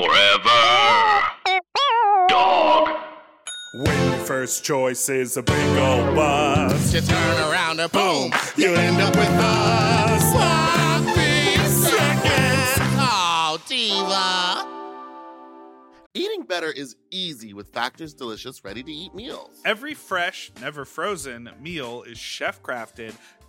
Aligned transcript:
Forever. 0.00 1.28
Dog. 2.30 2.88
When 3.74 4.10
your 4.10 4.18
first 4.24 4.64
choice 4.64 5.10
is 5.10 5.36
a 5.36 5.42
big 5.42 5.76
old 5.76 6.16
bus, 6.16 6.94
You 6.94 7.02
turn 7.02 7.50
around 7.50 7.80
and 7.80 7.92
boom, 7.92 8.32
you 8.56 8.72
end 8.74 8.96
up 8.98 9.14
with 9.14 9.28
a 9.28 10.18
sloppy 10.20 11.54
seconds. 11.68 12.78
Oh, 12.98 13.58
diva. 13.68 14.66
Eating 16.14 16.44
better 16.44 16.72
is 16.72 16.96
easy 17.10 17.52
with 17.52 17.68
Factor's 17.68 18.14
delicious 18.14 18.64
ready-to-eat 18.64 19.14
meals. 19.14 19.60
every 19.66 19.92
fresh, 19.92 20.50
never 20.62 20.86
frozen 20.86 21.50
meal 21.60 22.04
is 22.04 22.16
chef 22.16 22.62
crafted, 22.62 23.14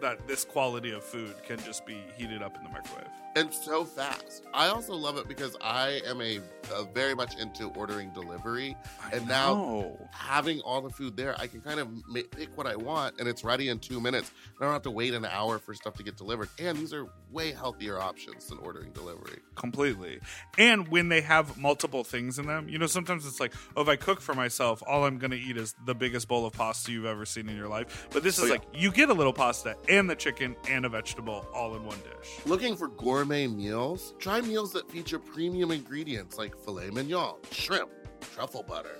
that 0.00 0.26
this 0.26 0.44
quality 0.44 0.92
of 0.92 1.02
food 1.04 1.34
can 1.46 1.58
just 1.60 1.86
be 1.86 1.98
heated 2.16 2.42
up 2.42 2.56
in 2.56 2.62
the 2.64 2.70
microwave. 2.70 3.08
And 3.36 3.52
so 3.52 3.84
fast. 3.84 4.44
I 4.54 4.68
also 4.68 4.94
love 4.94 5.16
it 5.16 5.26
because 5.26 5.56
I 5.60 6.00
am 6.06 6.20
a, 6.20 6.38
a 6.72 6.84
very 6.94 7.16
much 7.16 7.36
into 7.36 7.66
ordering 7.70 8.10
delivery. 8.10 8.76
And 9.12 9.26
now 9.26 9.98
having 10.12 10.60
all 10.60 10.80
the 10.80 10.90
food 10.90 11.16
there, 11.16 11.34
I 11.40 11.48
can 11.48 11.60
kind 11.60 11.80
of 11.80 11.88
ma- 12.06 12.20
pick 12.30 12.56
what 12.56 12.68
I 12.68 12.76
want 12.76 13.16
and 13.18 13.28
it's 13.28 13.42
ready 13.42 13.70
in 13.70 13.80
two 13.80 14.00
minutes. 14.00 14.30
I 14.60 14.64
don't 14.64 14.72
have 14.72 14.82
to 14.82 14.90
wait 14.92 15.14
an 15.14 15.24
hour 15.24 15.58
for 15.58 15.74
stuff 15.74 15.94
to 15.94 16.04
get 16.04 16.16
delivered. 16.16 16.48
And 16.60 16.78
these 16.78 16.94
are 16.94 17.08
way 17.32 17.50
healthier 17.50 17.98
options 17.98 18.46
than 18.46 18.58
ordering 18.58 18.92
delivery. 18.92 19.38
completely. 19.56 20.20
And 20.56 20.86
when 20.86 21.08
they 21.08 21.20
have 21.22 21.58
multiple 21.58 22.04
things 22.04 22.38
in 22.38 22.46
them, 22.46 22.68
you 22.68 22.78
know, 22.78 22.86
sometimes 22.86 23.26
it's 23.26 23.40
like, 23.40 23.52
oh, 23.76 23.82
if 23.82 23.88
I 23.88 23.96
cook 23.96 24.20
for 24.20 24.34
myself, 24.34 24.80
all 24.86 25.06
I'm 25.06 25.18
going 25.18 25.32
to 25.32 25.38
eat 25.40 25.56
is 25.56 25.74
the 25.86 25.94
biggest 25.96 26.28
bowl 26.28 26.46
of 26.46 26.52
pasta 26.52 26.92
you've 26.92 27.04
ever 27.04 27.26
seen 27.26 27.48
in 27.48 27.56
your 27.56 27.68
life. 27.68 28.06
But 28.12 28.22
this 28.22 28.38
oh, 28.38 28.44
is 28.44 28.50
Oh, 28.50 28.54
yeah. 28.54 28.60
like, 28.60 28.68
you 28.80 28.92
get 28.92 29.08
a 29.10 29.14
little 29.14 29.32
pasta 29.32 29.74
and 29.88 30.08
the 30.08 30.14
chicken 30.14 30.56
and 30.68 30.84
a 30.84 30.88
vegetable 30.88 31.46
all 31.54 31.74
in 31.76 31.84
one 31.84 31.98
dish. 31.98 32.38
Looking 32.46 32.76
for 32.76 32.88
gourmet 32.88 33.46
meals? 33.46 34.14
Try 34.18 34.40
meals 34.40 34.72
that 34.72 34.90
feature 34.90 35.18
premium 35.18 35.70
ingredients 35.70 36.38
like 36.38 36.56
filet 36.56 36.90
mignon, 36.90 37.34
shrimp, 37.50 37.90
truffle 38.20 38.62
butter, 38.62 38.98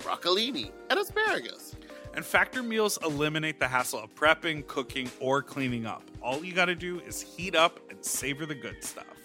broccolini, 0.00 0.70
and 0.90 0.98
asparagus. 0.98 1.76
And 2.14 2.24
factor 2.24 2.62
meals 2.62 2.98
eliminate 3.04 3.60
the 3.60 3.68
hassle 3.68 4.00
of 4.00 4.14
prepping, 4.14 4.66
cooking, 4.66 5.10
or 5.20 5.42
cleaning 5.42 5.84
up. 5.84 6.02
All 6.22 6.44
you 6.44 6.54
got 6.54 6.66
to 6.66 6.74
do 6.74 7.00
is 7.00 7.20
heat 7.20 7.54
up 7.54 7.78
and 7.90 8.02
savor 8.02 8.46
the 8.46 8.54
good 8.54 8.82
stuff. 8.82 9.15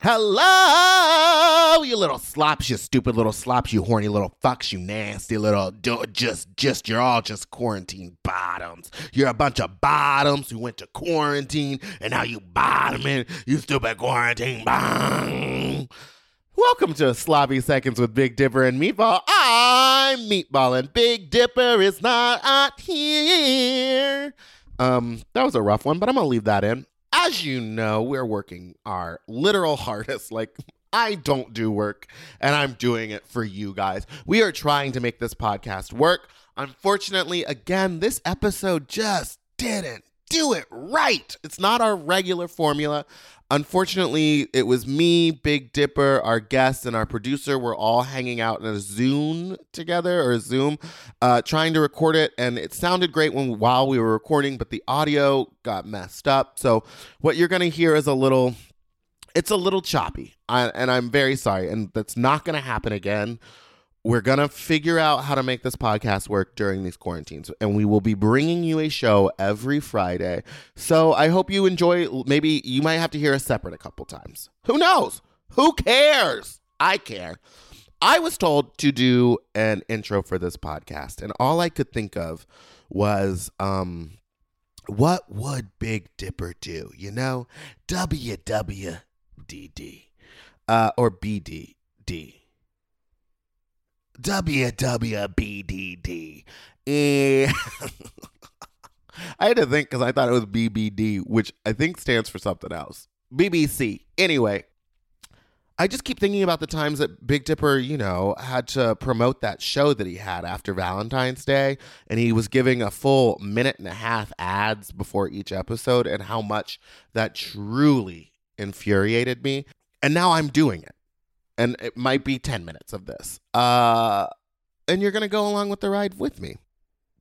Hello, 0.00 1.82
you 1.82 1.96
little 1.96 2.18
slops, 2.18 2.68
you 2.68 2.76
stupid 2.76 3.16
little 3.16 3.32
slops, 3.32 3.72
you 3.72 3.82
horny 3.82 4.08
little 4.08 4.36
fucks, 4.44 4.70
you 4.70 4.78
nasty 4.78 5.38
little 5.38 5.70
do- 5.70 6.04
just 6.12 6.54
just 6.54 6.86
you're 6.86 7.00
all 7.00 7.22
just 7.22 7.50
quarantine 7.50 8.18
bottoms. 8.22 8.90
You're 9.14 9.28
a 9.30 9.34
bunch 9.34 9.58
of 9.58 9.80
bottoms 9.80 10.50
who 10.50 10.58
went 10.58 10.76
to 10.78 10.86
quarantine 10.88 11.80
and 12.00 12.10
now 12.10 12.24
you 12.24 12.40
bottoming, 12.40 13.24
you 13.46 13.56
stupid 13.56 13.96
quarantine 13.96 14.66
bottom. 14.66 15.88
Welcome 16.54 16.92
to 16.94 17.14
Sloppy 17.14 17.60
Seconds 17.60 17.98
with 17.98 18.14
Big 18.14 18.36
Dipper 18.36 18.64
and 18.64 18.78
Meatball. 18.78 19.22
I'm 19.26 20.18
Meatball 20.28 20.78
and 20.78 20.92
Big 20.92 21.30
Dipper 21.30 21.80
is 21.80 22.02
not 22.02 22.42
out 22.44 22.78
here. 22.80 24.34
Um, 24.78 25.22
that 25.32 25.42
was 25.42 25.54
a 25.54 25.62
rough 25.62 25.86
one, 25.86 25.98
but 25.98 26.10
I'm 26.10 26.16
gonna 26.16 26.26
leave 26.28 26.44
that 26.44 26.64
in. 26.64 26.84
As 27.26 27.44
you 27.44 27.60
know, 27.60 28.04
we're 28.04 28.24
working 28.24 28.76
our 28.86 29.20
literal 29.26 29.74
hardest. 29.88 30.30
Like, 30.30 30.56
I 30.92 31.16
don't 31.16 31.52
do 31.52 31.72
work, 31.72 32.06
and 32.40 32.54
I'm 32.54 32.74
doing 32.74 33.10
it 33.10 33.26
for 33.26 33.42
you 33.42 33.74
guys. 33.74 34.06
We 34.26 34.42
are 34.42 34.52
trying 34.52 34.92
to 34.92 35.00
make 35.00 35.18
this 35.18 35.34
podcast 35.34 35.92
work. 35.92 36.28
Unfortunately, 36.56 37.42
again, 37.42 37.98
this 37.98 38.20
episode 38.24 38.88
just 38.88 39.40
didn't 39.56 40.04
do 40.28 40.52
it 40.52 40.66
right. 40.70 41.36
It's 41.42 41.58
not 41.60 41.80
our 41.80 41.96
regular 41.96 42.48
formula. 42.48 43.04
Unfortunately, 43.48 44.48
it 44.52 44.66
was 44.66 44.88
me, 44.88 45.30
Big 45.30 45.72
Dipper, 45.72 46.20
our 46.24 46.40
guest, 46.40 46.84
and 46.84 46.96
our 46.96 47.06
producer 47.06 47.56
were 47.56 47.76
all 47.76 48.02
hanging 48.02 48.40
out 48.40 48.60
in 48.60 48.66
a 48.66 48.80
Zoom 48.80 49.56
together 49.72 50.20
or 50.20 50.40
Zoom, 50.40 50.78
uh, 51.22 51.42
trying 51.42 51.72
to 51.74 51.80
record 51.80 52.16
it, 52.16 52.32
and 52.38 52.58
it 52.58 52.74
sounded 52.74 53.12
great 53.12 53.32
when 53.32 53.60
while 53.60 53.86
we 53.86 54.00
were 54.00 54.12
recording, 54.12 54.56
but 54.56 54.70
the 54.70 54.82
audio 54.88 55.46
got 55.62 55.86
messed 55.86 56.26
up. 56.26 56.58
So 56.58 56.82
what 57.20 57.36
you're 57.36 57.46
gonna 57.46 57.66
hear 57.66 57.94
is 57.94 58.08
a 58.08 58.14
little, 58.14 58.56
it's 59.36 59.52
a 59.52 59.56
little 59.56 59.82
choppy, 59.82 60.34
I, 60.48 60.66
and 60.70 60.90
I'm 60.90 61.08
very 61.08 61.36
sorry, 61.36 61.68
and 61.70 61.92
that's 61.94 62.16
not 62.16 62.44
gonna 62.44 62.60
happen 62.60 62.92
again. 62.92 63.38
We're 64.06 64.20
going 64.20 64.38
to 64.38 64.46
figure 64.46 65.00
out 65.00 65.24
how 65.24 65.34
to 65.34 65.42
make 65.42 65.64
this 65.64 65.74
podcast 65.74 66.28
work 66.28 66.54
during 66.54 66.84
these 66.84 66.96
quarantines, 66.96 67.50
and 67.60 67.74
we 67.74 67.84
will 67.84 68.00
be 68.00 68.14
bringing 68.14 68.62
you 68.62 68.78
a 68.78 68.88
show 68.88 69.32
every 69.36 69.80
Friday. 69.80 70.44
So 70.76 71.12
I 71.12 71.26
hope 71.26 71.50
you 71.50 71.66
enjoy. 71.66 72.06
Maybe 72.24 72.62
you 72.64 72.82
might 72.82 72.98
have 72.98 73.10
to 73.10 73.18
hear 73.18 73.34
us 73.34 73.44
separate 73.44 73.74
a 73.74 73.78
couple 73.78 74.04
times. 74.04 74.48
Who 74.66 74.78
knows? 74.78 75.22
Who 75.54 75.72
cares? 75.72 76.60
I 76.78 76.98
care. 76.98 77.40
I 78.00 78.20
was 78.20 78.38
told 78.38 78.78
to 78.78 78.92
do 78.92 79.38
an 79.56 79.82
intro 79.88 80.22
for 80.22 80.38
this 80.38 80.56
podcast, 80.56 81.20
and 81.20 81.32
all 81.40 81.58
I 81.60 81.68
could 81.68 81.90
think 81.90 82.16
of 82.16 82.46
was, 82.88 83.50
um, 83.58 84.18
what 84.86 85.24
would 85.28 85.70
Big 85.80 86.10
Dipper 86.16 86.54
do? 86.60 86.92
You 86.96 87.10
know, 87.10 87.48
WWDD 87.88 89.00
uh, 90.68 90.90
or 90.96 91.10
BDD. 91.10 92.45
WWBDD. 94.20 96.44
I 99.38 99.48
had 99.48 99.56
to 99.56 99.66
think 99.66 99.90
because 99.90 100.02
I 100.02 100.12
thought 100.12 100.28
it 100.28 100.32
was 100.32 100.46
BBD, 100.46 101.26
which 101.26 101.52
I 101.64 101.72
think 101.72 101.98
stands 101.98 102.28
for 102.28 102.38
something 102.38 102.72
else. 102.72 103.08
BBC. 103.34 104.04
Anyway, 104.18 104.64
I 105.78 105.88
just 105.88 106.04
keep 106.04 106.18
thinking 106.18 106.42
about 106.42 106.60
the 106.60 106.66
times 106.66 107.00
that 107.00 107.26
Big 107.26 107.44
Dipper, 107.44 107.78
you 107.78 107.98
know, 107.98 108.34
had 108.38 108.66
to 108.68 108.96
promote 108.96 109.42
that 109.42 109.60
show 109.60 109.92
that 109.92 110.06
he 110.06 110.16
had 110.16 110.44
after 110.44 110.72
Valentine's 110.72 111.44
Day. 111.44 111.76
And 112.06 112.18
he 112.18 112.32
was 112.32 112.48
giving 112.48 112.80
a 112.80 112.90
full 112.90 113.38
minute 113.42 113.76
and 113.78 113.86
a 113.86 113.94
half 113.94 114.32
ads 114.38 114.90
before 114.90 115.28
each 115.28 115.52
episode, 115.52 116.06
and 116.06 116.24
how 116.24 116.40
much 116.40 116.80
that 117.12 117.34
truly 117.34 118.32
infuriated 118.56 119.44
me. 119.44 119.66
And 120.02 120.14
now 120.14 120.32
I'm 120.32 120.48
doing 120.48 120.82
it 120.82 120.95
and 121.58 121.76
it 121.80 121.96
might 121.96 122.24
be 122.24 122.38
10 122.38 122.64
minutes 122.64 122.92
of 122.92 123.06
this. 123.06 123.40
Uh, 123.54 124.26
and 124.88 125.02
you're 125.02 125.10
going 125.10 125.22
to 125.22 125.28
go 125.28 125.46
along 125.46 125.68
with 125.68 125.80
the 125.80 125.90
ride 125.90 126.18
with 126.18 126.40
me. 126.40 126.56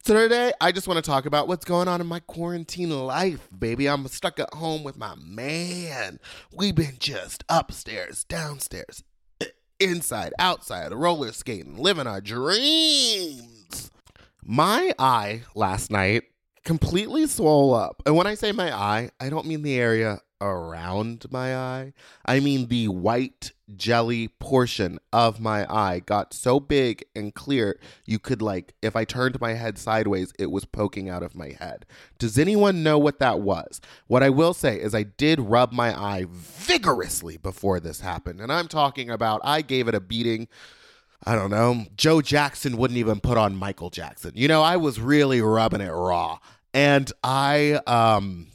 So 0.04 0.14
today, 0.14 0.54
I 0.62 0.72
just 0.72 0.88
want 0.88 1.04
to 1.04 1.10
talk 1.10 1.26
about 1.26 1.48
what's 1.48 1.66
going 1.66 1.88
on 1.88 2.00
in 2.00 2.06
my 2.06 2.20
quarantine 2.20 2.92
life, 2.92 3.50
baby. 3.58 3.90
I'm 3.90 4.08
stuck 4.08 4.40
at 4.40 4.54
home 4.54 4.84
with 4.84 4.98
my 4.98 5.16
man. 5.16 6.20
We've 6.54 6.76
been 6.76 6.98
just 7.00 7.44
upstairs, 7.50 8.24
downstairs, 8.24 9.04
inside, 9.80 10.34
outside, 10.38 10.94
roller 10.94 11.32
skating, 11.32 11.78
living 11.78 12.06
our 12.06 12.22
dreams. 12.22 13.90
My 14.44 14.94
eye 15.00 15.42
last 15.56 15.90
night 15.90 16.26
completely 16.64 17.26
swole 17.26 17.74
up. 17.74 18.04
And 18.06 18.16
when 18.16 18.28
I 18.28 18.36
say 18.36 18.52
my 18.52 18.72
eye, 18.72 19.10
I 19.20 19.30
don't 19.30 19.48
mean 19.48 19.64
the 19.64 19.80
area 19.80 20.20
around 20.40 21.26
my 21.32 21.58
eye. 21.58 21.94
I 22.28 22.42
mean 22.42 22.68
the 22.68 22.90
white 22.90 23.54
jelly 23.76 24.28
portion 24.28 25.00
of 25.12 25.40
my 25.40 25.66
eye 25.74 26.00
got 26.00 26.34
so 26.34 26.60
big 26.60 27.04
and 27.16 27.34
clear 27.34 27.80
you 28.06 28.20
could 28.20 28.42
like 28.42 28.76
if 28.82 28.96
I 28.96 29.06
turned 29.06 29.40
my 29.42 29.54
head 29.54 29.78
sideways 29.78 30.32
it 30.38 30.52
was 30.52 30.66
poking 30.66 31.10
out 31.10 31.24
of 31.24 31.36
my 31.36 31.56
head. 31.60 31.86
Does 32.20 32.38
anyone 32.38 32.84
know 32.84 32.98
what 32.98 33.20
that 33.20 33.40
was? 33.42 33.82
What 34.08 34.24
I 34.24 34.30
will 34.30 34.54
say 34.54 34.80
is 34.80 34.94
I 34.94 35.04
did 35.04 35.40
rub 35.40 35.72
my 35.72 35.98
eye 35.98 36.26
vigorously 36.30 37.38
before 37.38 37.80
this 37.80 38.02
happened. 38.02 38.40
And 38.40 38.52
I'm 38.52 38.68
talking 38.68 39.10
about 39.10 39.42
I 39.44 39.62
gave 39.62 39.88
it 39.88 39.96
a 39.96 40.00
beating 40.00 40.48
I 41.26 41.34
don't 41.36 41.50
know. 41.50 41.86
Joe 41.98 42.22
Jackson 42.22 42.78
wouldn't 42.78 43.00
even 43.00 43.20
put 43.20 43.38
on 43.38 43.56
Michael 43.56 43.90
Jackson. 43.90 44.32
You 44.36 44.48
know, 44.48 44.62
I 44.62 44.78
was 44.78 45.00
really 45.00 45.42
rubbing 45.42 45.82
it 45.82 45.90
raw. 45.90 46.40
And 46.74 47.12
I 47.24 47.80
um 47.88 48.52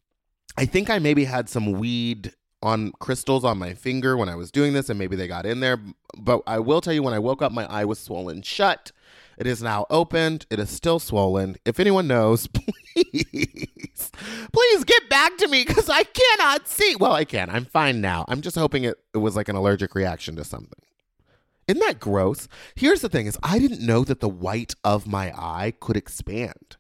I 0.56 0.66
think 0.66 0.90
I 0.90 0.98
maybe 0.98 1.24
had 1.24 1.48
some 1.48 1.72
weed 1.72 2.34
on 2.62 2.92
crystals 2.98 3.44
on 3.44 3.58
my 3.58 3.74
finger 3.74 4.16
when 4.16 4.28
I 4.28 4.34
was 4.34 4.50
doing 4.50 4.72
this, 4.72 4.88
and 4.88 4.98
maybe 4.98 5.16
they 5.16 5.28
got 5.28 5.46
in 5.46 5.60
there. 5.60 5.78
But 6.16 6.42
I 6.46 6.58
will 6.58 6.80
tell 6.80 6.92
you, 6.92 7.02
when 7.02 7.14
I 7.14 7.18
woke 7.18 7.42
up, 7.42 7.52
my 7.52 7.66
eye 7.66 7.84
was 7.84 7.98
swollen 7.98 8.42
shut. 8.42 8.92
It 9.38 9.46
is 9.46 9.62
now 9.62 9.86
opened. 9.88 10.44
It 10.50 10.58
is 10.58 10.68
still 10.68 10.98
swollen. 10.98 11.56
If 11.64 11.80
anyone 11.80 12.06
knows, 12.06 12.46
please, 12.94 14.10
please 14.52 14.84
get 14.84 15.08
back 15.08 15.38
to 15.38 15.48
me 15.48 15.64
because 15.66 15.88
I 15.88 16.02
cannot 16.02 16.68
see. 16.68 16.94
Well, 16.96 17.12
I 17.12 17.24
can. 17.24 17.48
I'm 17.48 17.64
fine 17.64 18.02
now. 18.02 18.26
I'm 18.28 18.42
just 18.42 18.56
hoping 18.56 18.84
it, 18.84 18.98
it 19.14 19.18
was 19.18 19.36
like 19.36 19.48
an 19.48 19.56
allergic 19.56 19.94
reaction 19.94 20.36
to 20.36 20.44
something. 20.44 20.78
Isn't 21.66 21.80
that 21.80 22.00
gross? 22.00 22.48
Here's 22.74 23.00
the 23.00 23.08
thing: 23.08 23.26
is 23.26 23.38
I 23.42 23.58
didn't 23.58 23.80
know 23.80 24.04
that 24.04 24.20
the 24.20 24.28
white 24.28 24.74
of 24.84 25.06
my 25.06 25.32
eye 25.34 25.72
could 25.80 25.96
expand. 25.96 26.76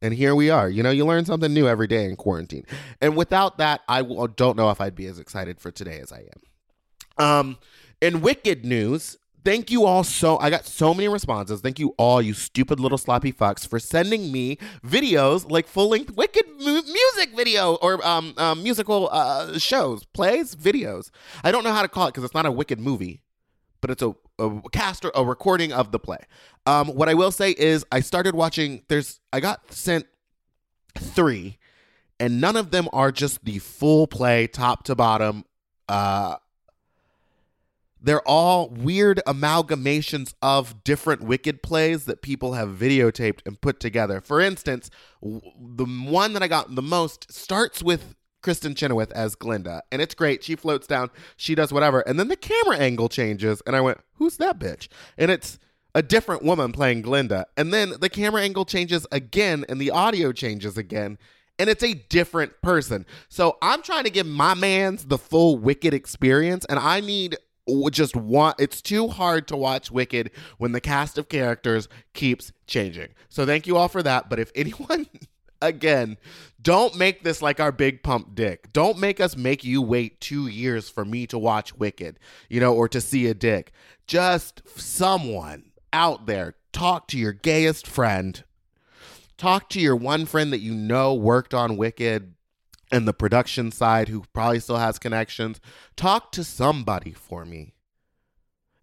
And 0.00 0.14
here 0.14 0.34
we 0.34 0.50
are. 0.50 0.68
You 0.68 0.82
know, 0.82 0.90
you 0.90 1.04
learn 1.04 1.24
something 1.24 1.52
new 1.52 1.66
every 1.66 1.86
day 1.86 2.04
in 2.04 2.16
quarantine. 2.16 2.64
And 3.00 3.16
without 3.16 3.58
that, 3.58 3.82
I 3.88 4.02
don't 4.02 4.56
know 4.56 4.70
if 4.70 4.80
I'd 4.80 4.94
be 4.94 5.06
as 5.06 5.18
excited 5.18 5.60
for 5.60 5.70
today 5.70 5.98
as 6.00 6.12
I 6.12 6.24
am. 7.18 7.24
Um, 7.24 7.58
in 8.00 8.20
Wicked 8.20 8.64
news, 8.64 9.16
thank 9.44 9.70
you 9.70 9.84
all 9.84 10.04
so 10.04 10.38
I 10.38 10.50
got 10.50 10.64
so 10.66 10.94
many 10.94 11.08
responses. 11.08 11.60
Thank 11.60 11.80
you 11.80 11.94
all, 11.98 12.22
you 12.22 12.32
stupid 12.32 12.78
little 12.78 12.98
sloppy 12.98 13.32
fucks, 13.32 13.66
for 13.66 13.80
sending 13.80 14.30
me 14.30 14.58
videos 14.86 15.50
like 15.50 15.66
full 15.66 15.88
length 15.88 16.12
Wicked 16.12 16.46
mu- 16.60 16.82
music 16.82 17.34
video 17.34 17.74
or 17.76 18.04
um, 18.06 18.34
um 18.36 18.62
musical 18.62 19.08
uh, 19.10 19.58
shows, 19.58 20.04
plays, 20.04 20.54
videos. 20.54 21.10
I 21.42 21.50
don't 21.50 21.64
know 21.64 21.72
how 21.72 21.82
to 21.82 21.88
call 21.88 22.06
it 22.06 22.10
because 22.10 22.24
it's 22.24 22.34
not 22.34 22.46
a 22.46 22.52
Wicked 22.52 22.78
movie 22.78 23.22
but 23.80 23.90
it's 23.90 24.02
a, 24.02 24.14
a 24.38 24.60
cast 24.70 25.04
or 25.04 25.12
a 25.14 25.24
recording 25.24 25.72
of 25.72 25.92
the 25.92 25.98
play. 25.98 26.18
Um, 26.66 26.88
what 26.88 27.08
I 27.08 27.14
will 27.14 27.30
say 27.32 27.52
is 27.52 27.84
I 27.90 28.00
started 28.00 28.34
watching. 28.34 28.82
There's 28.88 29.20
I 29.32 29.40
got 29.40 29.72
sent 29.72 30.06
three, 30.96 31.58
and 32.20 32.40
none 32.40 32.56
of 32.56 32.70
them 32.70 32.88
are 32.92 33.12
just 33.12 33.44
the 33.44 33.58
full 33.58 34.06
play, 34.06 34.46
top 34.46 34.84
to 34.84 34.94
bottom. 34.94 35.44
Uh, 35.88 36.36
they're 38.00 38.26
all 38.28 38.68
weird 38.68 39.20
amalgamations 39.26 40.34
of 40.40 40.84
different 40.84 41.22
Wicked 41.22 41.62
plays 41.62 42.04
that 42.04 42.22
people 42.22 42.52
have 42.52 42.68
videotaped 42.68 43.40
and 43.44 43.60
put 43.60 43.80
together. 43.80 44.20
For 44.20 44.40
instance, 44.40 44.88
the 45.20 45.84
one 45.84 46.32
that 46.34 46.42
I 46.42 46.48
got 46.48 46.74
the 46.74 46.82
most 46.82 47.32
starts 47.32 47.82
with 47.82 48.14
Kristin 48.42 48.76
Chenoweth 48.76 49.12
as 49.12 49.34
Glinda, 49.34 49.82
and 49.90 50.00
it's 50.00 50.14
great. 50.14 50.44
She 50.44 50.56
floats 50.56 50.86
down, 50.86 51.10
she 51.36 51.54
does 51.54 51.72
whatever, 51.72 52.00
and 52.00 52.18
then 52.18 52.28
the 52.28 52.36
camera 52.36 52.76
angle 52.76 53.08
changes, 53.08 53.62
and 53.66 53.74
I 53.74 53.80
went, 53.80 53.98
"Who's 54.14 54.36
that 54.36 54.58
bitch?" 54.58 54.88
And 55.16 55.30
it's 55.30 55.58
a 55.94 56.02
different 56.02 56.42
woman 56.42 56.72
playing 56.72 57.02
Glinda, 57.02 57.46
and 57.56 57.72
then 57.72 57.94
the 58.00 58.08
camera 58.08 58.42
angle 58.42 58.64
changes 58.64 59.06
again, 59.10 59.64
and 59.68 59.80
the 59.80 59.90
audio 59.90 60.32
changes 60.32 60.78
again, 60.78 61.18
and 61.58 61.68
it's 61.68 61.82
a 61.82 61.94
different 61.94 62.60
person. 62.62 63.04
So 63.28 63.58
I'm 63.60 63.82
trying 63.82 64.04
to 64.04 64.10
give 64.10 64.26
my 64.26 64.54
man's 64.54 65.06
the 65.06 65.18
full 65.18 65.58
Wicked 65.58 65.92
experience, 65.92 66.64
and 66.68 66.78
I 66.78 67.00
need 67.00 67.36
just 67.90 68.16
want 68.16 68.58
it's 68.58 68.80
too 68.80 69.08
hard 69.08 69.46
to 69.48 69.56
watch 69.56 69.90
Wicked 69.90 70.30
when 70.58 70.72
the 70.72 70.80
cast 70.80 71.18
of 71.18 71.28
characters 71.28 71.88
keeps 72.14 72.52
changing. 72.66 73.08
So 73.28 73.44
thank 73.44 73.66
you 73.66 73.76
all 73.76 73.88
for 73.88 74.02
that. 74.02 74.30
But 74.30 74.38
if 74.38 74.50
anyone 74.54 75.06
again, 75.60 76.16
don't 76.60 76.96
make 76.96 77.22
this 77.22 77.42
like 77.42 77.60
our 77.60 77.72
big 77.72 78.02
pump 78.02 78.34
dick. 78.34 78.72
Don't 78.72 78.98
make 78.98 79.20
us 79.20 79.36
make 79.36 79.64
you 79.64 79.80
wait 79.82 80.20
two 80.20 80.46
years 80.46 80.88
for 80.88 81.04
me 81.04 81.26
to 81.28 81.38
watch 81.38 81.76
Wicked, 81.76 82.18
you 82.48 82.60
know, 82.60 82.74
or 82.74 82.88
to 82.88 83.00
see 83.00 83.26
a 83.26 83.34
dick. 83.34 83.72
Just 84.06 84.62
someone 84.78 85.70
out 85.92 86.26
there, 86.26 86.54
talk 86.72 87.08
to 87.08 87.18
your 87.18 87.32
gayest 87.32 87.86
friend. 87.86 88.42
Talk 89.36 89.68
to 89.70 89.80
your 89.80 89.96
one 89.96 90.26
friend 90.26 90.52
that 90.52 90.60
you 90.60 90.74
know 90.74 91.14
worked 91.14 91.54
on 91.54 91.76
Wicked 91.76 92.34
and 92.90 93.06
the 93.06 93.12
production 93.12 93.70
side 93.70 94.08
who 94.08 94.24
probably 94.32 94.60
still 94.60 94.78
has 94.78 94.98
connections. 94.98 95.60
Talk 95.94 96.32
to 96.32 96.42
somebody 96.42 97.12
for 97.12 97.44
me 97.44 97.74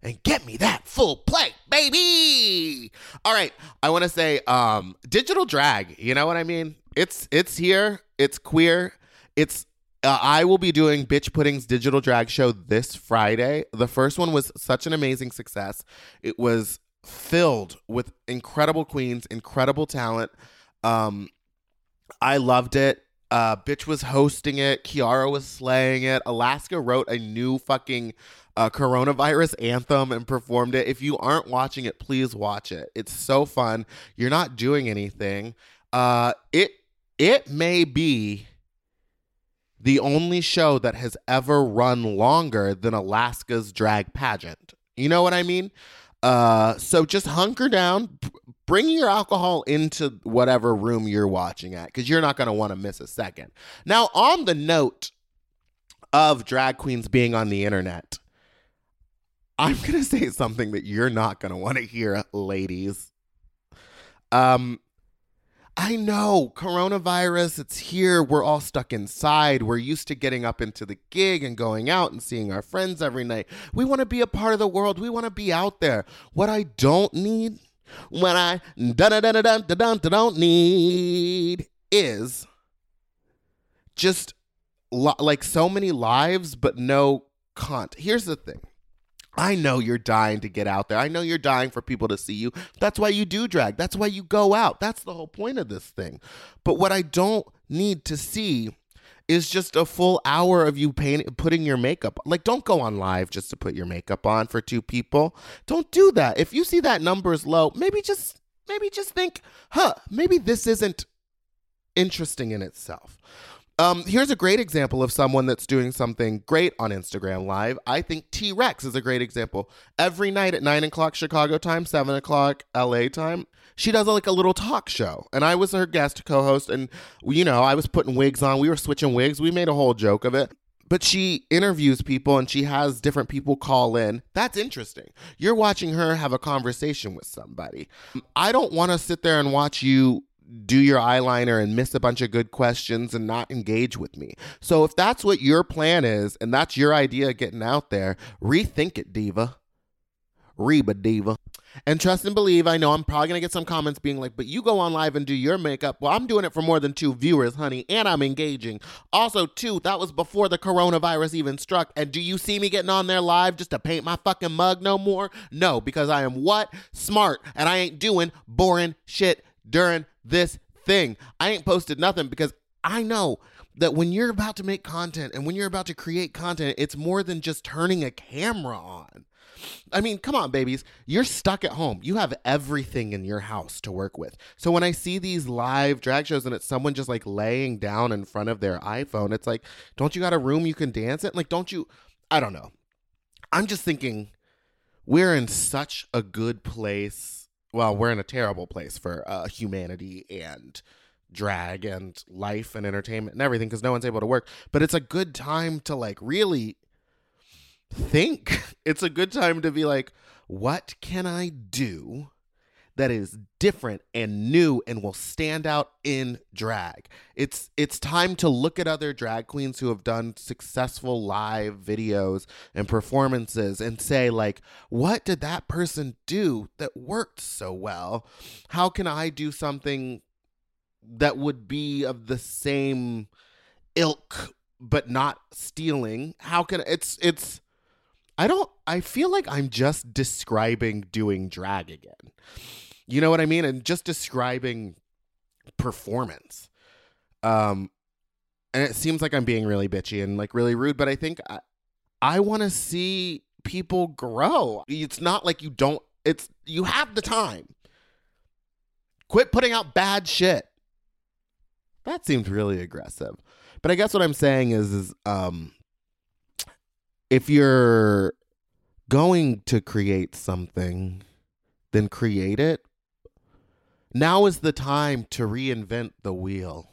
and 0.06 0.22
get 0.22 0.46
me 0.46 0.56
that 0.58 0.86
full 0.86 1.16
plate, 1.16 1.54
baby. 1.68 2.92
All 3.24 3.34
right, 3.34 3.52
I 3.82 3.90
want 3.90 4.04
to 4.04 4.08
say 4.08 4.40
um 4.46 4.96
digital 5.08 5.44
drag, 5.44 5.98
you 5.98 6.14
know 6.14 6.26
what 6.26 6.36
I 6.36 6.44
mean? 6.44 6.76
It's 6.96 7.28
it's 7.30 7.56
here, 7.56 8.00
it's 8.18 8.38
queer. 8.38 8.94
It's 9.34 9.66
uh, 10.02 10.18
I 10.22 10.44
will 10.44 10.58
be 10.58 10.72
doing 10.72 11.04
Bitch 11.04 11.32
Pudding's 11.32 11.66
digital 11.66 12.00
drag 12.00 12.30
show 12.30 12.52
this 12.52 12.94
Friday. 12.94 13.64
The 13.72 13.88
first 13.88 14.18
one 14.18 14.32
was 14.32 14.52
such 14.56 14.86
an 14.86 14.92
amazing 14.92 15.32
success. 15.32 15.84
It 16.22 16.38
was 16.38 16.78
filled 17.04 17.76
with 17.88 18.12
incredible 18.28 18.84
queens, 18.84 19.26
incredible 19.26 19.86
talent. 19.86 20.30
Um 20.84 21.28
I 22.20 22.36
loved 22.36 22.76
it. 22.76 23.02
Uh, 23.30 23.56
Bitch 23.56 23.86
was 23.86 24.02
hosting 24.02 24.58
it. 24.58 24.84
Kiara 24.84 25.30
was 25.30 25.44
slaying 25.44 26.04
it. 26.04 26.22
Alaska 26.26 26.80
wrote 26.80 27.08
a 27.08 27.18
new 27.18 27.58
fucking 27.58 28.14
uh, 28.56 28.70
coronavirus 28.70 29.54
anthem 29.60 30.12
and 30.12 30.26
performed 30.26 30.74
it. 30.74 30.86
If 30.86 31.02
you 31.02 31.18
aren't 31.18 31.48
watching 31.48 31.84
it, 31.84 31.98
please 31.98 32.34
watch 32.34 32.72
it. 32.72 32.90
It's 32.94 33.12
so 33.12 33.44
fun. 33.44 33.84
You're 34.16 34.30
not 34.30 34.56
doing 34.56 34.88
anything. 34.88 35.54
Uh, 35.92 36.32
it 36.52 36.70
it 37.18 37.48
may 37.50 37.84
be 37.84 38.46
the 39.80 40.00
only 40.00 40.40
show 40.40 40.78
that 40.78 40.94
has 40.94 41.16
ever 41.28 41.64
run 41.64 42.16
longer 42.16 42.74
than 42.74 42.94
Alaska's 42.94 43.72
drag 43.72 44.12
pageant. 44.12 44.74
You 44.96 45.08
know 45.08 45.22
what 45.22 45.34
I 45.34 45.42
mean? 45.42 45.70
Uh, 46.22 46.76
so 46.78 47.04
just 47.04 47.26
hunker 47.26 47.68
down, 47.68 48.18
bring 48.66 48.88
your 48.88 49.08
alcohol 49.08 49.62
into 49.62 50.18
whatever 50.24 50.74
room 50.74 51.08
you're 51.08 51.28
watching 51.28 51.74
at 51.74 51.86
because 51.86 52.08
you're 52.08 52.20
not 52.20 52.36
going 52.36 52.46
to 52.46 52.52
want 52.52 52.70
to 52.70 52.76
miss 52.76 53.00
a 53.00 53.06
second. 53.06 53.52
Now, 53.84 54.08
on 54.14 54.44
the 54.44 54.54
note 54.54 55.12
of 56.12 56.44
drag 56.44 56.76
queens 56.76 57.08
being 57.08 57.34
on 57.34 57.48
the 57.48 57.64
internet, 57.64 58.18
I'm 59.58 59.76
going 59.76 59.92
to 59.92 60.04
say 60.04 60.28
something 60.28 60.72
that 60.72 60.84
you're 60.84 61.10
not 61.10 61.40
going 61.40 61.50
to 61.50 61.56
want 61.56 61.78
to 61.78 61.84
hear, 61.84 62.22
ladies. 62.32 63.12
Um, 64.32 64.80
I 65.78 65.96
know 65.96 66.52
coronavirus, 66.54 67.58
it's 67.58 67.76
here. 67.78 68.22
We're 68.22 68.42
all 68.42 68.60
stuck 68.60 68.94
inside. 68.94 69.62
We're 69.62 69.76
used 69.76 70.08
to 70.08 70.14
getting 70.14 70.44
up 70.44 70.62
into 70.62 70.86
the 70.86 70.96
gig 71.10 71.44
and 71.44 71.54
going 71.54 71.90
out 71.90 72.12
and 72.12 72.22
seeing 72.22 72.50
our 72.50 72.62
friends 72.62 73.02
every 73.02 73.24
night. 73.24 73.46
We 73.74 73.84
want 73.84 74.00
to 74.00 74.06
be 74.06 74.22
a 74.22 74.26
part 74.26 74.54
of 74.54 74.58
the 74.58 74.68
world. 74.68 74.98
We 74.98 75.10
want 75.10 75.24
to 75.24 75.30
be 75.30 75.52
out 75.52 75.80
there. 75.80 76.06
What 76.32 76.48
I 76.48 76.62
don't 76.62 77.12
need, 77.12 77.58
what 78.08 78.36
I 78.36 78.60
dun 78.76 79.10
dun 79.10 79.22
dun 79.22 79.42
dun 79.42 79.78
dun 79.78 79.98
don't 79.98 80.36
need 80.36 81.66
is 81.90 82.46
just 83.94 84.34
like 84.90 85.42
so 85.42 85.68
many 85.68 85.92
lives, 85.92 86.54
but 86.54 86.76
no 86.76 87.24
cunt. 87.56 87.94
Here's 87.96 88.24
the 88.24 88.36
thing. 88.36 88.60
I 89.38 89.54
know 89.54 89.78
you're 89.78 89.98
dying 89.98 90.40
to 90.40 90.48
get 90.48 90.66
out 90.66 90.88
there. 90.88 90.98
I 90.98 91.08
know 91.08 91.20
you're 91.20 91.36
dying 91.36 91.70
for 91.70 91.82
people 91.82 92.08
to 92.08 92.16
see 92.16 92.32
you. 92.32 92.52
That's 92.80 92.98
why 92.98 93.08
you 93.08 93.24
do 93.24 93.46
drag. 93.46 93.76
That's 93.76 93.94
why 93.94 94.06
you 94.06 94.22
go 94.22 94.54
out. 94.54 94.80
That's 94.80 95.02
the 95.02 95.12
whole 95.12 95.28
point 95.28 95.58
of 95.58 95.68
this 95.68 95.84
thing. 95.84 96.20
But 96.64 96.78
what 96.78 96.92
I 96.92 97.02
don't 97.02 97.46
need 97.68 98.04
to 98.06 98.16
see 98.16 98.70
is 99.28 99.50
just 99.50 99.74
a 99.74 99.84
full 99.84 100.20
hour 100.24 100.64
of 100.64 100.78
you 100.78 100.92
paint, 100.92 101.36
putting 101.36 101.62
your 101.62 101.76
makeup. 101.76 102.18
Like, 102.24 102.44
don't 102.44 102.64
go 102.64 102.80
on 102.80 102.98
live 102.98 103.30
just 103.30 103.50
to 103.50 103.56
put 103.56 103.74
your 103.74 103.86
makeup 103.86 104.26
on 104.26 104.46
for 104.46 104.60
two 104.60 104.80
people. 104.80 105.36
Don't 105.66 105.90
do 105.90 106.12
that. 106.12 106.38
If 106.38 106.52
you 106.52 106.64
see 106.64 106.80
that 106.80 107.02
number 107.02 107.32
is 107.32 107.46
low, 107.46 107.72
maybe 107.74 108.02
just 108.02 108.40
maybe 108.68 108.90
just 108.90 109.10
think, 109.10 109.40
huh, 109.70 109.94
maybe 110.10 110.38
this 110.38 110.66
isn't 110.66 111.06
interesting 111.94 112.50
in 112.50 112.62
itself. 112.62 113.20
Um, 113.78 114.04
here's 114.06 114.30
a 114.30 114.36
great 114.36 114.58
example 114.58 115.02
of 115.02 115.12
someone 115.12 115.44
that's 115.44 115.66
doing 115.66 115.92
something 115.92 116.42
great 116.46 116.72
on 116.78 116.92
Instagram 116.92 117.44
Live. 117.44 117.78
I 117.86 118.00
think 118.00 118.30
T 118.30 118.50
Rex 118.50 118.84
is 118.84 118.94
a 118.94 119.02
great 119.02 119.20
example. 119.20 119.70
Every 119.98 120.30
night 120.30 120.54
at 120.54 120.62
nine 120.62 120.82
o'clock 120.82 121.14
Chicago 121.14 121.58
time, 121.58 121.84
seven 121.84 122.14
o'clock 122.14 122.64
LA 122.74 123.08
time, 123.08 123.46
she 123.74 123.92
does 123.92 124.06
like 124.06 124.26
a 124.26 124.32
little 124.32 124.54
talk 124.54 124.88
show, 124.88 125.26
and 125.30 125.44
I 125.44 125.56
was 125.56 125.72
her 125.72 125.84
guest 125.84 126.24
co-host, 126.24 126.70
and 126.70 126.88
you 127.22 127.44
know 127.44 127.62
I 127.62 127.74
was 127.74 127.86
putting 127.86 128.14
wigs 128.14 128.42
on. 128.42 128.60
We 128.60 128.70
were 128.70 128.76
switching 128.76 129.12
wigs. 129.12 129.42
We 129.42 129.50
made 129.50 129.68
a 129.68 129.74
whole 129.74 129.92
joke 129.92 130.24
of 130.24 130.34
it. 130.34 130.52
But 130.88 131.02
she 131.02 131.46
interviews 131.50 132.00
people 132.00 132.38
and 132.38 132.48
she 132.48 132.62
has 132.62 133.00
different 133.00 133.28
people 133.28 133.56
call 133.56 133.96
in. 133.96 134.22
That's 134.34 134.56
interesting. 134.56 135.08
You're 135.36 135.56
watching 135.56 135.94
her 135.94 136.14
have 136.14 136.32
a 136.32 136.38
conversation 136.38 137.16
with 137.16 137.26
somebody. 137.26 137.88
I 138.36 138.52
don't 138.52 138.72
want 138.72 138.92
to 138.92 138.98
sit 138.98 139.22
there 139.22 139.40
and 139.40 139.52
watch 139.52 139.82
you 139.82 140.22
do 140.66 140.78
your 140.78 140.98
eyeliner 140.98 141.62
and 141.62 141.76
miss 141.76 141.94
a 141.94 142.00
bunch 142.00 142.20
of 142.20 142.30
good 142.30 142.50
questions 142.50 143.14
and 143.14 143.26
not 143.26 143.50
engage 143.50 143.96
with 143.96 144.16
me. 144.16 144.34
So 144.60 144.84
if 144.84 144.94
that's 144.94 145.24
what 145.24 145.40
your 145.40 145.64
plan 145.64 146.04
is 146.04 146.36
and 146.36 146.52
that's 146.52 146.76
your 146.76 146.94
idea 146.94 147.32
getting 147.32 147.62
out 147.62 147.90
there, 147.90 148.16
rethink 148.42 148.98
it, 148.98 149.12
diva. 149.12 149.56
Reba 150.56 150.94
diva. 150.94 151.36
And 151.86 152.00
trust 152.00 152.24
and 152.24 152.34
believe, 152.34 152.66
I 152.66 152.78
know 152.78 152.92
I'm 152.92 153.04
probably 153.04 153.28
going 153.28 153.36
to 153.36 153.44
get 153.44 153.52
some 153.52 153.66
comments 153.66 153.98
being 153.98 154.18
like, 154.18 154.34
but 154.34 154.46
you 154.46 154.62
go 154.62 154.78
on 154.78 154.94
live 154.94 155.14
and 155.14 155.26
do 155.26 155.34
your 155.34 155.58
makeup. 155.58 155.98
Well, 156.00 156.12
I'm 156.12 156.26
doing 156.26 156.46
it 156.46 156.54
for 156.54 156.62
more 156.62 156.80
than 156.80 156.94
two 156.94 157.14
viewers, 157.14 157.56
honey, 157.56 157.84
and 157.90 158.08
I'm 158.08 158.22
engaging. 158.22 158.80
Also, 159.12 159.44
too, 159.44 159.80
that 159.80 160.00
was 160.00 160.12
before 160.12 160.48
the 160.48 160.56
coronavirus 160.56 161.34
even 161.34 161.58
struck. 161.58 161.92
And 161.94 162.10
do 162.10 162.20
you 162.20 162.38
see 162.38 162.58
me 162.58 162.70
getting 162.70 162.88
on 162.88 163.06
there 163.06 163.20
live 163.20 163.56
just 163.56 163.70
to 163.70 163.78
paint 163.78 164.04
my 164.04 164.16
fucking 164.24 164.52
mug 164.52 164.80
no 164.80 164.96
more? 164.96 165.30
No, 165.50 165.80
because 165.80 166.08
I 166.08 166.22
am 166.22 166.42
what? 166.42 166.72
Smart. 166.92 167.40
And 167.54 167.68
I 167.68 167.76
ain't 167.76 167.98
doing 167.98 168.32
boring 168.48 168.94
shit 169.04 169.44
during 169.68 170.06
this 170.28 170.58
thing. 170.84 171.16
I 171.40 171.50
ain't 171.50 171.64
posted 171.64 171.98
nothing 171.98 172.28
because 172.28 172.54
I 172.82 173.02
know 173.02 173.38
that 173.76 173.94
when 173.94 174.12
you're 174.12 174.30
about 174.30 174.56
to 174.56 174.64
make 174.64 174.82
content 174.82 175.34
and 175.34 175.44
when 175.44 175.54
you're 175.54 175.66
about 175.66 175.86
to 175.86 175.94
create 175.94 176.32
content, 176.32 176.76
it's 176.78 176.96
more 176.96 177.22
than 177.22 177.40
just 177.40 177.64
turning 177.64 178.04
a 178.04 178.10
camera 178.10 178.78
on. 178.78 179.24
I 179.92 180.00
mean, 180.00 180.18
come 180.18 180.34
on, 180.34 180.50
babies. 180.50 180.84
You're 181.06 181.24
stuck 181.24 181.64
at 181.64 181.72
home. 181.72 182.00
You 182.02 182.16
have 182.16 182.34
everything 182.44 183.12
in 183.12 183.24
your 183.24 183.40
house 183.40 183.80
to 183.82 183.92
work 183.92 184.18
with. 184.18 184.36
So 184.56 184.70
when 184.70 184.82
I 184.82 184.92
see 184.92 185.18
these 185.18 185.48
live 185.48 186.00
drag 186.00 186.26
shows 186.26 186.44
and 186.44 186.54
it's 186.54 186.66
someone 186.66 186.94
just 186.94 187.08
like 187.08 187.24
laying 187.24 187.78
down 187.78 188.12
in 188.12 188.24
front 188.24 188.48
of 188.48 188.60
their 188.60 188.78
iPhone, 188.80 189.32
it's 189.32 189.46
like, 189.46 189.62
don't 189.96 190.14
you 190.14 190.20
got 190.20 190.32
a 190.32 190.38
room 190.38 190.66
you 190.66 190.74
can 190.74 190.90
dance 190.90 191.24
in? 191.24 191.30
Like, 191.34 191.48
don't 191.48 191.72
you? 191.72 191.88
I 192.30 192.40
don't 192.40 192.52
know. 192.52 192.72
I'm 193.52 193.66
just 193.66 193.82
thinking 193.82 194.30
we're 195.06 195.34
in 195.34 195.48
such 195.48 196.06
a 196.12 196.22
good 196.22 196.62
place. 196.62 197.45
Well, 197.76 197.94
we're 197.94 198.10
in 198.10 198.18
a 198.18 198.24
terrible 198.24 198.66
place 198.66 198.96
for 198.96 199.22
uh, 199.28 199.48
humanity 199.48 200.24
and 200.30 200.80
drag 201.30 201.84
and 201.84 202.24
life 202.26 202.74
and 202.74 202.86
entertainment 202.86 203.34
and 203.34 203.42
everything 203.42 203.68
because 203.68 203.82
no 203.82 203.92
one's 203.92 204.06
able 204.06 204.20
to 204.20 204.24
work. 204.26 204.48
But 204.72 204.80
it's 204.80 204.94
a 204.94 205.00
good 205.00 205.34
time 205.34 205.80
to 205.80 205.94
like 205.94 206.18
really 206.22 206.78
think. 207.92 208.62
It's 208.86 209.02
a 209.02 209.10
good 209.10 209.32
time 209.32 209.62
to 209.62 209.72
be 209.72 209.84
like, 209.84 210.12
what 210.46 210.94
can 211.00 211.26
I 211.26 211.48
do 211.48 212.30
that 212.96 213.10
is 213.10 213.38
different 213.58 214.02
and 214.14 214.50
new 214.50 214.82
and 214.86 215.02
will 215.02 215.12
stand 215.12 215.66
out 215.66 215.92
in 216.02 216.38
drag? 216.54 217.08
It's 217.34 217.70
it's 217.76 217.98
time 217.98 218.36
to 218.36 218.48
look 218.48 218.78
at 218.78 218.88
other 218.88 219.12
drag 219.12 219.46
queens 219.46 219.78
who 219.78 219.88
have 219.88 220.02
done 220.04 220.34
successful 220.36 221.24
live 221.24 221.76
videos 221.76 222.46
and 222.74 222.88
performances 222.88 223.80
and 223.80 224.00
say 224.00 224.30
like, 224.30 224.60
what 224.88 225.24
did 225.24 225.40
that 225.42 225.68
person 225.68 226.16
do 226.26 226.68
that 226.78 226.96
worked 226.96 227.40
so 227.40 227.72
well? 227.72 228.26
How 228.70 228.88
can 228.88 229.06
I 229.06 229.28
do 229.28 229.52
something 229.52 230.22
that 231.02 231.36
would 231.36 231.68
be 231.68 232.04
of 232.04 232.26
the 232.26 232.38
same 232.38 233.28
ilk 233.94 234.54
but 234.80 235.08
not 235.10 235.38
stealing? 235.52 236.34
How 236.38 236.62
can 236.62 236.82
it's 236.86 237.18
it's 237.20 237.60
I 238.38 238.46
don't 238.46 238.70
I 238.86 239.00
feel 239.00 239.30
like 239.30 239.46
I'm 239.48 239.68
just 239.68 240.12
describing 240.12 241.06
doing 241.10 241.48
drag 241.48 241.90
again. 241.90 242.32
You 243.06 243.20
know 243.20 243.30
what 243.30 243.40
I 243.40 243.46
mean? 243.46 243.64
And 243.64 243.84
just 243.84 244.04
describing 244.04 244.96
performance. 245.76 246.68
Um 247.42 247.90
and 248.74 248.84
it 248.84 248.94
seems 248.94 249.22
like 249.22 249.32
I'm 249.32 249.44
being 249.44 249.64
really 249.64 249.88
bitchy 249.88 250.22
and 250.22 250.36
like 250.36 250.52
really 250.52 250.74
rude, 250.74 250.96
but 250.96 251.08
I 251.08 251.16
think 251.16 251.40
I, 251.48 251.60
I 252.20 252.40
want 252.40 252.62
to 252.62 252.70
see 252.70 253.42
people 253.64 254.08
grow. 254.08 254.84
It's 254.86 255.20
not 255.20 255.44
like 255.44 255.62
you 255.62 255.70
don't 255.70 256.02
it's 256.24 256.48
you 256.64 256.84
have 256.84 257.14
the 257.14 257.22
time. 257.22 257.74
Quit 259.28 259.50
putting 259.52 259.72
out 259.72 259.94
bad 259.94 260.28
shit. 260.28 260.66
That 262.04 262.26
seems 262.26 262.48
really 262.48 262.80
aggressive. 262.80 263.36
But 263.82 263.90
I 263.90 263.94
guess 263.94 264.12
what 264.12 264.22
I'm 264.22 264.34
saying 264.34 264.72
is 264.72 264.92
is 264.92 265.14
um 265.24 265.72
if 267.30 267.48
you're 267.48 268.34
going 269.08 269.62
to 269.66 269.80
create 269.80 270.34
something, 270.34 271.22
then 271.92 272.08
create 272.08 272.60
it. 272.60 272.82
Now 274.14 274.46
is 274.46 274.58
the 274.58 274.72
time 274.72 275.26
to 275.30 275.46
reinvent 275.46 276.12
the 276.22 276.32
wheel. 276.32 276.90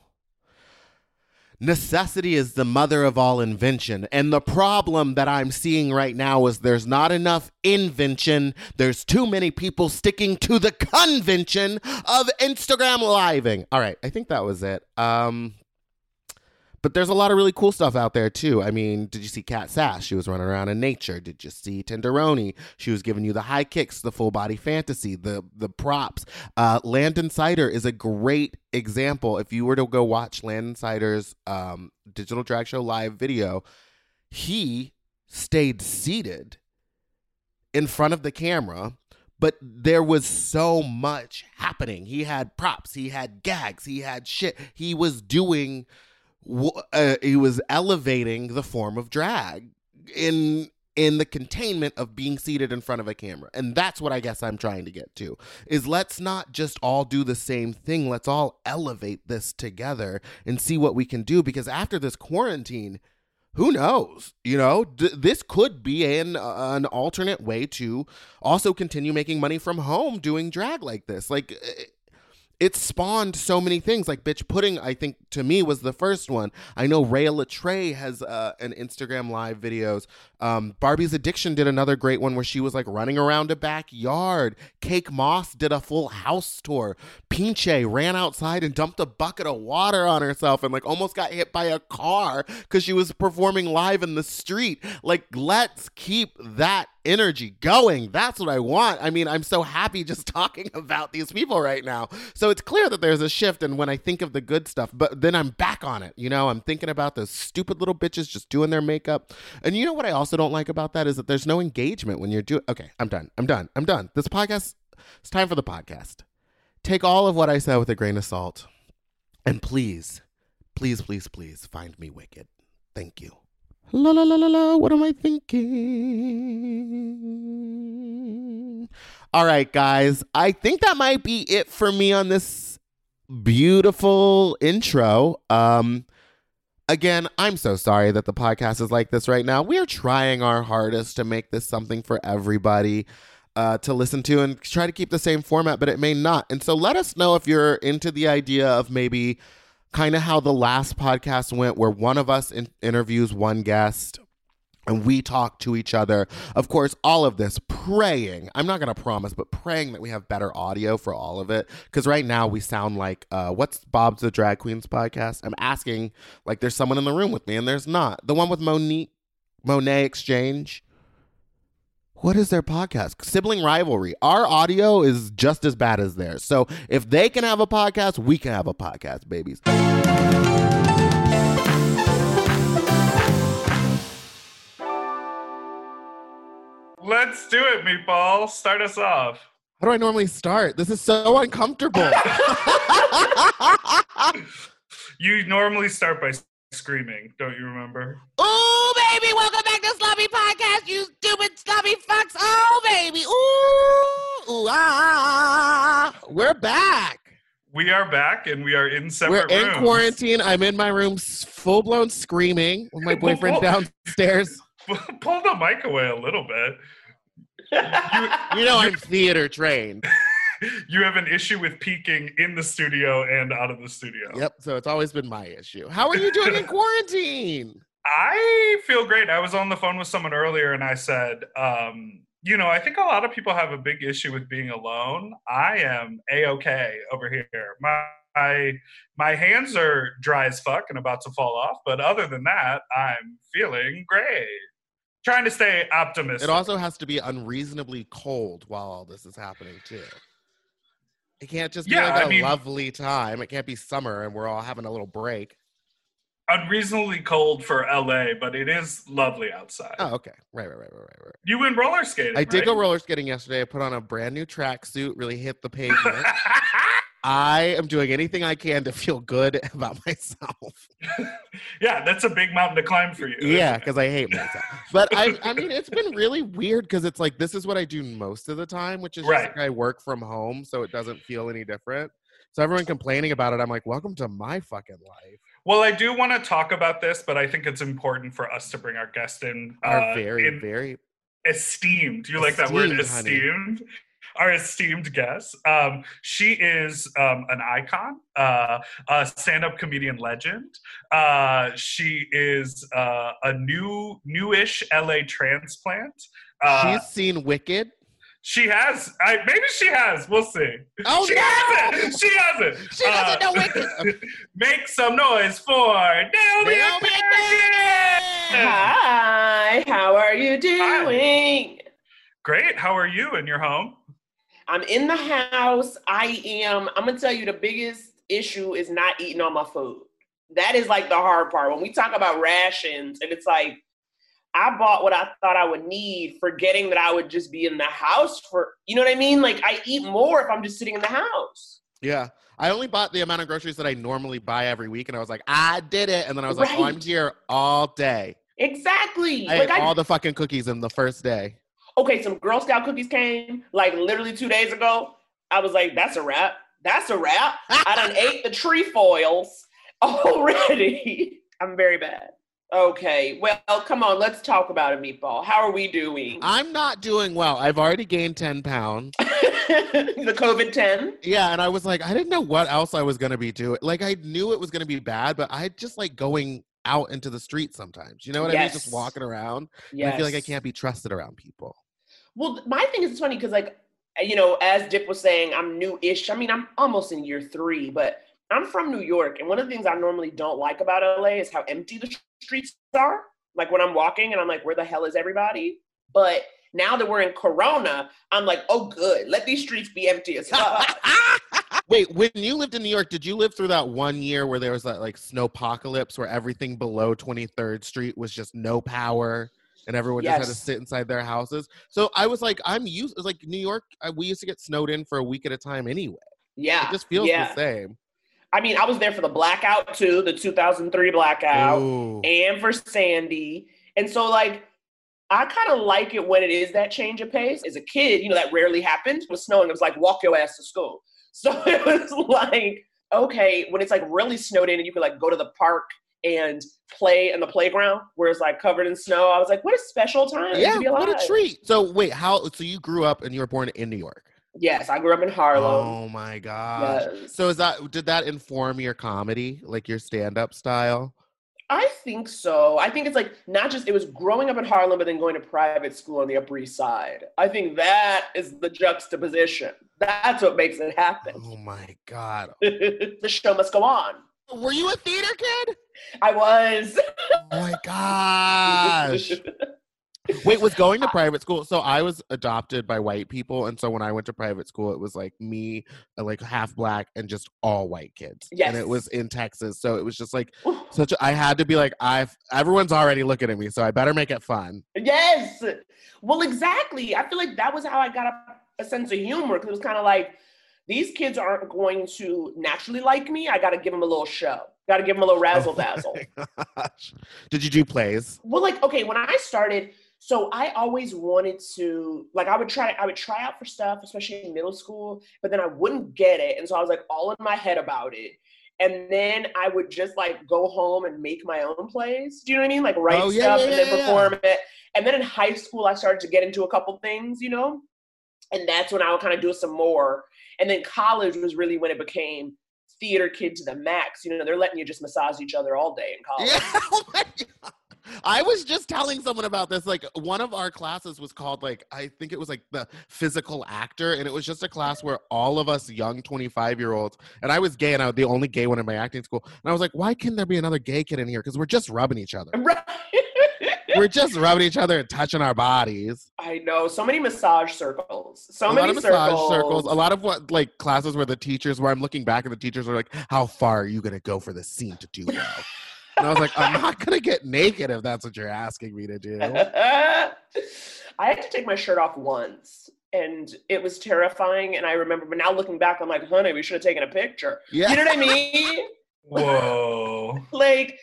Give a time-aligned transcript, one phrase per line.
[1.60, 4.06] Necessity is the mother of all invention.
[4.12, 8.54] And the problem that I'm seeing right now is there's not enough invention.
[8.76, 13.66] There's too many people sticking to the convention of Instagram living.
[13.72, 14.84] All right, I think that was it.
[14.98, 15.54] Um,
[16.84, 18.62] but there's a lot of really cool stuff out there too.
[18.62, 20.04] I mean, did you see Cat Sass?
[20.04, 21.22] She was running around in nature.
[21.22, 22.54] Did you see Tenderoni?
[22.76, 26.26] She was giving you the high kicks, the full body fantasy, the the props.
[26.58, 29.38] Uh, Landon Cider is a great example.
[29.38, 33.64] If you were to go watch Landon Cider's um, digital drag show live video,
[34.30, 34.92] he
[35.26, 36.58] stayed seated
[37.74, 38.98] in front of the camera
[39.40, 42.06] but there was so much happening.
[42.06, 44.58] He had props, he had gags, he had shit.
[44.74, 45.86] He was doing
[46.92, 49.70] uh, he was elevating the form of drag
[50.16, 53.50] in in the containment of being seated in front of a camera.
[53.54, 55.38] And that's what I guess I'm trying to get to.
[55.66, 58.10] Is let's not just all do the same thing.
[58.10, 63.00] Let's all elevate this together and see what we can do because after this quarantine,
[63.56, 64.34] who knows?
[64.44, 68.06] You know, d- this could be an uh, an alternate way to
[68.42, 71.30] also continue making money from home doing drag like this.
[71.30, 71.54] Like
[72.60, 74.08] it spawned so many things.
[74.08, 76.52] Like bitch pudding, I think to me was the first one.
[76.78, 80.08] I know ray Latre has uh, an Instagram live videos.
[80.40, 84.56] Um, Barbie's Addiction did another great one where she was like running around a backyard.
[84.82, 86.96] cake Moss did a full house tour.
[87.30, 91.32] Pinche ran outside and dumped a bucket of water on herself and like almost got
[91.32, 94.84] hit by a car because she was performing live in the street.
[95.02, 98.12] Like, let's keep that energy going.
[98.12, 99.02] That's what I want.
[99.02, 102.10] I mean, I'm so happy just talking about these people right now.
[102.34, 103.64] So it's clear that there's a shift.
[103.64, 106.14] And when I think of the good stuff, but then I'm back on it.
[106.16, 109.34] You know, I'm thinking about those stupid little bitches just doing their makeup.
[109.62, 112.20] And you know what I also don't like about that is that there's no engagement
[112.20, 112.64] when you're doing.
[112.70, 113.32] Okay, I'm done.
[113.38, 113.70] I'm done.
[113.76, 114.10] I'm done.
[114.16, 114.76] This podcast,
[115.20, 116.24] it's time for the podcast.
[116.84, 118.68] Take all of what I said with a grain of salt.
[119.46, 120.22] And please,
[120.76, 122.48] please, please, please find me wicked.
[122.96, 123.43] Thank you.
[123.96, 125.60] La la la la la, what am I thinking?
[129.32, 132.80] All right, guys, I think that might be it for me on this
[133.44, 135.36] beautiful intro.
[135.50, 136.06] Um,
[136.90, 139.62] Again, I'm so sorry that the podcast is like this right now.
[139.62, 143.06] We are trying our hardest to make this something for everybody
[143.56, 146.46] uh, to listen to and try to keep the same format, but it may not.
[146.52, 149.40] And so let us know if you're into the idea of maybe
[149.94, 154.20] kind of how the last podcast went, where one of us in- interviews one guest
[154.88, 156.28] and we talk to each other.
[156.56, 158.50] Of course, all of this praying.
[158.56, 161.50] I'm not going to promise, but praying that we have better audio for all of
[161.50, 161.70] it.
[161.86, 165.42] Because right now we sound like uh, what's Bob's the Drag Queens podcast?
[165.44, 166.12] I'm asking
[166.46, 168.26] like there's someone in the room with me, and there's not.
[168.26, 169.12] The one with Monique,
[169.66, 170.84] Monét X Change.
[172.24, 173.26] What is their podcast?
[173.26, 174.16] Sibling rivalry.
[174.22, 176.46] Our audio is just as bad as theirs.
[176.46, 179.60] So if they can have a podcast, we can have a podcast, babies.
[187.04, 188.50] Let's do it, Meatball.
[188.50, 189.46] Start us off.
[189.82, 190.78] How do I normally start?
[190.78, 192.10] This is so uncomfortable.
[195.20, 196.32] You normally start by
[196.74, 198.20] screaming, don't you remember?
[198.42, 202.36] Ooh, baby, welcome back to Sloppy Podcast, you stupid sloppy fucks.
[202.38, 203.20] Oh, baby.
[203.22, 206.28] Ooh, ooh, ah, ah, ah, ah.
[206.30, 207.20] We're back.
[207.74, 209.50] We are back and we are in separate.
[209.50, 209.78] We're in rooms.
[209.80, 210.42] quarantine.
[210.42, 214.60] I'm in my room, full blown screaming with my boyfriend downstairs.
[215.22, 216.78] Pull the mic away a little bit.
[218.56, 220.06] You know, I'm theater trained.
[220.88, 224.32] You have an issue with peeking in the studio and out of the studio.
[224.36, 224.54] Yep.
[224.60, 225.88] So it's always been my issue.
[225.88, 227.82] How are you doing in quarantine?
[228.06, 229.30] I feel great.
[229.30, 232.80] I was on the phone with someone earlier and I said, um, you know, I
[232.80, 235.34] think a lot of people have a big issue with being alone.
[235.48, 237.46] I am a okay over here.
[237.80, 238.06] My,
[238.36, 238.74] my
[239.18, 242.82] my hands are dry as fuck and about to fall off, but other than that,
[242.96, 244.48] I'm feeling great.
[245.24, 246.50] Trying to stay optimistic.
[246.50, 250.02] It also has to be unreasonably cold while all this is happening too.
[251.44, 253.42] It can't just be Yeah, like a I mean- lovely time.
[253.42, 255.58] It can't be summer and we're all having a little break.
[256.50, 259.96] unreasonably cold for LA, but it is lovely outside.
[260.00, 260.32] Oh, okay.
[260.54, 261.36] Right, right, right, right, right, right.
[261.46, 262.38] You went roller skating.
[262.38, 262.66] I did right?
[262.66, 263.62] go roller skating yesterday.
[263.62, 266.26] I put on a brand new tracksuit, really hit the pavement.
[267.24, 270.90] I am doing anything I can to feel good about myself.
[271.82, 273.38] yeah, that's a big mountain to climb for you.
[273.42, 274.64] Yeah, because I hate myself.
[274.92, 277.86] But I, I mean, it's been really weird because it's like this is what I
[277.86, 279.50] do most of the time, which is just Right.
[279.56, 282.12] like I work from home, so it doesn't feel any different.
[282.52, 285.40] So everyone complaining about it, I'm like, welcome to my fucking life.
[285.66, 288.70] Well, I do want to talk about this, but I think it's important for us
[288.72, 289.76] to bring our guest in.
[289.82, 290.98] Our uh, very, in very
[291.48, 292.26] esteemed.
[292.26, 292.92] Do you like that word?
[292.92, 293.90] Esteemed, honey.
[294.36, 294.46] Esteemed.
[294.48, 295.56] Our esteemed guest.
[295.68, 300.78] Um, she is um, an icon, uh, a stand-up comedian legend.
[301.12, 306.14] Uh, she is uh, a new, newish LA transplant.
[306.64, 307.92] Uh, She's seen Wicked.
[308.42, 309.14] she has.
[309.22, 310.28] I, maybe she has.
[310.30, 310.78] We'll see.
[311.06, 311.42] Oh she no!
[311.42, 312.20] hasn't.
[312.20, 312.94] She hasn't.
[312.94, 314.22] She doesn't know Uh, Wicked.
[314.56, 318.64] Make some noise for Naomi Naomi Ekperigin!
[318.66, 321.80] Hi, how are you doing?
[322.44, 322.78] Great.
[322.78, 323.96] How are you in your home?
[324.68, 325.98] I'm in the house.
[326.08, 330.04] I am, I'm gonna tell you the biggest issue is not eating all my food.
[330.56, 331.72] That is like the hard part.
[331.72, 333.78] When we talk about rations, and it's like,
[334.54, 337.78] I bought what I thought I would need, forgetting that I would just be in
[337.78, 339.42] the house for, you know what I mean?
[339.42, 341.82] Like, I eat more if I'm just sitting in the house.
[342.02, 342.30] Yeah.
[342.60, 345.20] I only bought the amount of groceries that I normally buy every week, and I
[345.20, 346.28] was like, I did it.
[346.28, 348.36] And then I was like, oh, I'm here all day.
[348.60, 349.50] Exactly.
[349.50, 351.56] I like, ate I, all the fucking cookies in the first day.
[351.98, 355.16] Okay, some Girl Scout cookies came like literally two days ago.
[355.52, 356.54] I was like, that's a wrap.
[356.84, 357.56] That's a wrap.
[357.70, 359.66] I done ate the trefoils
[360.02, 361.42] already.
[361.62, 362.32] I'm very bad.
[362.74, 365.46] Okay, well, come on, let's talk about a Meatball.
[365.46, 366.40] How are we doing?
[366.42, 367.58] I'm not doing well.
[367.58, 369.14] I've already gained 10 pounds.
[369.20, 371.20] the COVID 10?
[371.22, 373.78] Yeah, and I was like, I didn't know what else I was gonna be doing.
[373.84, 377.30] Like, I knew it was gonna be bad, but I just like going out into
[377.30, 378.26] the street sometimes.
[378.26, 378.72] You know what I mean?
[378.72, 379.70] Just walking around.
[379.92, 380.14] Yes.
[380.14, 381.76] I feel like I can't be trusted around people.
[382.36, 383.78] Well, my thing is it's funny because, like,
[384.18, 386.30] eh, you know, as Dip was saying, I'm new-ish.
[386.30, 389.68] I mean, I'm almost in year three, but I'm from New York, and one of
[389.68, 393.22] the things I normally don't like about LA is how empty the streets are.
[393.56, 395.80] Like when I'm walking, and I'm like, where the hell is everybody?
[396.14, 396.44] But
[396.74, 399.28] now that we're in Corona, I'm like, oh, good.
[399.30, 401.00] Let these streets be empty as fuck.
[401.88, 404.60] Wait, when you lived in New York, did you live through that one year where
[404.60, 409.52] there was that like snowpocalypse where everything below 23rd Street was just no power
[409.88, 411.68] and everyone just had to sit inside their houses?
[411.90, 414.60] So I was like, I'm used, It's like New York, I, we used to get
[414.60, 416.18] snowed in for a week at a time anyway.
[416.56, 417.50] yeah, It just feels yeah.
[417.50, 417.98] the same.
[418.54, 421.82] I mean, I was there for the blackout too, the 2003 blackout.
[421.82, 422.22] Ooh.
[422.24, 423.68] and for Sandy.
[423.96, 424.64] And so, like,
[425.32, 427.64] I kind of like it when it is that change of pace.
[427.66, 429.24] As a kid, you know, that rarely happened.
[429.30, 431.02] With snowing, it was like, walk your ass to school.
[431.36, 435.20] So it was like, okay, when it's like really snowed in and you could like
[435.20, 435.86] go to the park
[436.24, 439.32] and play in the playground where it's like covered in snow.
[439.32, 441.08] I was like, what a special time Yeah, to be alive.
[441.08, 441.66] what a treat.
[441.66, 442.48] So wait, how?
[442.50, 444.26] So you grew up and you were born in New York.
[444.56, 445.86] Yes, I grew up in Harlem.
[445.86, 447.04] Oh my gosh.
[447.14, 447.36] Yes.
[447.36, 451.14] So is that did that inform your comedy, like your stand-up style?
[451.70, 452.78] I think so.
[452.78, 455.34] I think it's like not just it was growing up in Harlem, but then going
[455.34, 457.24] to private school on the Upper East Side.
[457.38, 459.72] I think that is the juxtaposition.
[459.98, 461.34] That's what makes it happen.
[461.36, 462.52] Oh my god.
[462.62, 464.16] the show must go on.
[464.52, 465.78] Were you a theater kid?
[466.22, 467.00] I was.
[467.52, 469.32] Oh my gosh.
[470.46, 471.66] Wait, was going to private school?
[471.66, 474.94] So I was adopted by white people, and so when I went to private school,
[474.94, 475.84] it was like me,
[476.18, 478.48] uh, like half black, and just all white kids.
[478.52, 478.70] Yes.
[478.70, 480.54] And it was in Texas, so it was just like
[480.92, 481.12] such.
[481.12, 484.14] A, I had to be like, I've everyone's already looking at me, so I better
[484.14, 484.84] make it fun.
[484.96, 485.62] yes.
[486.22, 487.16] Well, exactly.
[487.16, 489.72] I feel like that was how I got a, a sense of humor because it
[489.72, 490.32] was kind of like
[490.88, 493.48] these kids aren't going to naturally like me.
[493.48, 494.62] I got to give them a little show.
[494.88, 496.18] Got to give them a little razzle oh dazzle.
[496.76, 496.86] Oh.
[497.50, 498.40] Did you do plays?
[498.44, 502.96] well like okay when i started so i always wanted to like i would try
[503.00, 506.40] i would try out for stuff especially in middle school but then i wouldn't get
[506.40, 508.32] it and so i was like all in my head about it
[508.80, 512.58] and then i would just like go home and make my own plays do you
[512.58, 514.60] know what i mean like write Oh, yeah, stuff yeah, and then perform it
[514.96, 517.82] and then in high school i started to get into a couple things you know
[518.52, 520.24] and that's when i would kind of do some more
[520.60, 522.54] and then college was really when it became
[523.00, 525.94] theater kid to the max you know they're letting you just massage each other all
[525.96, 526.80] day in college Yeah.
[526.92, 527.24] Oh my
[527.62, 527.74] God.
[528.24, 529.86] I was just telling someone about this.
[529.86, 533.66] Like one of our classes was called like I think it was like the physical
[533.68, 537.18] actor, and it was just a class where all of us young 25 year olds,
[537.42, 539.44] and I was gay and I was the only gay one in my acting school.
[539.46, 541.40] And I was like, why can't there be another gay kid in here?
[541.40, 542.52] Because we're just rubbing each other.
[542.58, 542.84] right
[543.96, 546.32] We're just rubbing each other and touching our bodies.
[546.40, 549.50] I know so many massage circles, so a many lot of massage circles.
[549.52, 549.86] circles.
[549.86, 552.58] A lot of what like classes where the teachers where I'm looking back and the
[552.58, 555.64] teachers are like, How far are you gonna go for the scene to do well?
[556.18, 559.08] and I was like, I'm not gonna get naked if that's what you're asking me
[559.08, 559.40] to do.
[561.20, 564.78] I had to take my shirt off once, and it was terrifying.
[564.78, 567.08] And I remember, but now looking back, I'm like, honey, we should have taken a
[567.08, 567.60] picture.
[567.72, 567.90] Yeah.
[567.92, 568.88] You know what I mean?
[569.24, 570.40] Whoa.
[570.52, 571.00] like,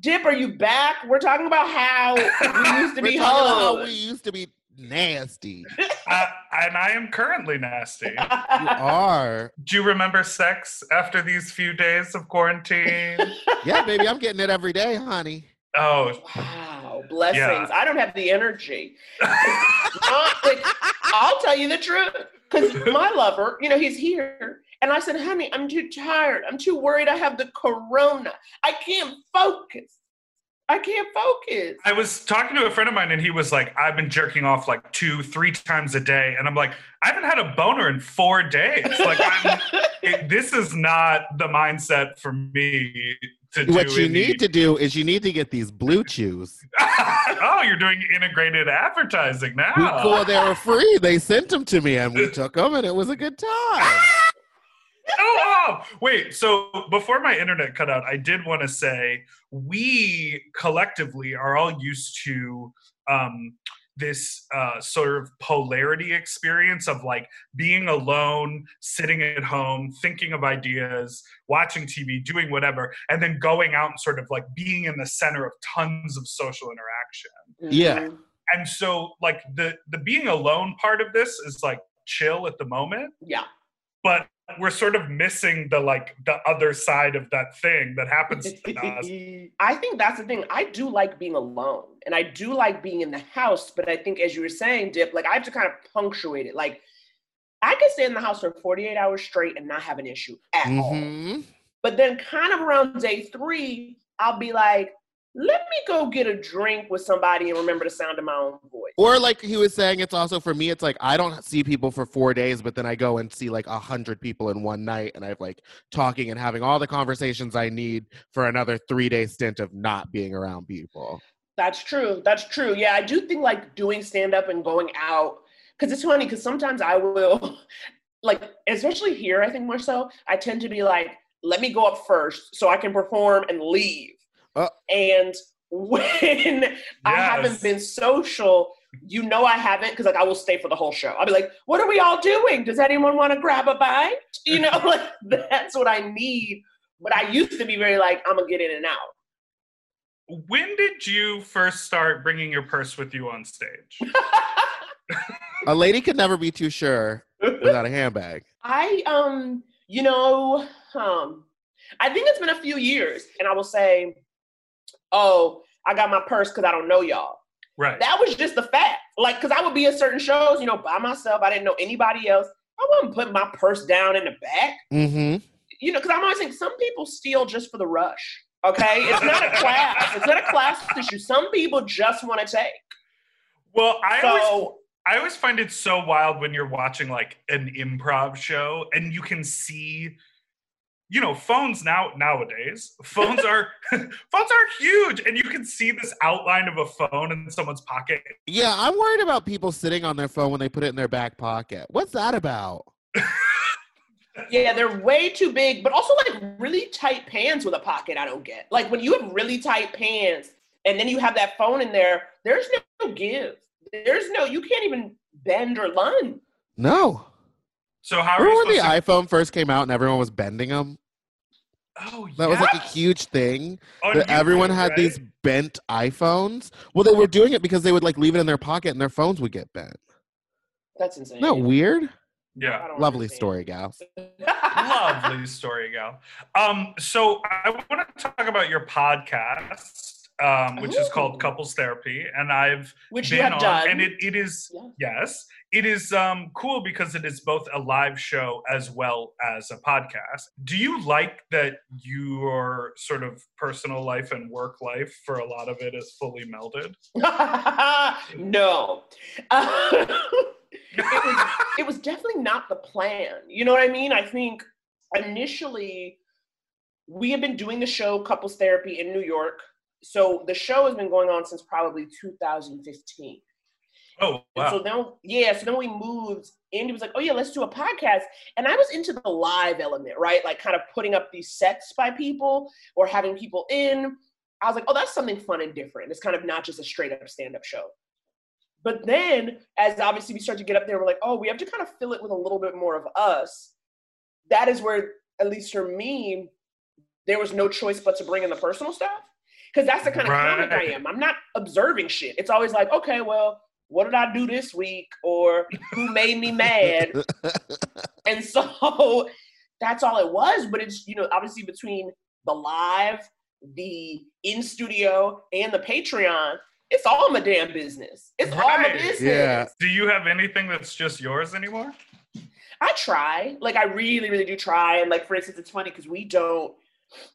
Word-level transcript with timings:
Dip, 0.00 0.24
are 0.24 0.32
you 0.34 0.54
back? 0.54 0.96
We're 1.06 1.18
talking 1.18 1.46
about 1.46 1.68
how 1.70 2.14
we 2.16 2.22
used 2.82 2.96
to 2.96 3.02
be 3.02 3.16
talking 3.16 3.46
about 3.46 3.58
how 3.58 3.82
we 3.84 3.90
used 3.92 4.24
to 4.24 4.32
be 4.32 4.48
nasty. 4.76 5.64
Uh, 6.06 6.26
and 6.52 6.76
I 6.76 6.90
am 6.90 7.08
currently 7.10 7.56
nasty. 7.56 8.10
You 8.10 8.68
are. 8.68 9.50
Do 9.64 9.76
you 9.76 9.82
remember 9.82 10.22
sex 10.22 10.82
after 10.92 11.22
these 11.22 11.50
few 11.50 11.72
days 11.72 12.14
of 12.14 12.28
quarantine? 12.28 13.18
Yeah, 13.64 13.86
baby, 13.86 14.06
I'm 14.06 14.18
getting 14.18 14.40
it 14.40 14.50
every 14.50 14.74
day, 14.74 14.96
honey. 14.96 15.46
Oh, 15.78 16.12
Wow, 16.36 17.02
blessings. 17.08 17.38
Yeah. 17.38 17.66
I 17.72 17.86
don't 17.86 17.96
have 17.96 18.14
the 18.14 18.30
energy. 18.30 18.96
Not- 19.22 20.44
like, 20.44 20.62
I'll 21.04 21.40
tell 21.40 21.56
you 21.56 21.70
the 21.70 21.78
truth. 21.78 22.12
Because 22.50 22.74
my 22.92 23.08
lover, 23.10 23.56
you 23.62 23.70
know, 23.70 23.78
he's 23.78 23.96
here. 23.96 24.60
And 24.84 24.92
I 24.92 25.00
said, 25.00 25.18
honey, 25.18 25.50
I'm 25.50 25.66
too 25.66 25.88
tired. 25.88 26.42
I'm 26.46 26.58
too 26.58 26.76
worried 26.76 27.08
I 27.08 27.16
have 27.16 27.38
the 27.38 27.46
corona. 27.56 28.34
I 28.62 28.72
can't 28.72 29.14
focus. 29.32 29.96
I 30.68 30.78
can't 30.78 31.08
focus. 31.14 31.78
I 31.86 31.94
was 31.94 32.22
talking 32.26 32.54
to 32.58 32.66
a 32.66 32.70
friend 32.70 32.88
of 32.88 32.94
mine 32.94 33.10
and 33.10 33.18
he 33.18 33.30
was 33.30 33.50
like, 33.50 33.74
I've 33.78 33.96
been 33.96 34.10
jerking 34.10 34.44
off 34.44 34.68
like 34.68 34.92
two, 34.92 35.22
three 35.22 35.52
times 35.52 35.94
a 35.94 36.00
day. 36.00 36.36
And 36.38 36.46
I'm 36.46 36.54
like, 36.54 36.74
I 37.02 37.06
haven't 37.06 37.24
had 37.24 37.38
a 37.38 37.54
boner 37.56 37.88
in 37.88 37.98
four 37.98 38.42
days. 38.42 38.84
Like, 38.98 39.18
I'm, 39.22 39.58
it, 40.02 40.28
this 40.28 40.52
is 40.52 40.74
not 40.74 41.38
the 41.38 41.48
mindset 41.48 42.18
for 42.18 42.34
me 42.34 43.16
to 43.52 43.64
do. 43.64 43.72
What 43.72 43.90
you 43.96 44.04
any- 44.04 44.12
need 44.12 44.40
to 44.40 44.48
do 44.48 44.76
is 44.76 44.94
you 44.94 45.04
need 45.04 45.22
to 45.22 45.32
get 45.32 45.50
these 45.50 45.70
blue 45.70 46.04
chews. 46.04 46.60
oh, 46.78 47.62
you're 47.64 47.78
doing 47.78 48.02
integrated 48.14 48.68
advertising 48.68 49.56
now. 49.56 49.72
We 49.78 50.02
cool, 50.02 50.26
they 50.26 50.46
were 50.46 50.54
free. 50.54 50.98
They 51.00 51.18
sent 51.18 51.48
them 51.48 51.64
to 51.64 51.80
me 51.80 51.96
and 51.96 52.14
we 52.14 52.28
took 52.28 52.52
them 52.52 52.74
and 52.74 52.84
it 52.84 52.94
was 52.94 53.08
a 53.08 53.16
good 53.16 53.38
time. 53.38 54.02
oh, 55.18 55.38
oh, 55.68 55.84
wait. 56.00 56.34
So 56.34 56.70
before 56.90 57.20
my 57.20 57.36
internet 57.36 57.74
cut 57.74 57.90
out, 57.90 58.04
I 58.04 58.16
did 58.16 58.44
want 58.46 58.62
to 58.62 58.68
say 58.68 59.22
we 59.50 60.42
collectively 60.56 61.34
are 61.34 61.56
all 61.56 61.76
used 61.80 62.20
to 62.24 62.72
um, 63.10 63.54
this 63.96 64.44
uh, 64.52 64.80
sort 64.80 65.22
of 65.22 65.30
polarity 65.40 66.12
experience 66.12 66.88
of 66.88 67.04
like 67.04 67.28
being 67.54 67.88
alone, 67.88 68.64
sitting 68.80 69.22
at 69.22 69.44
home, 69.44 69.92
thinking 70.02 70.32
of 70.32 70.42
ideas, 70.42 71.22
watching 71.48 71.86
TV, 71.86 72.24
doing 72.24 72.50
whatever, 72.50 72.92
and 73.08 73.22
then 73.22 73.38
going 73.38 73.74
out 73.74 73.90
and 73.90 74.00
sort 74.00 74.18
of 74.18 74.26
like 74.30 74.44
being 74.56 74.84
in 74.84 74.96
the 74.98 75.06
center 75.06 75.44
of 75.44 75.52
tons 75.74 76.16
of 76.16 76.26
social 76.26 76.68
interaction. 76.72 77.30
Yeah. 77.78 78.00
Mhm. 78.08 78.18
And 78.52 78.68
so, 78.68 79.12
like 79.22 79.42
the 79.54 79.76
the 79.88 79.98
being 79.98 80.26
alone 80.28 80.74
part 80.80 81.00
of 81.00 81.12
this 81.12 81.28
is 81.46 81.60
like 81.62 81.78
chill 82.04 82.46
at 82.46 82.58
the 82.58 82.66
moment 82.66 83.14
Yeah. 83.22 83.44
but 84.02 84.26
we're 84.58 84.70
sort 84.70 84.94
of 84.94 85.08
missing 85.08 85.68
the 85.70 85.80
like 85.80 86.16
the 86.26 86.36
other 86.46 86.72
side 86.74 87.16
of 87.16 87.28
that 87.30 87.58
thing 87.60 87.94
that 87.96 88.08
happens 88.08 88.52
to 88.52 88.76
us. 88.76 89.06
I 89.58 89.74
think 89.74 89.98
that's 89.98 90.20
the 90.20 90.26
thing. 90.26 90.44
I 90.50 90.64
do 90.64 90.88
like 90.88 91.18
being 91.18 91.34
alone 91.34 91.84
and 92.04 92.14
I 92.14 92.22
do 92.22 92.54
like 92.54 92.82
being 92.82 93.00
in 93.00 93.10
the 93.10 93.22
house, 93.32 93.70
but 93.70 93.88
I 93.88 93.96
think 93.96 94.20
as 94.20 94.34
you 94.34 94.42
were 94.42 94.48
saying, 94.48 94.92
Dip, 94.92 95.14
like 95.14 95.26
I 95.26 95.34
have 95.34 95.44
to 95.44 95.50
kind 95.50 95.66
of 95.66 95.72
punctuate 95.92 96.46
it. 96.46 96.54
Like 96.54 96.82
I 97.62 97.74
could 97.76 97.90
stay 97.92 98.04
in 98.04 98.12
the 98.12 98.20
house 98.20 98.40
for 98.40 98.50
48 98.50 98.96
hours 98.96 99.22
straight 99.22 99.56
and 99.56 99.66
not 99.66 99.82
have 99.82 99.98
an 99.98 100.06
issue 100.06 100.36
at 100.54 100.66
all. 100.66 100.94
hmm 100.94 101.40
But 101.82 101.96
then 101.96 102.18
kind 102.18 102.52
of 102.52 102.60
around 102.60 103.00
day 103.00 103.22
three, 103.22 103.96
I'll 104.18 104.38
be 104.38 104.52
like, 104.52 104.92
let 105.36 105.62
me 105.62 105.76
go 105.88 106.06
get 106.06 106.28
a 106.28 106.40
drink 106.40 106.88
with 106.90 107.02
somebody 107.02 107.50
and 107.50 107.58
remember 107.58 107.84
the 107.84 107.90
sound 107.90 108.18
of 108.18 108.24
my 108.24 108.34
own 108.34 108.58
voice. 108.70 108.92
Or 108.96 109.18
like 109.18 109.40
he 109.40 109.56
was 109.56 109.74
saying, 109.74 109.98
it's 109.98 110.14
also 110.14 110.38
for 110.38 110.54
me, 110.54 110.70
it's 110.70 110.82
like 110.82 110.96
I 111.00 111.16
don't 111.16 111.44
see 111.44 111.64
people 111.64 111.90
for 111.90 112.06
four 112.06 112.34
days, 112.34 112.62
but 112.62 112.76
then 112.76 112.86
I 112.86 112.94
go 112.94 113.18
and 113.18 113.32
see 113.32 113.50
like 113.50 113.66
a 113.66 113.78
hundred 113.78 114.20
people 114.20 114.50
in 114.50 114.62
one 114.62 114.84
night 114.84 115.12
and 115.14 115.24
I've 115.24 115.40
like 115.40 115.60
talking 115.90 116.30
and 116.30 116.38
having 116.38 116.62
all 116.62 116.78
the 116.78 116.86
conversations 116.86 117.56
I 117.56 117.68
need 117.68 118.06
for 118.32 118.46
another 118.46 118.78
three 118.88 119.08
day 119.08 119.26
stint 119.26 119.58
of 119.58 119.74
not 119.74 120.12
being 120.12 120.34
around 120.34 120.68
people. 120.68 121.20
That's 121.56 121.82
true. 121.82 122.22
That's 122.24 122.46
true. 122.48 122.74
Yeah, 122.76 122.94
I 122.94 123.02
do 123.02 123.22
think 123.22 123.42
like 123.42 123.74
doing 123.74 124.02
stand 124.02 124.34
up 124.34 124.48
and 124.48 124.62
going 124.62 124.90
out 124.96 125.38
because 125.76 125.92
it's 125.92 126.04
funny 126.04 126.26
because 126.26 126.42
sometimes 126.42 126.80
I 126.80 126.96
will 126.96 127.58
like 128.22 128.52
especially 128.68 129.14
here 129.14 129.42
I 129.42 129.50
think 129.50 129.66
more 129.66 129.80
so 129.80 130.10
I 130.28 130.36
tend 130.36 130.60
to 130.60 130.68
be 130.68 130.84
like 130.84 131.16
let 131.42 131.60
me 131.60 131.72
go 131.72 131.84
up 131.84 132.06
first 132.06 132.56
so 132.56 132.70
I 132.70 132.76
can 132.76 132.92
perform 132.92 133.44
and 133.48 133.60
leave. 133.60 134.13
Uh. 134.56 134.68
and 134.88 135.34
when 135.70 136.64
I 137.04 137.16
haven't 137.16 137.60
been 137.60 137.80
social, 137.80 138.72
you 139.04 139.24
know 139.24 139.44
I 139.44 139.56
haven't 139.56 139.90
because 139.90 140.06
like 140.06 140.14
I 140.14 140.22
will 140.22 140.36
stay 140.36 140.58
for 140.58 140.68
the 140.68 140.76
whole 140.76 140.92
show. 140.92 141.08
I'll 141.18 141.26
be 141.26 141.32
like, 141.32 141.50
"What 141.66 141.80
are 141.80 141.88
we 141.88 141.98
all 141.98 142.20
doing? 142.20 142.64
Does 142.64 142.78
anyone 142.78 143.16
want 143.16 143.32
to 143.32 143.40
grab 143.40 143.66
a 143.66 143.74
bite?" 143.74 144.16
You 144.46 144.60
know, 144.60 144.70
like 144.84 145.00
that's 145.22 145.76
what 145.76 145.88
I 145.88 146.00
need. 146.12 146.62
But 147.00 147.16
I 147.16 147.28
used 147.30 147.58
to 147.58 147.64
be 147.64 147.76
very 147.76 147.98
like, 147.98 148.22
"I'm 148.28 148.36
gonna 148.36 148.48
get 148.48 148.60
in 148.60 148.70
and 148.76 148.86
out." 148.86 150.44
When 150.46 150.76
did 150.76 151.06
you 151.06 151.40
first 151.42 151.84
start 151.84 152.22
bringing 152.22 152.50
your 152.50 152.62
purse 152.62 152.96
with 152.96 153.12
you 153.12 153.28
on 153.28 153.44
stage? 153.44 154.00
A 155.66 155.74
lady 155.74 156.00
could 156.00 156.16
never 156.16 156.36
be 156.36 156.50
too 156.50 156.70
sure 156.70 157.24
without 157.40 157.86
a 157.86 157.90
handbag. 157.90 158.42
I 158.62 159.02
um, 159.06 159.62
you 159.88 160.02
know, 160.02 160.66
um, 160.94 161.44
I 162.00 162.08
think 162.10 162.28
it's 162.28 162.38
been 162.38 162.50
a 162.50 162.60
few 162.60 162.76
years, 162.76 163.24
and 163.38 163.46
I 163.48 163.52
will 163.52 163.64
say, 163.64 164.16
oh, 165.14 165.62
I 165.86 165.94
got 165.94 166.10
my 166.10 166.20
purse 166.26 166.50
because 166.50 166.64
I 166.64 166.70
don't 166.70 166.88
know 166.88 167.00
y'all. 167.00 167.38
Right. 167.78 167.98
That 167.98 168.18
was 168.20 168.34
just 168.34 168.54
the 168.54 168.64
fact. 168.64 168.98
Like, 169.16 169.40
because 169.40 169.56
I 169.56 169.64
would 169.64 169.74
be 169.74 169.86
at 169.86 169.98
certain 169.98 170.18
shows, 170.18 170.60
you 170.60 170.66
know, 170.66 170.76
by 170.76 170.98
myself. 170.98 171.40
I 171.42 171.50
didn't 171.50 171.64
know 171.64 171.74
anybody 171.78 172.28
else. 172.28 172.46
I 172.78 172.86
wouldn't 172.90 173.14
put 173.14 173.32
my 173.32 173.50
purse 173.54 173.86
down 173.86 174.16
in 174.16 174.24
the 174.24 174.32
back. 174.42 174.74
Mm-hmm. 174.92 175.36
You 175.80 175.92
know, 175.92 176.00
because 176.00 176.14
I'm 176.14 176.22
always 176.22 176.38
saying 176.38 176.52
some 176.52 176.76
people 176.76 177.06
steal 177.06 177.46
just 177.46 177.70
for 177.70 177.78
the 177.78 177.86
rush. 177.86 178.44
Okay, 178.64 179.02
it's 179.02 179.22
not 179.22 179.44
a 179.44 179.56
class. 179.56 180.12
It's 180.16 180.26
not 180.26 180.38
a 180.38 180.50
class 180.50 180.84
issue. 180.96 181.18
Some 181.18 181.50
people 181.50 181.82
just 181.82 182.24
want 182.24 182.46
to 182.46 182.56
take. 182.56 182.72
well, 183.74 184.00
I 184.02 184.20
always 184.22 184.72
I 185.06 185.18
always 185.18 185.36
find 185.36 185.60
it 185.60 185.70
so 185.70 186.02
wild 186.02 186.40
when 186.40 186.54
you're 186.54 186.68
watching 186.68 187.10
like 187.10 187.36
an 187.50 187.74
improv 187.76 188.36
show 188.36 188.86
and 188.94 189.12
you 189.12 189.20
can 189.20 189.44
see 189.44 190.16
you 191.14 191.20
know 191.20 191.32
phones 191.32 191.84
now 191.84 192.10
nowadays 192.16 192.96
phones 193.04 193.44
are 193.44 193.68
phones 193.90 194.10
are 194.32 194.66
huge 194.80 195.20
and 195.20 195.38
you 195.38 195.44
can 195.44 195.64
see 195.64 195.92
this 195.92 196.12
outline 196.22 196.66
of 196.66 196.76
a 196.76 196.86
phone 196.86 197.30
in 197.30 197.48
someone's 197.48 197.80
pocket 197.82 198.20
Yeah, 198.48 198.74
I'm 198.76 198.98
worried 198.98 199.20
about 199.20 199.46
people 199.46 199.70
sitting 199.70 200.04
on 200.04 200.16
their 200.16 200.26
phone 200.26 200.50
when 200.50 200.58
they 200.58 200.68
put 200.68 200.82
it 200.82 200.88
in 200.88 200.96
their 200.96 201.08
back 201.08 201.38
pocket. 201.38 201.86
What's 201.90 202.10
that 202.12 202.34
about? 202.34 202.86
yeah, 204.50 204.72
they're 204.72 204.98
way 205.00 205.28
too 205.28 205.52
big, 205.52 205.84
but 205.84 205.92
also 205.92 206.12
like 206.16 206.42
really 206.58 206.86
tight 206.86 207.28
pants 207.28 207.64
with 207.64 207.74
a 207.74 207.78
pocket. 207.78 208.18
I 208.18 208.24
don't 208.24 208.44
get 208.44 208.66
like 208.72 208.90
when 208.90 208.98
you 208.98 209.16
have 209.16 209.32
really 209.32 209.58
tight 209.58 209.92
pants 209.92 210.50
and 210.84 210.98
then 210.98 211.06
you 211.06 211.18
have 211.18 211.36
that 211.36 211.56
phone 211.56 211.80
in 211.80 211.92
there. 211.92 212.24
There's 212.44 212.66
no 213.00 213.12
give. 213.12 213.54
There's 213.92 214.30
no. 214.30 214.46
You 214.46 214.60
can't 214.60 214.84
even 214.84 215.14
bend 215.44 215.78
or 215.78 215.88
lunge. 215.88 216.40
No. 216.76 217.24
so 218.02 218.20
how 218.20 218.32
are 218.32 218.42
Remember 218.42 218.64
when 218.66 218.76
the 218.76 218.82
supposed 218.82 219.06
iPhone 219.06 219.28
first 219.28 219.52
came 219.52 219.70
out 219.70 219.82
and 219.82 219.92
everyone 219.92 220.18
was 220.18 220.30
bending 220.30 220.70
them? 220.70 220.98
To 221.96 222.02
oh 222.12 222.28
That 222.38 222.48
was 222.48 222.60
like 222.60 222.74
a 222.74 222.78
huge 222.78 223.26
thing. 223.26 223.78
On 224.02 224.16
that 224.18 224.30
everyone 224.30 224.70
had 224.70 224.90
right? 224.90 224.96
these 224.96 225.20
bent 225.42 225.78
iPhones. 225.90 226.70
Well, 226.94 227.04
they 227.04 227.12
were 227.12 227.26
doing 227.26 227.52
it 227.52 227.62
because 227.62 227.82
they 227.82 227.92
would 227.92 228.04
like 228.04 228.18
leave 228.18 228.34
it 228.36 228.40
in 228.40 228.46
their 228.46 228.58
pocket 228.58 228.90
and 228.90 229.00
their 229.00 229.08
phones 229.08 229.40
would 229.40 229.52
get 229.52 229.72
bent. 229.72 229.96
That's 230.98 231.16
insane. 231.16 231.38
Isn't 231.38 231.48
that 231.56 231.62
weird? 231.62 232.08
Yeah 232.56 232.86
Lovely 232.98 233.24
understand. 233.24 233.30
story, 233.32 233.64
gal. 233.64 233.94
lovely 234.76 235.46
story 235.46 235.90
gal 235.92 236.20
um 236.58 236.94
so 236.98 237.40
i 237.50 237.70
want 237.70 238.06
to 238.16 238.22
talk 238.22 238.46
about 238.46 238.68
your 238.68 238.86
podcast 238.86 240.28
um, 240.42 240.76
which 240.76 240.96
is 240.96 241.08
called 241.10 241.40
couples 241.40 241.74
therapy 241.74 242.26
and 242.36 242.52
i've 242.52 242.92
Which 243.10 243.30
you 243.30 243.36
been 243.38 243.44
have 243.44 243.54
on, 243.54 243.60
done. 243.60 243.88
and 243.90 244.00
it, 244.00 244.12
it 244.20 244.34
is 244.36 244.70
Yeah. 244.98 245.12
yes 245.20 245.46
it 245.74 245.84
is 245.84 246.12
um 246.12 246.50
cool 246.54 246.80
because 246.80 247.14
it 247.16 247.24
is 247.24 247.40
both 247.40 247.66
a 247.74 247.78
live 247.78 248.18
show 248.18 248.62
as 248.72 248.90
well 248.92 249.34
as 249.44 249.70
a 249.72 249.76
podcast 249.78 250.44
do 250.62 250.76
you 250.76 251.02
like 251.02 251.40
that 251.50 251.78
your 251.90 252.92
sort 252.96 253.24
of 253.24 253.42
personal 253.58 254.02
life 254.02 254.30
and 254.30 254.48
work 254.48 254.80
life 254.80 255.12
for 255.26 255.40
a 255.40 255.46
lot 255.46 255.68
of 255.68 255.76
it 255.80 255.94
is 255.94 256.16
fully 256.18 256.44
melded 256.44 256.94
no. 258.38 259.02
It, 260.96 261.24
was, 261.24 261.50
it 261.80 261.86
was 261.86 261.98
definitely 261.98 262.42
not 262.42 262.68
the 262.68 262.76
plan. 262.76 263.32
You 263.48 263.64
know 263.64 263.72
what 263.72 263.82
I 263.82 263.92
mean? 263.92 264.12
I 264.12 264.24
think 264.24 264.62
initially 265.16 266.18
we 267.08 267.30
have 267.32 267.40
been 267.40 267.56
doing 267.56 267.80
the 267.80 267.86
show 267.86 268.20
Couples 268.20 268.56
Therapy 268.56 269.00
in 269.00 269.12
New 269.12 269.20
York. 269.20 269.60
So 270.04 270.44
the 270.46 270.54
show 270.54 270.86
has 270.86 270.94
been 270.94 271.10
going 271.10 271.30
on 271.30 271.44
since 271.44 271.62
probably 271.62 272.06
2015. 272.20 273.40
Oh 274.20 274.44
wow 274.56 274.70
so 274.70 274.82
then, 274.82 275.04
yeah, 275.22 275.56
so 275.56 275.64
then 275.64 275.76
we 275.76 275.88
moved. 275.88 276.50
Andy 276.72 276.92
was 276.92 277.00
like, 277.00 277.12
oh, 277.14 277.20
yeah, 277.20 277.32
let's 277.32 277.52
do 277.52 277.62
a 277.62 277.68
podcast. 277.68 278.22
And 278.56 278.66
I 278.66 278.74
was 278.74 278.90
into 278.92 279.12
the 279.12 279.28
live 279.28 279.80
element, 279.80 280.16
right? 280.18 280.44
Like 280.44 280.58
kind 280.58 280.74
of 280.74 280.82
putting 280.94 281.14
up 281.14 281.30
these 281.32 281.52
sets 281.52 281.92
by 281.96 282.10
people 282.10 282.70
or 282.96 283.06
having 283.06 283.36
people 283.36 283.66
in. 283.70 284.16
I 284.60 284.66
was 284.66 284.74
like, 284.74 284.84
oh, 284.88 284.94
that's 284.94 285.14
something 285.14 285.38
fun 285.38 285.60
and 285.60 285.74
different. 285.74 286.10
It's 286.10 286.20
kind 286.20 286.34
of 286.34 286.44
not 286.44 286.64
just 286.64 286.80
a 286.80 286.84
straight 286.84 287.12
up 287.12 287.28
stand 287.28 287.54
up 287.54 287.64
show. 287.64 287.84
But 288.82 289.06
then, 289.06 289.58
as 289.78 290.00
obviously 290.00 290.34
we 290.34 290.40
start 290.40 290.58
to 290.58 290.64
get 290.64 290.76
up 290.76 290.86
there, 290.86 290.98
we're 290.98 291.06
like, 291.06 291.18
oh, 291.22 291.36
we 291.36 291.48
have 291.48 291.56
to 291.58 291.66
kind 291.66 291.82
of 291.82 291.88
fill 291.98 292.12
it 292.12 292.22
with 292.22 292.30
a 292.30 292.36
little 292.36 292.58
bit 292.58 292.76
more 292.76 292.96
of 292.96 293.06
us. 293.16 293.72
That 294.50 294.68
is 294.68 294.82
where, 294.82 295.12
at 295.40 295.48
least 295.48 295.72
for 295.72 295.88
me, 295.88 296.50
there 297.26 297.38
was 297.38 297.52
no 297.52 297.68
choice 297.68 298.00
but 298.00 298.16
to 298.16 298.24
bring 298.24 298.42
in 298.42 298.50
the 298.50 298.56
personal 298.56 298.92
stuff. 298.92 299.10
Because 299.72 299.86
that's 299.86 300.04
the 300.04 300.12
kind 300.12 300.28
of 300.28 300.34
comic 300.34 300.70
I 300.70 300.92
am. 300.92 301.06
I'm 301.06 301.18
not 301.18 301.36
observing 301.56 302.08
shit. 302.08 302.36
It's 302.38 302.50
always 302.50 302.72
like, 302.72 302.92
okay, 302.92 303.22
well, 303.22 303.60
what 303.94 304.04
did 304.04 304.14
I 304.14 304.32
do 304.32 304.44
this 304.44 304.74
week? 304.74 305.08
Or 305.22 305.68
who 305.92 306.12
made 306.12 306.38
me 306.38 306.50
mad? 306.50 307.12
And 308.26 308.42
so 308.42 309.28
that's 309.82 310.02
all 310.02 310.16
it 310.16 310.32
was. 310.32 310.64
But 310.66 310.80
it's, 310.80 311.06
you 311.06 311.14
know, 311.14 311.28
obviously 311.30 311.62
between 311.62 312.10
the 312.46 312.54
live, 312.54 313.20
the 313.74 314.22
in 314.42 314.62
studio, 314.62 315.42
and 315.52 315.70
the 315.70 315.78
Patreon, 315.78 316.56
it's 316.90 317.04
all 317.04 317.28
my 317.30 317.40
damn 317.40 317.70
business. 317.70 318.32
It's 318.38 318.50
all 318.52 318.78
my 318.78 318.94
business. 318.94 319.20
Yeah. 319.20 319.66
do 319.78 319.86
you 319.86 320.08
have 320.08 320.26
anything 320.26 320.68
that's 320.68 320.94
just 320.94 321.20
yours 321.20 321.54
anymore 321.54 321.92
I 322.80 322.92
try. 322.96 323.56
Like 323.60 323.76
I 323.76 323.84
really, 323.84 324.30
really 324.30 324.46
do 324.46 324.56
try. 324.56 325.00
And 325.00 325.10
like 325.10 325.26
for 325.28 325.36
instance, 325.36 325.58
it's 325.58 325.70
funny 325.70 325.90
because 325.90 326.08
we 326.08 326.24
don't. 326.24 326.74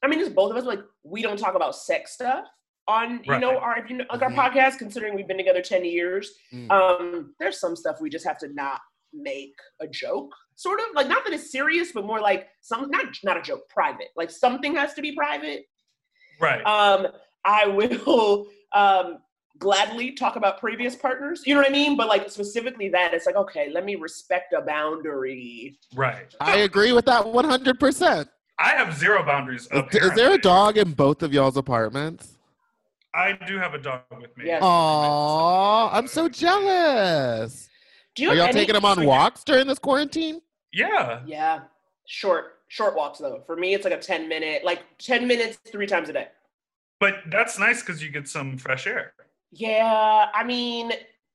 I 0.02 0.08
mean, 0.08 0.20
it's 0.20 0.30
both 0.30 0.50
of 0.50 0.58
us. 0.58 0.66
Like 0.66 0.82
we 1.04 1.22
don't 1.22 1.38
talk 1.38 1.54
about 1.54 1.76
sex 1.76 2.14
stuff 2.14 2.46
on 2.90 3.22
you 3.24 3.40
know 3.40 3.58
our 3.58 3.86
you 3.88 3.98
know, 3.98 4.06
like 4.12 4.22
our 4.22 4.32
Mhm. 4.32 4.36
podcast. 4.36 4.78
Considering 4.80 5.16
we've 5.16 5.28
been 5.28 5.38
together 5.38 5.62
ten 5.62 5.86
years, 5.86 6.32
Mm. 6.54 6.72
um, 6.72 7.36
there's 7.40 7.60
some 7.60 7.76
stuff 7.76 8.02
we 8.02 8.10
just 8.10 8.26
have 8.26 8.38
to 8.40 8.48
not 8.54 8.82
make 9.14 9.56
a 9.80 9.88
joke. 9.88 10.32
Sort 10.56 10.80
of 10.82 10.88
like 10.96 11.08
not 11.08 11.24
that 11.26 11.34
it's 11.34 11.52
serious, 11.52 11.92
but 11.92 12.04
more 12.06 12.20
like 12.20 12.48
some 12.62 12.90
not 12.90 13.06
not 13.24 13.38
a 13.38 13.42
joke, 13.42 13.70
private. 13.70 14.10
Like 14.16 14.32
something 14.32 14.76
has 14.76 14.94
to 14.96 15.02
be 15.02 15.12
private. 15.16 15.66
right 16.42 16.66
Um, 16.66 17.08
I 17.46 17.68
will 17.68 18.48
um 18.74 19.20
gladly 19.60 20.12
talk 20.14 20.36
about 20.38 20.58
previous 20.60 20.96
partners. 20.96 21.44
You 21.46 21.54
know 21.54 21.60
what 21.62 21.70
I 21.70 21.74
mean? 21.74 21.98
But 21.98 22.08
like 22.08 22.30
specifically 22.30 22.90
that, 22.90 23.14
it's 23.14 23.26
like 23.26 23.36
okay, 23.36 23.70
let 23.72 23.84
me 23.86 23.96
respect 23.96 24.54
a 24.54 24.62
boundary. 24.62 25.78
right 25.96 26.34
I 26.42 26.58
agree 26.60 26.92
with 26.94 27.06
that 27.06 27.24
100%. 27.26 28.28
i 28.62 28.70
have 28.72 28.94
zero 28.98 29.24
boundaries 29.26 29.68
Is, 29.72 29.96
is 30.08 30.12
there 30.16 30.34
a 30.34 30.38
dog 30.38 30.78
in 30.78 30.92
both 30.92 31.24
of 31.24 31.34
y'all's 31.34 31.56
apartments? 31.58 32.38
I 33.14 33.34
do 33.48 33.58
have 33.58 33.74
a 33.74 33.78
dog 33.80 34.02
with 34.22 34.36
me 34.38 34.46
Yes. 34.46 34.62
Aw, 34.64 35.90
I'm 35.98 36.08
so 36.08 36.30
jealous. 36.30 37.68
Do 38.16 38.24
you 38.24 38.30
Are 38.30 38.36
y'all 38.36 38.46
any- 38.46 38.54
taking 38.54 38.74
them 38.74 38.86
on 38.86 39.06
walks 39.06 39.44
during 39.44 39.68
this 39.68 39.80
quarantine? 39.80 40.42
yeah 40.74 41.22
Yeah, 41.26 41.62
short 42.06 42.56
short 42.68 42.96
walks 42.96 43.20
though. 43.20 43.42
For 43.48 43.56
me, 43.56 43.74
it's 43.74 43.84
like 43.86 43.94
a 43.94 43.98
ten 44.00 44.28
minute, 44.30 44.64
like 44.64 44.82
ten 45.00 45.28
minutes 45.28 45.58
three 45.72 45.88
times 45.88 46.10
a 46.10 46.14
day. 46.14 46.28
But 47.00 47.16
that's 47.32 47.58
nice 47.58 47.82
because 47.82 48.04
you 48.04 48.10
get 48.10 48.28
some 48.28 48.58
fresh 48.58 48.86
air. 48.86 49.14
Yeah, 49.52 50.28
I 50.34 50.44
mean, 50.44 50.92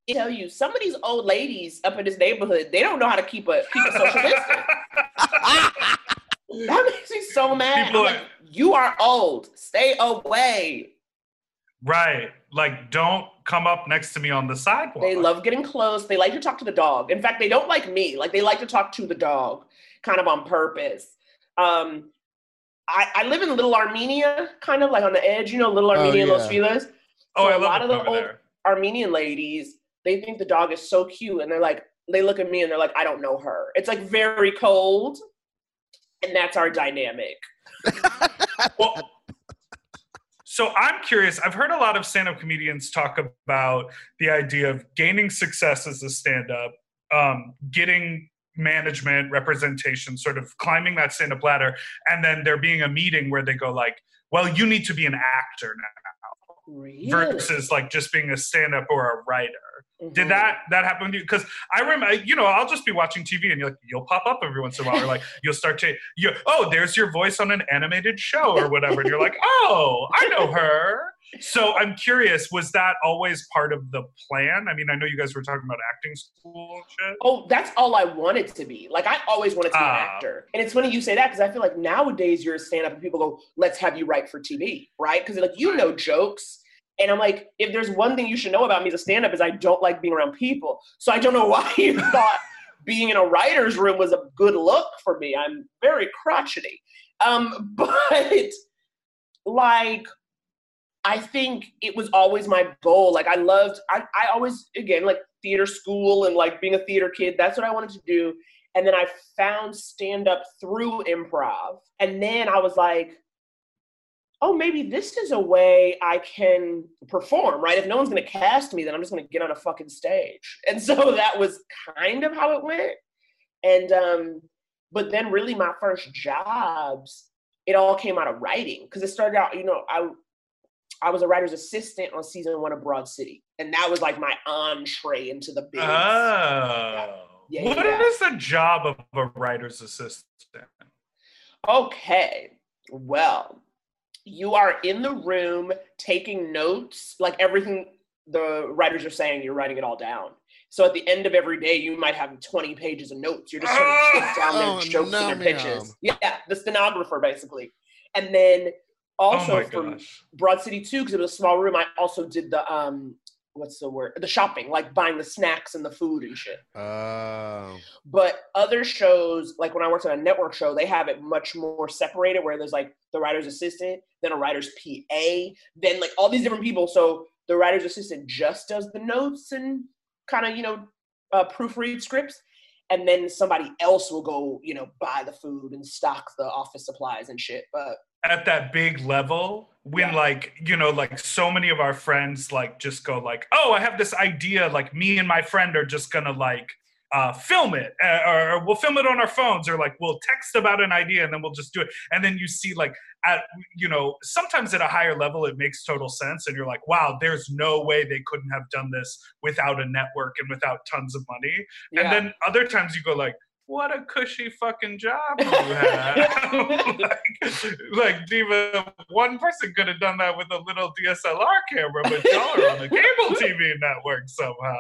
I 0.09 0.13
tell 0.13 0.31
you, 0.31 0.49
some 0.49 0.73
of 0.77 0.81
these 0.81 0.95
old 1.03 1.25
ladies 1.25 1.81
up 1.83 1.99
in 1.99 2.05
this 2.05 2.19
neighborhood, 2.19 2.69
they 2.71 2.81
don't 2.81 2.99
know 3.01 3.09
how 3.09 3.17
to 3.17 3.23
keep 3.23 3.49
a 3.49 3.63
keep 3.73 3.85
a 3.87 3.93
social 3.93 4.23
distance. 4.31 4.67
That 6.67 6.85
makes 6.89 7.11
me 7.11 7.21
so 7.33 7.57
mad. 7.57 7.93
Are- 7.97 8.05
like, 8.05 8.21
you 8.49 8.75
are 8.75 8.95
old. 9.01 9.49
Stay 9.59 9.97
away. 9.99 10.91
Right. 11.85 12.31
Like, 12.53 12.91
don't 12.91 13.27
come 13.45 13.67
up 13.67 13.87
next 13.89 14.13
to 14.15 14.21
me 14.21 14.31
on 14.31 14.47
the 14.47 14.57
sidewalk. 14.57 15.03
They 15.05 15.17
love 15.17 15.43
getting 15.43 15.63
close. 15.63 16.07
They 16.07 16.17
like 16.17 16.33
to 16.33 16.41
talk 16.41 16.59
to 16.59 16.65
the 16.65 16.73
dog. 16.73 17.11
In 17.11 17.21
fact, 17.21 17.41
they 17.41 17.49
don't 17.49 17.69
like 17.69 17.91
me. 17.93 18.17
Like 18.17 18.33
they 18.33 18.41
like 18.41 18.61
to 18.61 18.67
talk 18.67 18.93
to 18.93 19.07
the 19.07 19.15
dog, 19.15 19.65
kind 20.03 20.19
of 20.21 20.27
on 20.27 20.45
purpose. 20.45 21.17
Um, 21.59 22.11
I, 22.89 23.09
I 23.15 23.25
live 23.25 23.43
in 23.43 23.55
Little 23.57 23.75
Armenia, 23.75 24.51
kind 24.61 24.83
of 24.83 24.91
like 24.91 25.05
on 25.05 25.13
the 25.13 25.25
edge, 25.29 25.53
you 25.53 25.59
know, 25.59 25.71
Little 25.73 25.91
Oh, 25.91 25.97
Armenia, 25.97 26.27
Los 26.27 26.51
yeah. 26.53 26.67
Feliz. 26.69 26.87
Oh, 27.37 27.45
So 27.47 27.51
I 27.51 27.53
a 27.55 27.59
love 27.59 27.63
lot 27.63 27.83
of 27.83 27.89
the 27.89 28.05
old 28.05 28.17
there. 28.17 28.41
Armenian 28.67 29.11
ladies, 29.13 29.77
they 30.05 30.21
think 30.21 30.39
the 30.39 30.45
dog 30.45 30.73
is 30.73 30.87
so 30.89 31.05
cute, 31.07 31.41
and 31.43 31.51
they're 31.51 31.61
like, 31.61 31.85
they 32.13 32.21
look 32.23 32.39
at 32.39 32.51
me 32.51 32.63
and 32.63 32.71
they're 32.71 32.79
like, 32.79 32.93
I 32.97 33.03
don't 33.05 33.23
know 33.23 33.39
her. 33.39 33.69
It's 33.75 33.89
like 33.89 34.01
very 34.01 34.53
cold, 34.53 35.19
and 36.23 36.35
that's 36.37 36.57
our 36.57 36.71
dynamic. 36.71 37.37
Well, 38.79 39.11
so 40.55 40.69
I'm 40.77 41.03
curious. 41.03 41.41
I've 41.41 41.53
heard 41.53 41.73
a 41.73 41.77
lot 41.77 41.97
of 41.97 42.07
stand-up 42.07 42.39
comedians 42.39 42.93
talk 42.93 43.19
about 43.19 43.93
the 44.21 44.31
idea 44.31 44.71
of 44.71 44.85
gaining 44.95 45.29
success 45.29 45.85
as 45.89 46.01
a 46.05 46.09
stand-up, 46.09 46.71
um, 47.13 47.55
getting 47.73 48.29
management 48.57 49.33
representation, 49.33 50.17
sort 50.17 50.39
of 50.39 50.57
climbing 50.59 50.95
that 50.95 51.13
stand-up 51.13 51.43
ladder, 51.43 51.75
and 52.09 52.25
then 52.25 52.45
there 52.45 52.57
being 52.57 52.83
a 52.83 52.89
meeting 52.89 53.31
where 53.31 53.43
they 53.43 53.55
go 53.55 53.73
like, 53.73 54.01
"Well, 54.31 54.49
you 54.49 54.65
need 54.65 54.85
to 54.85 54.95
be 54.95 55.07
an 55.07 55.15
actor 55.15 55.75
now," 55.77 56.73
Really? 56.73 57.11
versus 57.11 57.73
like 57.73 57.91
just 57.91 58.13
being 58.13 58.31
a 58.31 58.37
stand-up 58.37 58.87
or 58.91 59.11
a 59.11 59.25
writer. 59.27 59.51
Did 60.01 60.27
Mhm. 60.27 60.29
that 60.29 60.59
that 60.71 60.85
happen 60.85 61.13
to 61.13 61.19
you? 61.19 61.25
Because 61.25 61.47
I 61.73 61.81
remember, 61.81 62.13
you 62.15 62.35
know, 62.35 62.47
I'll 62.47 62.69
just 62.69 62.85
be 62.85 62.93
watching 62.93 63.23
TV 63.25 63.51
and 63.51 63.61
you're 63.61 63.71
like, 63.71 63.79
you'll 63.85 64.05
pop 64.07 64.25
up 64.27 64.41
every 64.43 64.61
once 64.61 64.79
in 64.79 64.87
a 64.87 64.89
while, 64.91 65.03
or 65.03 65.07
like 65.07 65.23
you'll 65.45 65.55
start 65.55 65.79
to, 65.79 65.95
you, 66.17 66.33
oh, 66.47 66.69
there's 66.71 66.97
your 66.97 67.13
voice 67.13 67.39
on 67.41 67.51
an 67.53 67.63
animated 67.71 68.19
show 68.19 68.57
or 68.59 68.69
whatever, 68.69 69.01
and 69.01 69.09
you're 69.09 69.21
like, 69.21 69.37
oh, 69.45 70.07
I 70.15 70.29
know 70.29 70.53
her. 70.53 71.13
So 71.41 71.75
I'm 71.77 71.97
curious, 71.97 72.49
was 72.53 72.71
that 72.73 72.95
always 73.03 73.47
part 73.53 73.73
of 73.73 73.91
the 73.91 74.03
plan? 74.29 74.67
I 74.69 74.75
mean, 74.75 74.89
I 74.89 74.95
know 74.95 75.05
you 75.07 75.17
guys 75.17 75.35
were 75.35 75.43
talking 75.43 75.63
about 75.65 75.79
acting 75.93 76.15
school 76.15 76.75
and 76.77 76.85
shit. 77.09 77.17
Oh, 77.23 77.47
that's 77.49 77.71
all 77.77 77.97
I 77.97 78.05
wanted 78.05 78.49
to 78.55 78.65
be. 78.65 78.87
Like 78.91 79.07
I 79.09 79.19
always 79.27 79.55
wanted 79.57 79.73
to 79.73 79.79
be 79.79 79.85
an 79.85 79.91
Ah. 79.91 80.15
actor. 80.17 80.47
And 80.55 80.63
it's 80.63 80.73
funny 80.73 80.91
you 80.91 81.01
say 81.01 81.15
that 81.17 81.27
because 81.27 81.41
I 81.41 81.51
feel 81.51 81.61
like 81.63 81.77
nowadays 81.77 82.45
you're 82.45 82.55
a 82.55 82.59
stand-up 82.59 82.93
and 82.93 83.03
people 83.03 83.19
go, 83.19 83.41
let's 83.57 83.79
have 83.79 83.97
you 83.99 84.07
write 84.07 84.29
for 84.29 84.39
TV, 84.41 84.91
right? 84.99 85.25
Because 85.25 85.41
like 85.41 85.53
you 85.57 85.75
know 85.77 85.93
jokes. 85.93 86.61
And 87.01 87.11
I'm 87.11 87.19
like, 87.19 87.49
if 87.59 87.73
there's 87.73 87.91
one 87.91 88.17
thing 88.17 88.27
you 88.27 88.37
should 88.37 88.53
know 88.53 88.65
about 88.65 88.83
me 88.83 88.89
as 88.89 88.95
a 88.95 88.99
stand-up 88.99 89.35
is 89.35 89.41
I 89.41 89.51
don't 89.51 89.83
like 89.83 90.01
being 90.01 90.15
around 90.15 90.33
people. 90.33 90.79
So 90.99 91.13
I 91.13 91.19
don't 91.19 91.33
know 91.33 91.47
why 91.55 91.73
you 91.77 91.99
thought 91.99 92.39
being 92.85 93.11
in 93.11 93.17
a 93.17 93.25
writer's 93.25 93.77
room 93.77 93.99
was 93.99 94.13
a 94.13 94.25
good 94.37 94.55
look 94.55 94.87
for 95.03 95.19
me. 95.19 95.35
I'm 95.35 95.69
very 95.83 96.09
crotchety. 96.23 96.81
Um, 97.25 97.73
but 97.77 98.51
like 99.47 100.07
I 101.05 101.19
think 101.19 101.67
it 101.83 101.95
was 101.95 102.09
always 102.13 102.49
my 102.49 102.69
goal. 102.83 103.13
Like 103.13 103.27
I 103.27 103.35
loved, 103.35 103.79
I, 103.91 104.05
I 104.15 104.29
always, 104.33 104.71
again, 104.75 105.05
like 105.05 105.19
theater 105.43 105.67
school 105.67 106.25
and 106.25 106.35
like 106.35 106.61
being 106.61 106.75
a 106.75 106.85
theater 106.87 107.11
kid, 107.11 107.35
that's 107.37 107.59
what 107.59 107.67
I 107.67 107.73
wanted 107.73 107.91
to 107.91 108.01
do. 108.07 108.35
And 108.75 108.87
then 108.87 108.95
I 108.95 109.07
found 109.37 109.77
stand 109.77 110.27
up 110.27 110.43
through 110.61 111.05
improv. 111.05 111.79
And 112.01 112.23
then 112.23 112.49
I 112.49 112.59
was 112.59 112.77
like, 112.77 113.19
oh, 114.45 114.55
maybe 114.55 114.83
this 114.83 115.17
is 115.17 115.31
a 115.33 115.39
way 115.39 115.97
I 116.03 116.19
can 116.19 116.85
perform, 117.09 117.63
right? 117.63 117.79
If 117.79 117.87
no 117.87 117.97
one's 117.97 118.11
gonna 118.11 118.23
cast 118.23 118.75
me, 118.75 118.85
then 118.85 118.95
I'm 118.95 119.01
just 119.01 119.11
gonna 119.11 119.23
get 119.23 119.41
on 119.41 119.51
a 119.51 119.57
fucking 119.57 119.89
stage. 119.89 120.61
And 120.69 120.81
so 120.81 121.13
that 121.13 121.39
was 121.39 121.63
kind 121.97 122.25
of 122.25 122.35
how 122.35 122.53
it 122.53 122.63
went. 122.63 122.93
And 123.63 123.93
um, 123.93 124.43
but 124.93 125.11
then 125.11 125.31
really 125.31 125.55
my 125.55 125.73
first 125.81 126.13
jobs, 126.13 127.31
it 127.67 127.75
all 127.75 127.95
came 127.95 128.19
out 128.19 128.29
of 128.29 128.43
writing. 128.43 128.87
Cause 128.91 129.03
it 129.03 129.09
started 129.09 129.39
out, 129.39 129.57
you 129.57 129.65
know, 129.65 129.85
I 129.89 130.09
I 131.01 131.11
was 131.11 131.23
a 131.23 131.27
writer's 131.27 131.53
assistant 131.53 132.13
on 132.13 132.23
season 132.23 132.61
one 132.61 132.73
of 132.73 132.83
Broad 132.83 133.09
City. 133.09 133.43
And 133.59 133.73
that 133.73 133.89
was 133.91 134.03
like 134.03 134.21
my 134.21 134.35
entree 134.47 135.31
into 135.31 135.53
the 135.53 135.69
biz. 135.73 135.81
Oh. 135.83 137.21
Yeah, 137.51 137.65
What 137.65 137.79
yeah. 137.79 138.03
is 138.03 138.19
the 138.19 138.35
job 138.37 138.87
of 138.87 138.97
a 139.15 139.27
writer's 139.39 139.81
assistant? 139.81 140.27
Okay. 141.67 142.59
Well, 142.91 143.64
you 144.25 144.55
are 144.55 144.77
in 144.83 145.03
the 145.03 145.13
room 145.13 145.73
taking 145.99 146.53
notes, 146.53 147.17
like 147.21 147.37
everything 147.39 147.87
the 148.27 148.69
writers 148.71 149.05
are 149.05 149.11
saying, 149.11 149.43
you're 149.43 149.55
writing 149.55 149.77
it 149.77 149.85
all 149.85 149.97
down. 149.97 150.31
So 150.71 150.85
at 150.85 150.95
the 150.95 151.07
end 151.09 151.27
of 151.27 151.35
every 151.35 151.61
day, 151.61 151.77
you 151.77 151.97
might 151.97 152.15
have 152.15 152.41
20 152.41 152.75
pages 152.75 153.13
of 153.13 153.19
notes. 153.19 153.53
You're 153.53 153.63
just 153.63 153.73
trying 153.75 153.87
to 154.13 154.21
take 154.21 154.37
down 154.37 154.55
Oh, 154.57 154.81
their 154.81 154.91
jokes 154.91 155.11
no, 155.13 155.29
and 155.29 155.41
their 155.41 155.55
pitches. 155.55 155.95
ma'am. 156.03 156.17
Yeah, 156.23 156.37
the 156.49 156.57
stenographer, 156.57 157.21
basically. 157.21 157.73
And 158.17 158.35
then 158.35 158.71
oh 159.19 159.25
also 159.37 159.57
my 159.59 159.65
from 159.65 159.93
gosh. 159.93 160.25
Broad 160.35 160.61
City 160.61 160.81
too, 160.81 161.01
because 161.01 161.15
it 161.15 161.21
was 161.21 161.33
a 161.33 161.37
small 161.37 161.59
room, 161.59 161.77
I 161.77 161.85
also 161.99 162.27
did 162.29 162.51
the 162.51 162.69
um 162.73 163.15
what's 163.55 163.79
the 163.79 163.89
word? 163.89 164.13
The 164.21 164.27
shopping, 164.27 164.69
like 164.69 164.93
buying 164.93 165.17
the 165.17 165.25
snacks 165.25 165.75
and 165.75 165.85
the 165.85 165.91
food 165.91 166.25
and 166.25 166.37
shit. 166.37 166.59
Oh. 166.75 167.79
But 168.05 168.41
other 168.55 168.85
shows, 168.85 169.55
like 169.59 169.75
when 169.75 169.85
I 169.85 169.91
worked 169.91 170.07
on 170.07 170.19
a 170.19 170.23
network 170.23 170.55
show, 170.55 170.75
they 170.75 170.87
have 170.87 171.09
it 171.09 171.23
much 171.23 171.55
more 171.55 171.89
separated 171.89 172.45
where 172.45 172.59
there's 172.59 172.73
like 172.73 172.95
the 173.13 173.21
writer's 173.21 173.47
assistant, 173.47 174.01
then 174.23 174.33
a 174.33 174.37
writer's 174.37 174.71
PA, 174.83 175.55
then 175.77 176.01
like 176.01 176.11
all 176.19 176.29
these 176.29 176.43
different 176.43 176.65
people. 176.65 176.87
So 176.87 177.27
the 177.49 177.57
writer's 177.57 177.85
assistant 177.85 178.27
just 178.27 178.69
does 178.69 178.91
the 178.93 178.99
notes 178.99 179.53
and 179.53 179.85
kind 180.29 180.47
of, 180.47 180.57
you 180.57 180.63
know, 180.63 180.89
uh, 181.33 181.45
proofread 181.45 182.03
scripts. 182.03 182.41
And 182.91 183.09
then 183.09 183.31
somebody 183.31 183.73
else 183.81 184.11
will 184.11 184.23
go, 184.23 184.61
you 184.63 184.75
know, 184.75 184.89
buy 185.01 185.23
the 185.25 185.33
food 185.33 185.73
and 185.73 185.87
stock 185.87 186.31
the 186.37 186.45
office 186.45 186.85
supplies 186.85 187.31
and 187.31 187.41
shit. 187.41 187.65
But 187.73 187.97
at 188.25 188.45
that 188.47 188.73
big 188.73 189.01
level 189.01 189.69
when 189.85 190.09
Yeah. 190.09 190.15
like 190.15 190.53
you 190.65 190.77
know 190.77 190.91
like 190.91 191.19
so 191.19 191.51
many 191.51 191.69
of 191.69 191.79
our 191.79 191.93
friends 191.93 192.51
like 192.51 192.79
just 192.79 193.05
go 193.05 193.19
like 193.19 193.47
oh 193.53 193.73
i 193.73 193.81
have 193.81 193.99
this 193.99 194.15
idea 194.15 194.69
like 194.69 194.95
me 194.95 195.19
and 195.19 195.29
my 195.29 195.43
friend 195.43 195.77
are 195.77 195.85
just 195.85 196.11
gonna 196.11 196.33
like 196.33 196.71
uh, 197.13 197.33
film 197.33 197.75
it 197.75 197.93
uh, 198.03 198.19
or, 198.27 198.67
we'll 198.67 198.75
film 198.75 198.99
it 198.99 199.07
on 199.07 199.21
our 199.21 199.29
phones 199.29 199.69
or 199.69 199.79
like 199.79 199.95
we'll 200.01 200.19
text 200.21 200.57
about 200.57 200.83
an 200.83 200.91
idea 200.91 201.23
and 201.23 201.33
then 201.33 201.41
we'll 201.41 201.53
just 201.53 201.73
do 201.73 201.81
it 201.81 201.87
and 202.11 202.25
then 202.25 202.37
you 202.37 202.49
see 202.49 202.75
like 202.75 202.93
at 203.25 203.43
you 203.77 203.89
know 203.89 204.17
sometimes 204.25 204.75
at 204.75 204.81
a 204.81 204.87
higher 204.89 205.17
level 205.17 205.45
it 205.45 205.57
makes 205.57 205.85
total 205.85 206.09
sense 206.09 206.49
and 206.49 206.57
you're 206.57 206.67
like 206.67 206.85
wow 206.89 207.17
there's 207.21 207.49
no 207.51 207.81
way 207.83 208.03
they 208.03 208.21
couldn't 208.27 208.51
have 208.51 208.69
done 208.71 208.91
this 208.91 209.17
without 209.45 209.81
a 209.81 209.87
network 209.87 210.35
and 210.41 210.51
without 210.51 210.81
tons 210.91 211.15
of 211.15 211.25
money 211.31 211.55
yeah. 211.93 212.01
and 212.01 212.13
then 212.13 212.35
other 212.45 212.67
times 212.67 212.97
you 212.97 213.03
go 213.03 213.13
like, 213.15 213.37
what 213.67 213.97
a 213.97 214.03
cushy 214.03 214.51
fucking 214.51 214.99
job 214.99 215.39
you 215.39 215.45
have. 215.51 216.17
like, 216.99 217.21
like 217.93 218.27
Diva, 218.27 218.93
one 219.11 219.39
person 219.39 219.73
could 219.75 219.89
have 219.89 220.01
done 220.01 220.19
that 220.19 220.37
with 220.37 220.49
a 220.51 220.59
little 220.67 220.93
DSLR 221.03 221.61
camera, 221.73 222.03
but 222.05 222.25
y'all 222.25 222.41
are 222.41 222.71
on 222.71 222.79
the 222.79 222.89
cable 222.89 223.37
TV 223.41 223.73
network 223.81 224.25
somehow. 224.27 224.77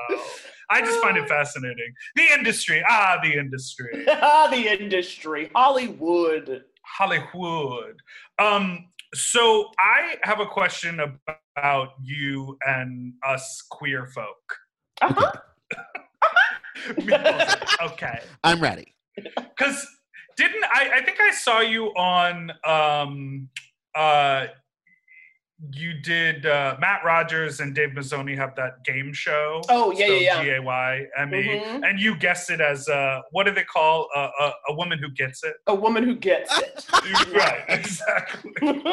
I 0.70 0.81
just 0.81 1.01
find 1.01 1.16
it 1.16 1.29
fascinating. 1.29 1.92
The 2.16 2.25
industry, 2.37 2.83
ah, 2.88 3.18
the 3.23 3.38
industry. 3.38 4.05
Ah, 4.09 4.49
the 4.51 4.81
industry, 4.81 5.51
Hollywood. 5.55 6.64
Hollywood. 6.83 7.97
Um, 8.38 8.88
so 9.14 9.70
I 9.79 10.16
have 10.23 10.40
a 10.40 10.47
question 10.47 11.01
about 11.57 11.90
you 12.03 12.59
and 12.66 13.14
us 13.27 13.64
queer 13.70 14.07
folk. 14.07 14.57
Uh-huh. 15.01 15.33
okay. 17.83 18.21
I'm 18.43 18.61
ready. 18.61 18.95
because 19.17 19.87
didn't 20.37 20.65
I? 20.65 20.91
I 20.97 21.03
think 21.05 21.21
I 21.21 21.31
saw 21.33 21.61
you 21.61 21.87
on. 21.97 22.51
Um, 22.65 23.49
uh, 23.95 24.47
you 25.73 25.95
did 26.03 26.45
uh, 26.45 26.77
Matt 26.81 27.05
Rogers 27.05 27.61
and 27.61 27.75
Dave 27.75 27.91
Mizzoni 27.91 28.37
have 28.37 28.55
that 28.57 28.85
game 28.85 29.13
show. 29.13 29.63
Oh, 29.71 29.93
yeah, 29.93 30.07
yeah, 30.07 30.19
yeah. 30.19 30.43
G 30.43 30.51
A 30.51 30.61
Y 30.63 31.07
M 31.17 31.33
E, 31.35 31.43
Mhm. 31.43 31.89
and 31.89 32.01
you 32.01 32.17
guessed 32.17 32.51
it 32.51 32.61
as 32.61 32.89
uh, 32.89 33.21
what 33.31 33.45
do 33.45 33.53
they 33.55 33.63
call 33.63 34.09
uh, 34.15 34.29
a, 34.41 34.53
a 34.71 34.75
woman 34.75 34.99
who 34.99 35.09
gets 35.11 35.45
it? 35.45 35.55
A 35.69 35.75
woman 35.75 36.03
who 36.03 36.17
gets 36.17 36.59
it. 36.59 36.85
right, 37.35 37.63
exactly. 37.69 38.53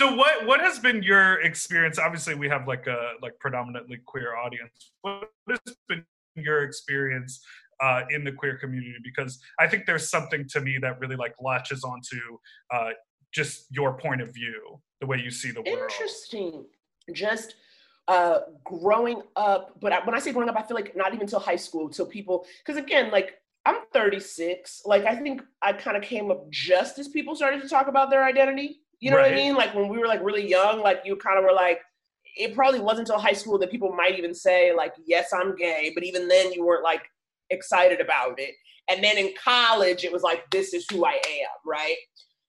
So 0.00 0.16
what 0.16 0.46
what 0.46 0.58
has 0.58 0.80
been 0.80 1.00
your 1.04 1.40
experience? 1.42 1.96
Obviously, 1.96 2.34
we 2.34 2.48
have 2.48 2.66
like 2.66 2.88
a 2.88 3.12
like 3.22 3.38
predominantly 3.38 3.98
queer 4.04 4.34
audience. 4.34 4.90
What 5.02 5.30
has 5.48 5.60
been 5.88 6.04
your 6.36 6.62
experience 6.62 7.40
uh, 7.82 8.02
in 8.10 8.24
the 8.24 8.32
queer 8.32 8.56
community? 8.58 8.96
Because 9.02 9.40
I 9.58 9.66
think 9.66 9.86
there's 9.86 10.10
something 10.10 10.46
to 10.50 10.60
me 10.60 10.78
that 10.82 11.00
really 11.00 11.16
like 11.16 11.34
latches 11.40 11.84
onto 11.84 12.20
uh, 12.72 12.90
just 13.32 13.66
your 13.70 13.98
point 13.98 14.20
of 14.20 14.32
view, 14.34 14.80
the 15.00 15.06
way 15.06 15.20
you 15.22 15.30
see 15.30 15.50
the 15.50 15.62
world. 15.62 15.78
Interesting. 15.90 16.64
Just 17.12 17.56
uh, 18.08 18.40
growing 18.64 19.22
up, 19.36 19.78
but 19.80 19.92
I, 19.92 20.04
when 20.04 20.14
I 20.14 20.18
say 20.18 20.32
growing 20.32 20.48
up, 20.48 20.56
I 20.56 20.62
feel 20.62 20.76
like 20.76 20.96
not 20.96 21.14
even 21.14 21.26
till 21.26 21.40
high 21.40 21.56
school, 21.56 21.88
till 21.88 22.06
people, 22.06 22.44
because 22.64 22.80
again, 22.80 23.10
like 23.10 23.38
I'm 23.64 23.76
36. 23.92 24.82
Like 24.84 25.04
I 25.04 25.14
think 25.14 25.42
I 25.62 25.72
kind 25.72 25.96
of 25.96 26.02
came 26.02 26.30
up 26.30 26.50
just 26.50 26.98
as 26.98 27.08
people 27.08 27.34
started 27.34 27.62
to 27.62 27.68
talk 27.68 27.88
about 27.88 28.10
their 28.10 28.24
identity. 28.24 28.80
You 29.00 29.10
know 29.10 29.16
what 29.16 29.32
I 29.32 29.34
mean? 29.34 29.56
Like 29.56 29.74
when 29.74 29.88
we 29.88 29.98
were 29.98 30.06
like 30.06 30.22
really 30.22 30.48
young, 30.48 30.80
like 30.80 31.02
you 31.04 31.16
kind 31.16 31.38
of 31.38 31.44
were 31.44 31.52
like, 31.52 31.80
it 32.36 32.54
probably 32.54 32.80
wasn't 32.80 33.08
until 33.08 33.20
high 33.20 33.32
school 33.32 33.58
that 33.58 33.70
people 33.70 33.92
might 33.92 34.18
even 34.18 34.34
say 34.34 34.74
like, 34.74 34.94
yes, 35.06 35.32
I'm 35.32 35.54
gay, 35.56 35.92
but 35.94 36.04
even 36.04 36.28
then 36.28 36.52
you 36.52 36.64
weren't 36.64 36.84
like 36.84 37.02
excited 37.50 38.00
about 38.00 38.38
it. 38.38 38.54
And 38.88 39.02
then 39.02 39.16
in 39.18 39.32
college, 39.42 40.04
it 40.04 40.12
was 40.12 40.22
like, 40.22 40.48
this 40.50 40.74
is 40.74 40.86
who 40.90 41.04
I 41.04 41.12
am, 41.12 41.56
right? 41.66 41.96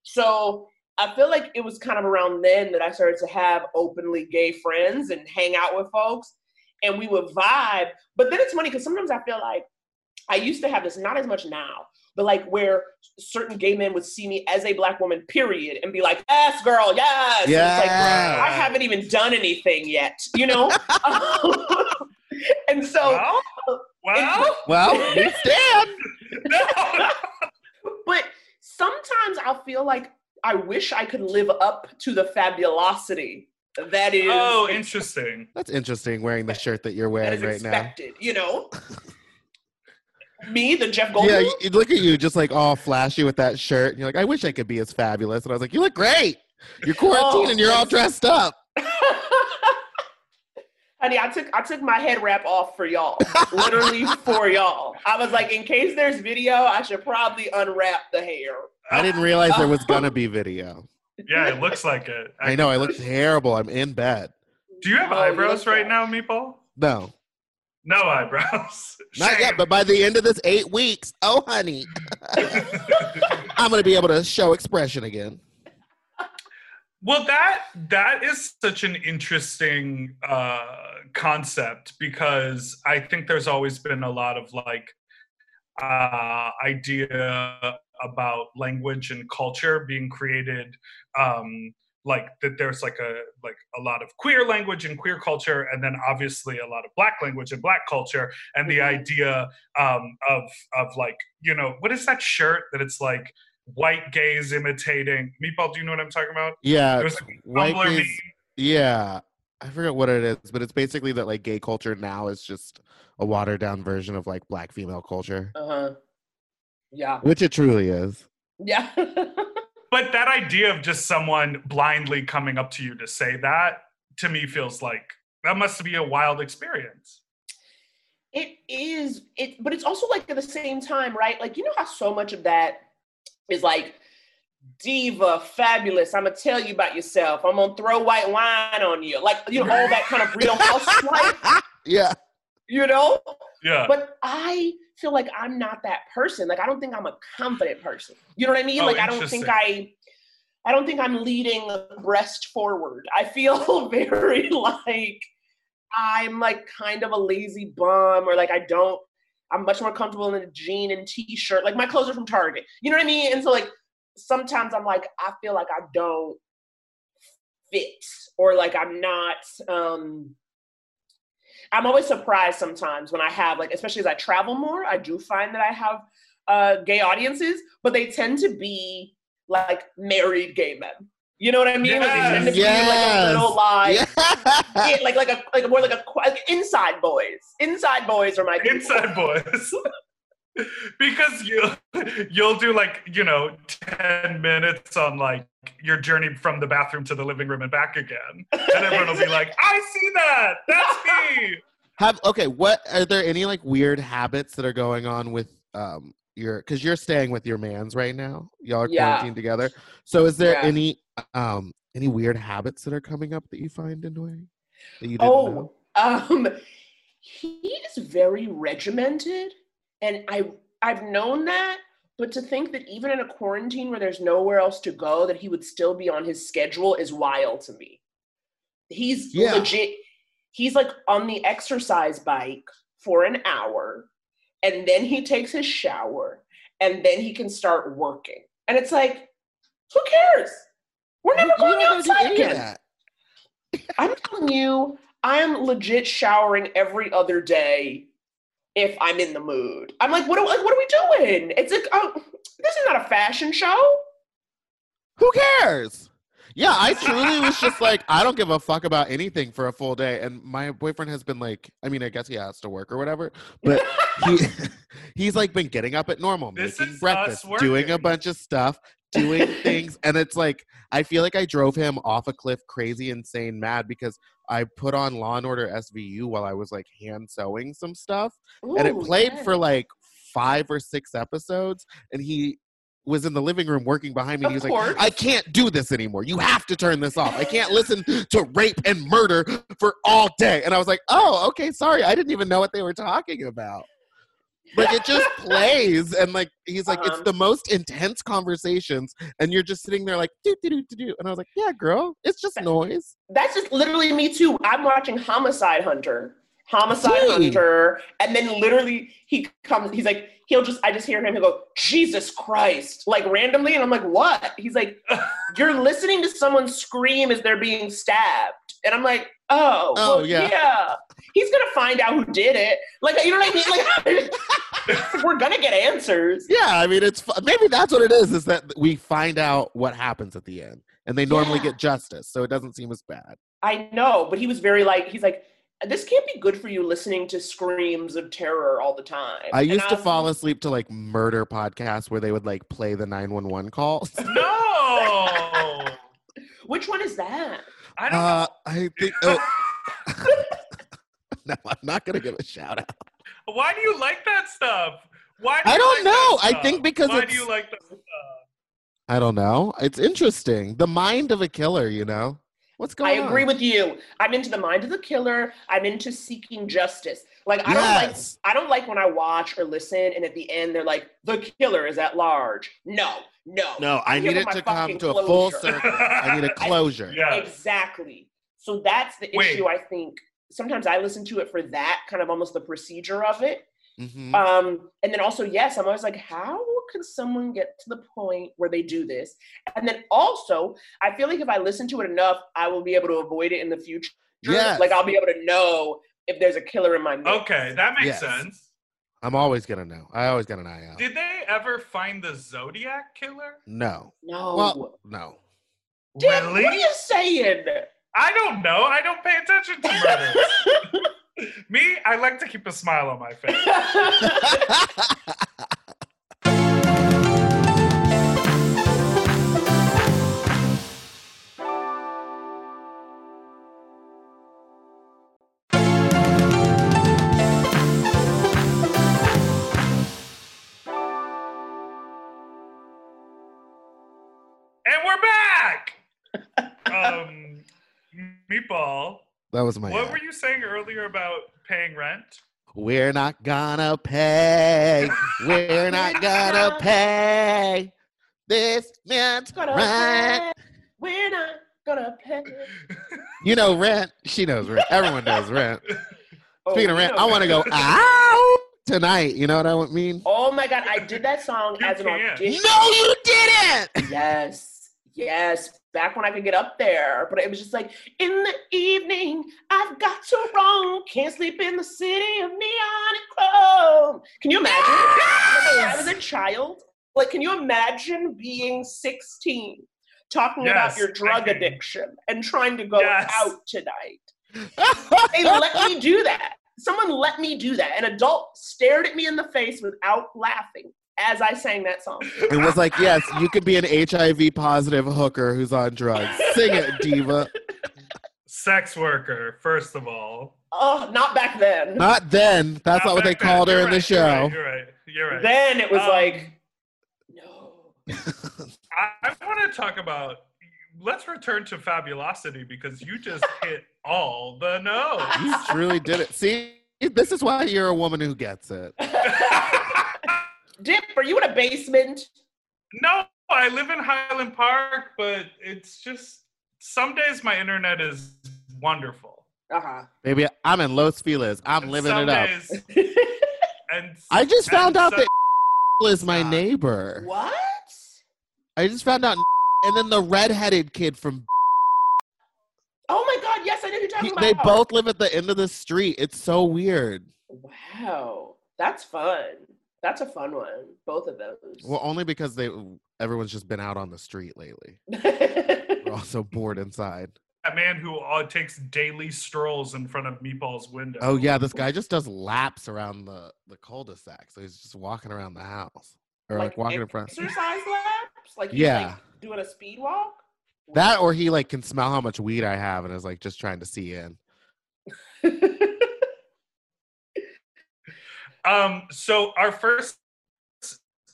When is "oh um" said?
215.95-216.47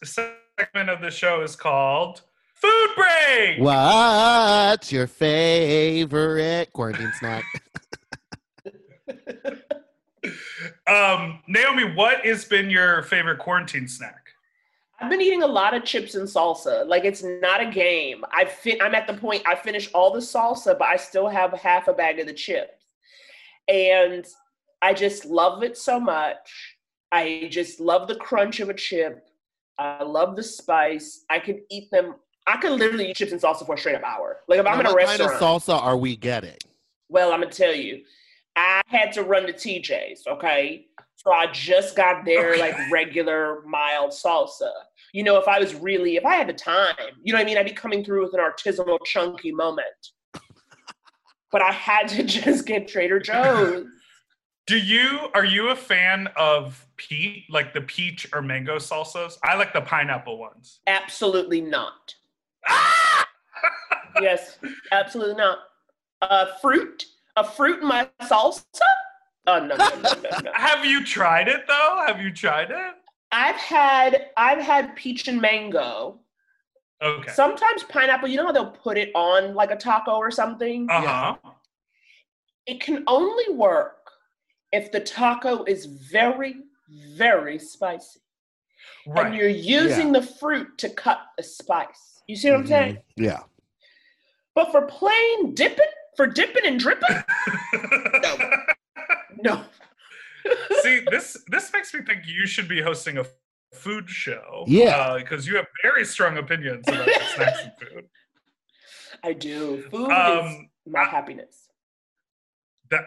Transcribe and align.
segment 0.03 0.89
of 0.89 1.01
the 1.01 1.11
show 1.11 1.41
is 1.41 1.55
called 1.55 2.21
Food 2.55 2.89
Break. 2.95 3.59
What's 3.59 4.91
your 4.91 5.07
favorite 5.07 6.73
quarantine 6.73 7.11
snack? 7.19 7.43
Um, 10.89 11.39
Naomi, 11.47 11.93
what 11.93 12.25
has 12.25 12.45
been 12.45 12.69
your 12.69 13.03
favorite 13.03 13.37
quarantine 13.37 13.87
snack? 13.87 14.29
I've 14.99 15.09
been 15.09 15.21
eating 15.21 15.43
a 15.43 15.47
lot 15.47 15.75
of 15.75 15.85
chips 15.85 16.15
and 16.15 16.27
salsa. 16.27 16.85
Like 16.87 17.05
it's 17.05 17.23
not 17.23 17.61
a 17.61 17.69
game. 17.69 18.25
I 18.31 18.45
fin- 18.45 18.81
I'm 18.81 18.95
at 18.95 19.07
the 19.07 19.13
point 19.13 19.43
I 19.45 19.55
finished 19.55 19.91
all 19.93 20.11
the 20.11 20.19
salsa, 20.19 20.77
but 20.77 20.87
I 20.87 20.97
still 20.97 21.27
have 21.27 21.53
half 21.53 21.87
a 21.87 21.93
bag 21.93 22.19
of 22.19 22.27
the 22.27 22.33
chips. 22.33 22.73
And 23.67 24.25
I 24.81 24.93
just 24.93 25.25
love 25.25 25.63
it 25.63 25.77
so 25.77 25.99
much. 25.99 26.77
I 27.11 27.47
just 27.51 27.79
love 27.79 28.07
the 28.07 28.15
crunch 28.15 28.59
of 28.59 28.69
a 28.69 28.73
chip. 28.73 29.27
I 29.77 30.03
love 30.03 30.35
the 30.35 30.43
spice. 30.43 31.25
I 31.29 31.39
could 31.39 31.61
eat 31.69 31.89
them. 31.91 32.15
I 32.47 32.57
could 32.57 32.71
literally 32.73 33.09
eat 33.11 33.15
chips 33.17 33.31
and 33.31 33.41
salsa 33.41 33.65
for 33.65 33.75
a 33.75 33.77
straight 33.77 33.95
up 33.95 34.03
hour. 34.03 34.39
Like 34.47 34.59
if 34.59 34.65
I'm 34.65 34.73
Now, 34.75 34.79
in 34.81 34.85
a 34.87 34.93
restaurant. 34.95 35.19
what 35.31 35.39
kind 35.39 35.55
of 35.55 35.63
salsa 35.63 35.81
are 35.81 35.97
we 35.97 36.15
getting? 36.15 36.57
Well, 37.07 37.31
I'm 37.31 37.41
gonna 37.41 37.51
tell 37.51 37.73
you, 37.73 38.03
I 38.55 38.81
had 38.87 39.11
to 39.13 39.23
run 39.23 39.47
to 39.47 39.53
TJ's, 39.53 40.25
okay? 40.27 40.87
So 41.15 41.31
I 41.31 41.47
just 41.51 41.95
got 41.95 42.25
their 42.25 42.51
Okay. 42.51 42.59
like 42.59 42.75
regular 42.91 43.61
mild 43.65 44.11
salsa. 44.11 44.69
You 45.13 45.23
know, 45.23 45.37
if 45.37 45.47
I 45.47 45.59
was 45.59 45.73
really, 45.75 46.15
if 46.17 46.25
I 46.25 46.35
had 46.35 46.47
the 46.47 46.53
time, 46.53 46.95
you 47.23 47.33
know 47.33 47.39
what 47.39 47.43
I 47.43 47.45
mean? 47.45 47.57
I'd 47.57 47.65
be 47.65 47.71
coming 47.71 48.03
through 48.03 48.23
with 48.23 48.33
an 48.33 48.39
artisanal 48.39 48.99
chunky 49.05 49.51
moment. 49.51 49.87
But 51.51 51.63
I 51.63 51.71
had 51.71 52.07
to 52.09 52.23
just 52.37 52.67
get 52.67 52.87
Trader 52.87 53.19
Joe's. 53.19 53.85
Do 54.69 54.77
you 54.77 55.31
are 55.33 55.45
you 55.45 55.69
a 55.69 55.75
fan 55.75 56.29
of 56.35 56.85
peach, 56.95 57.45
like 57.49 57.73
the 57.73 57.81
peach 57.81 58.27
or 58.31 58.43
mango 58.43 58.75
salsas? 58.75 59.39
I 59.43 59.55
like 59.55 59.73
the 59.73 59.81
pineapple 59.81 60.37
ones. 60.37 60.81
Absolutely 60.85 61.59
not. 61.59 62.13
Yes, 64.21 64.57
absolutely 64.91 65.35
not. 65.35 65.59
Uh, 66.21 66.47
fruit, 66.61 67.05
a 67.37 67.43
fruit 67.43 67.81
in 67.81 67.87
my 67.87 68.09
salsa? 68.23 68.63
Oh 69.47 69.59
no, 69.59 69.77
no, 69.77 69.77
no, 69.77 70.01
no, 70.01 70.39
no. 70.43 70.51
Have 70.53 70.83
you 70.83 71.05
tried 71.05 71.47
it 71.47 71.61
though? 71.67 72.03
Have 72.05 72.19
you 72.19 72.31
tried 72.31 72.69
it? 72.69 72.95
I've 73.31 73.55
had 73.55 74.27
I've 74.35 74.59
had 74.59 74.95
peach 74.95 75.27
and 75.29 75.39
mango, 75.39 76.19
Okay. 77.01 77.31
Sometimes 77.31 77.83
pineapple, 77.83 78.27
you 78.27 78.37
know 78.37 78.45
how 78.45 78.51
they'll 78.51 78.71
put 78.71 78.97
it 78.97 79.11
on 79.15 79.55
like 79.55 79.71
a 79.71 79.77
taco 79.77 80.11
or 80.17 80.31
something? 80.31 80.87
Uh 80.89 81.01
huh. 81.01 81.35
It 82.65 82.81
can 82.81 83.03
only 83.07 83.53
work 83.53 83.98
if 84.71 84.91
the 84.91 84.99
taco 84.99 85.63
is 85.65 85.85
very, 85.85 86.55
very 87.15 87.59
spicy. 87.59 88.19
And 89.05 89.35
you're 89.35 89.47
using 89.49 90.11
the 90.11 90.21
fruit 90.21 90.77
to 90.79 90.89
cut 90.89 91.19
the 91.37 91.43
spice. 91.43 92.21
You 92.27 92.35
see 92.35 92.49
what 92.51 92.61
I'm 92.61 92.67
saying? 92.67 92.97
Yeah. 93.15 93.39
But 94.55 94.71
for 94.71 94.83
plain 94.83 95.53
dipping, 95.53 95.85
for 96.15 96.27
dipping 96.27 96.65
and 96.65 96.79
dripping, 96.79 97.15
no. 98.23 98.35
No. 99.41 99.63
see, 100.81 101.01
this 101.09 101.37
this 101.47 101.71
makes 101.73 101.93
me 101.93 102.01
think 102.01 102.23
you 102.25 102.45
should 102.45 102.67
be 102.67 102.81
hosting 102.81 103.17
a 103.17 103.25
food 103.73 104.09
show. 104.09 104.63
Yeah. 104.67 105.17
because 105.17 105.47
you 105.47 105.55
have 105.55 105.67
very 105.83 106.03
strong 106.05 106.37
opinions 106.37 106.87
about 106.87 107.07
snacks 107.35 107.59
and 107.63 107.71
food. 107.79 108.05
I 109.23 109.33
do. 109.33 109.83
Food 109.91 110.11
is 110.11 110.17
Um, 110.17 110.69
my 110.87 111.01
I- 111.01 111.05
happiness. 111.05 111.67
That 112.91 113.05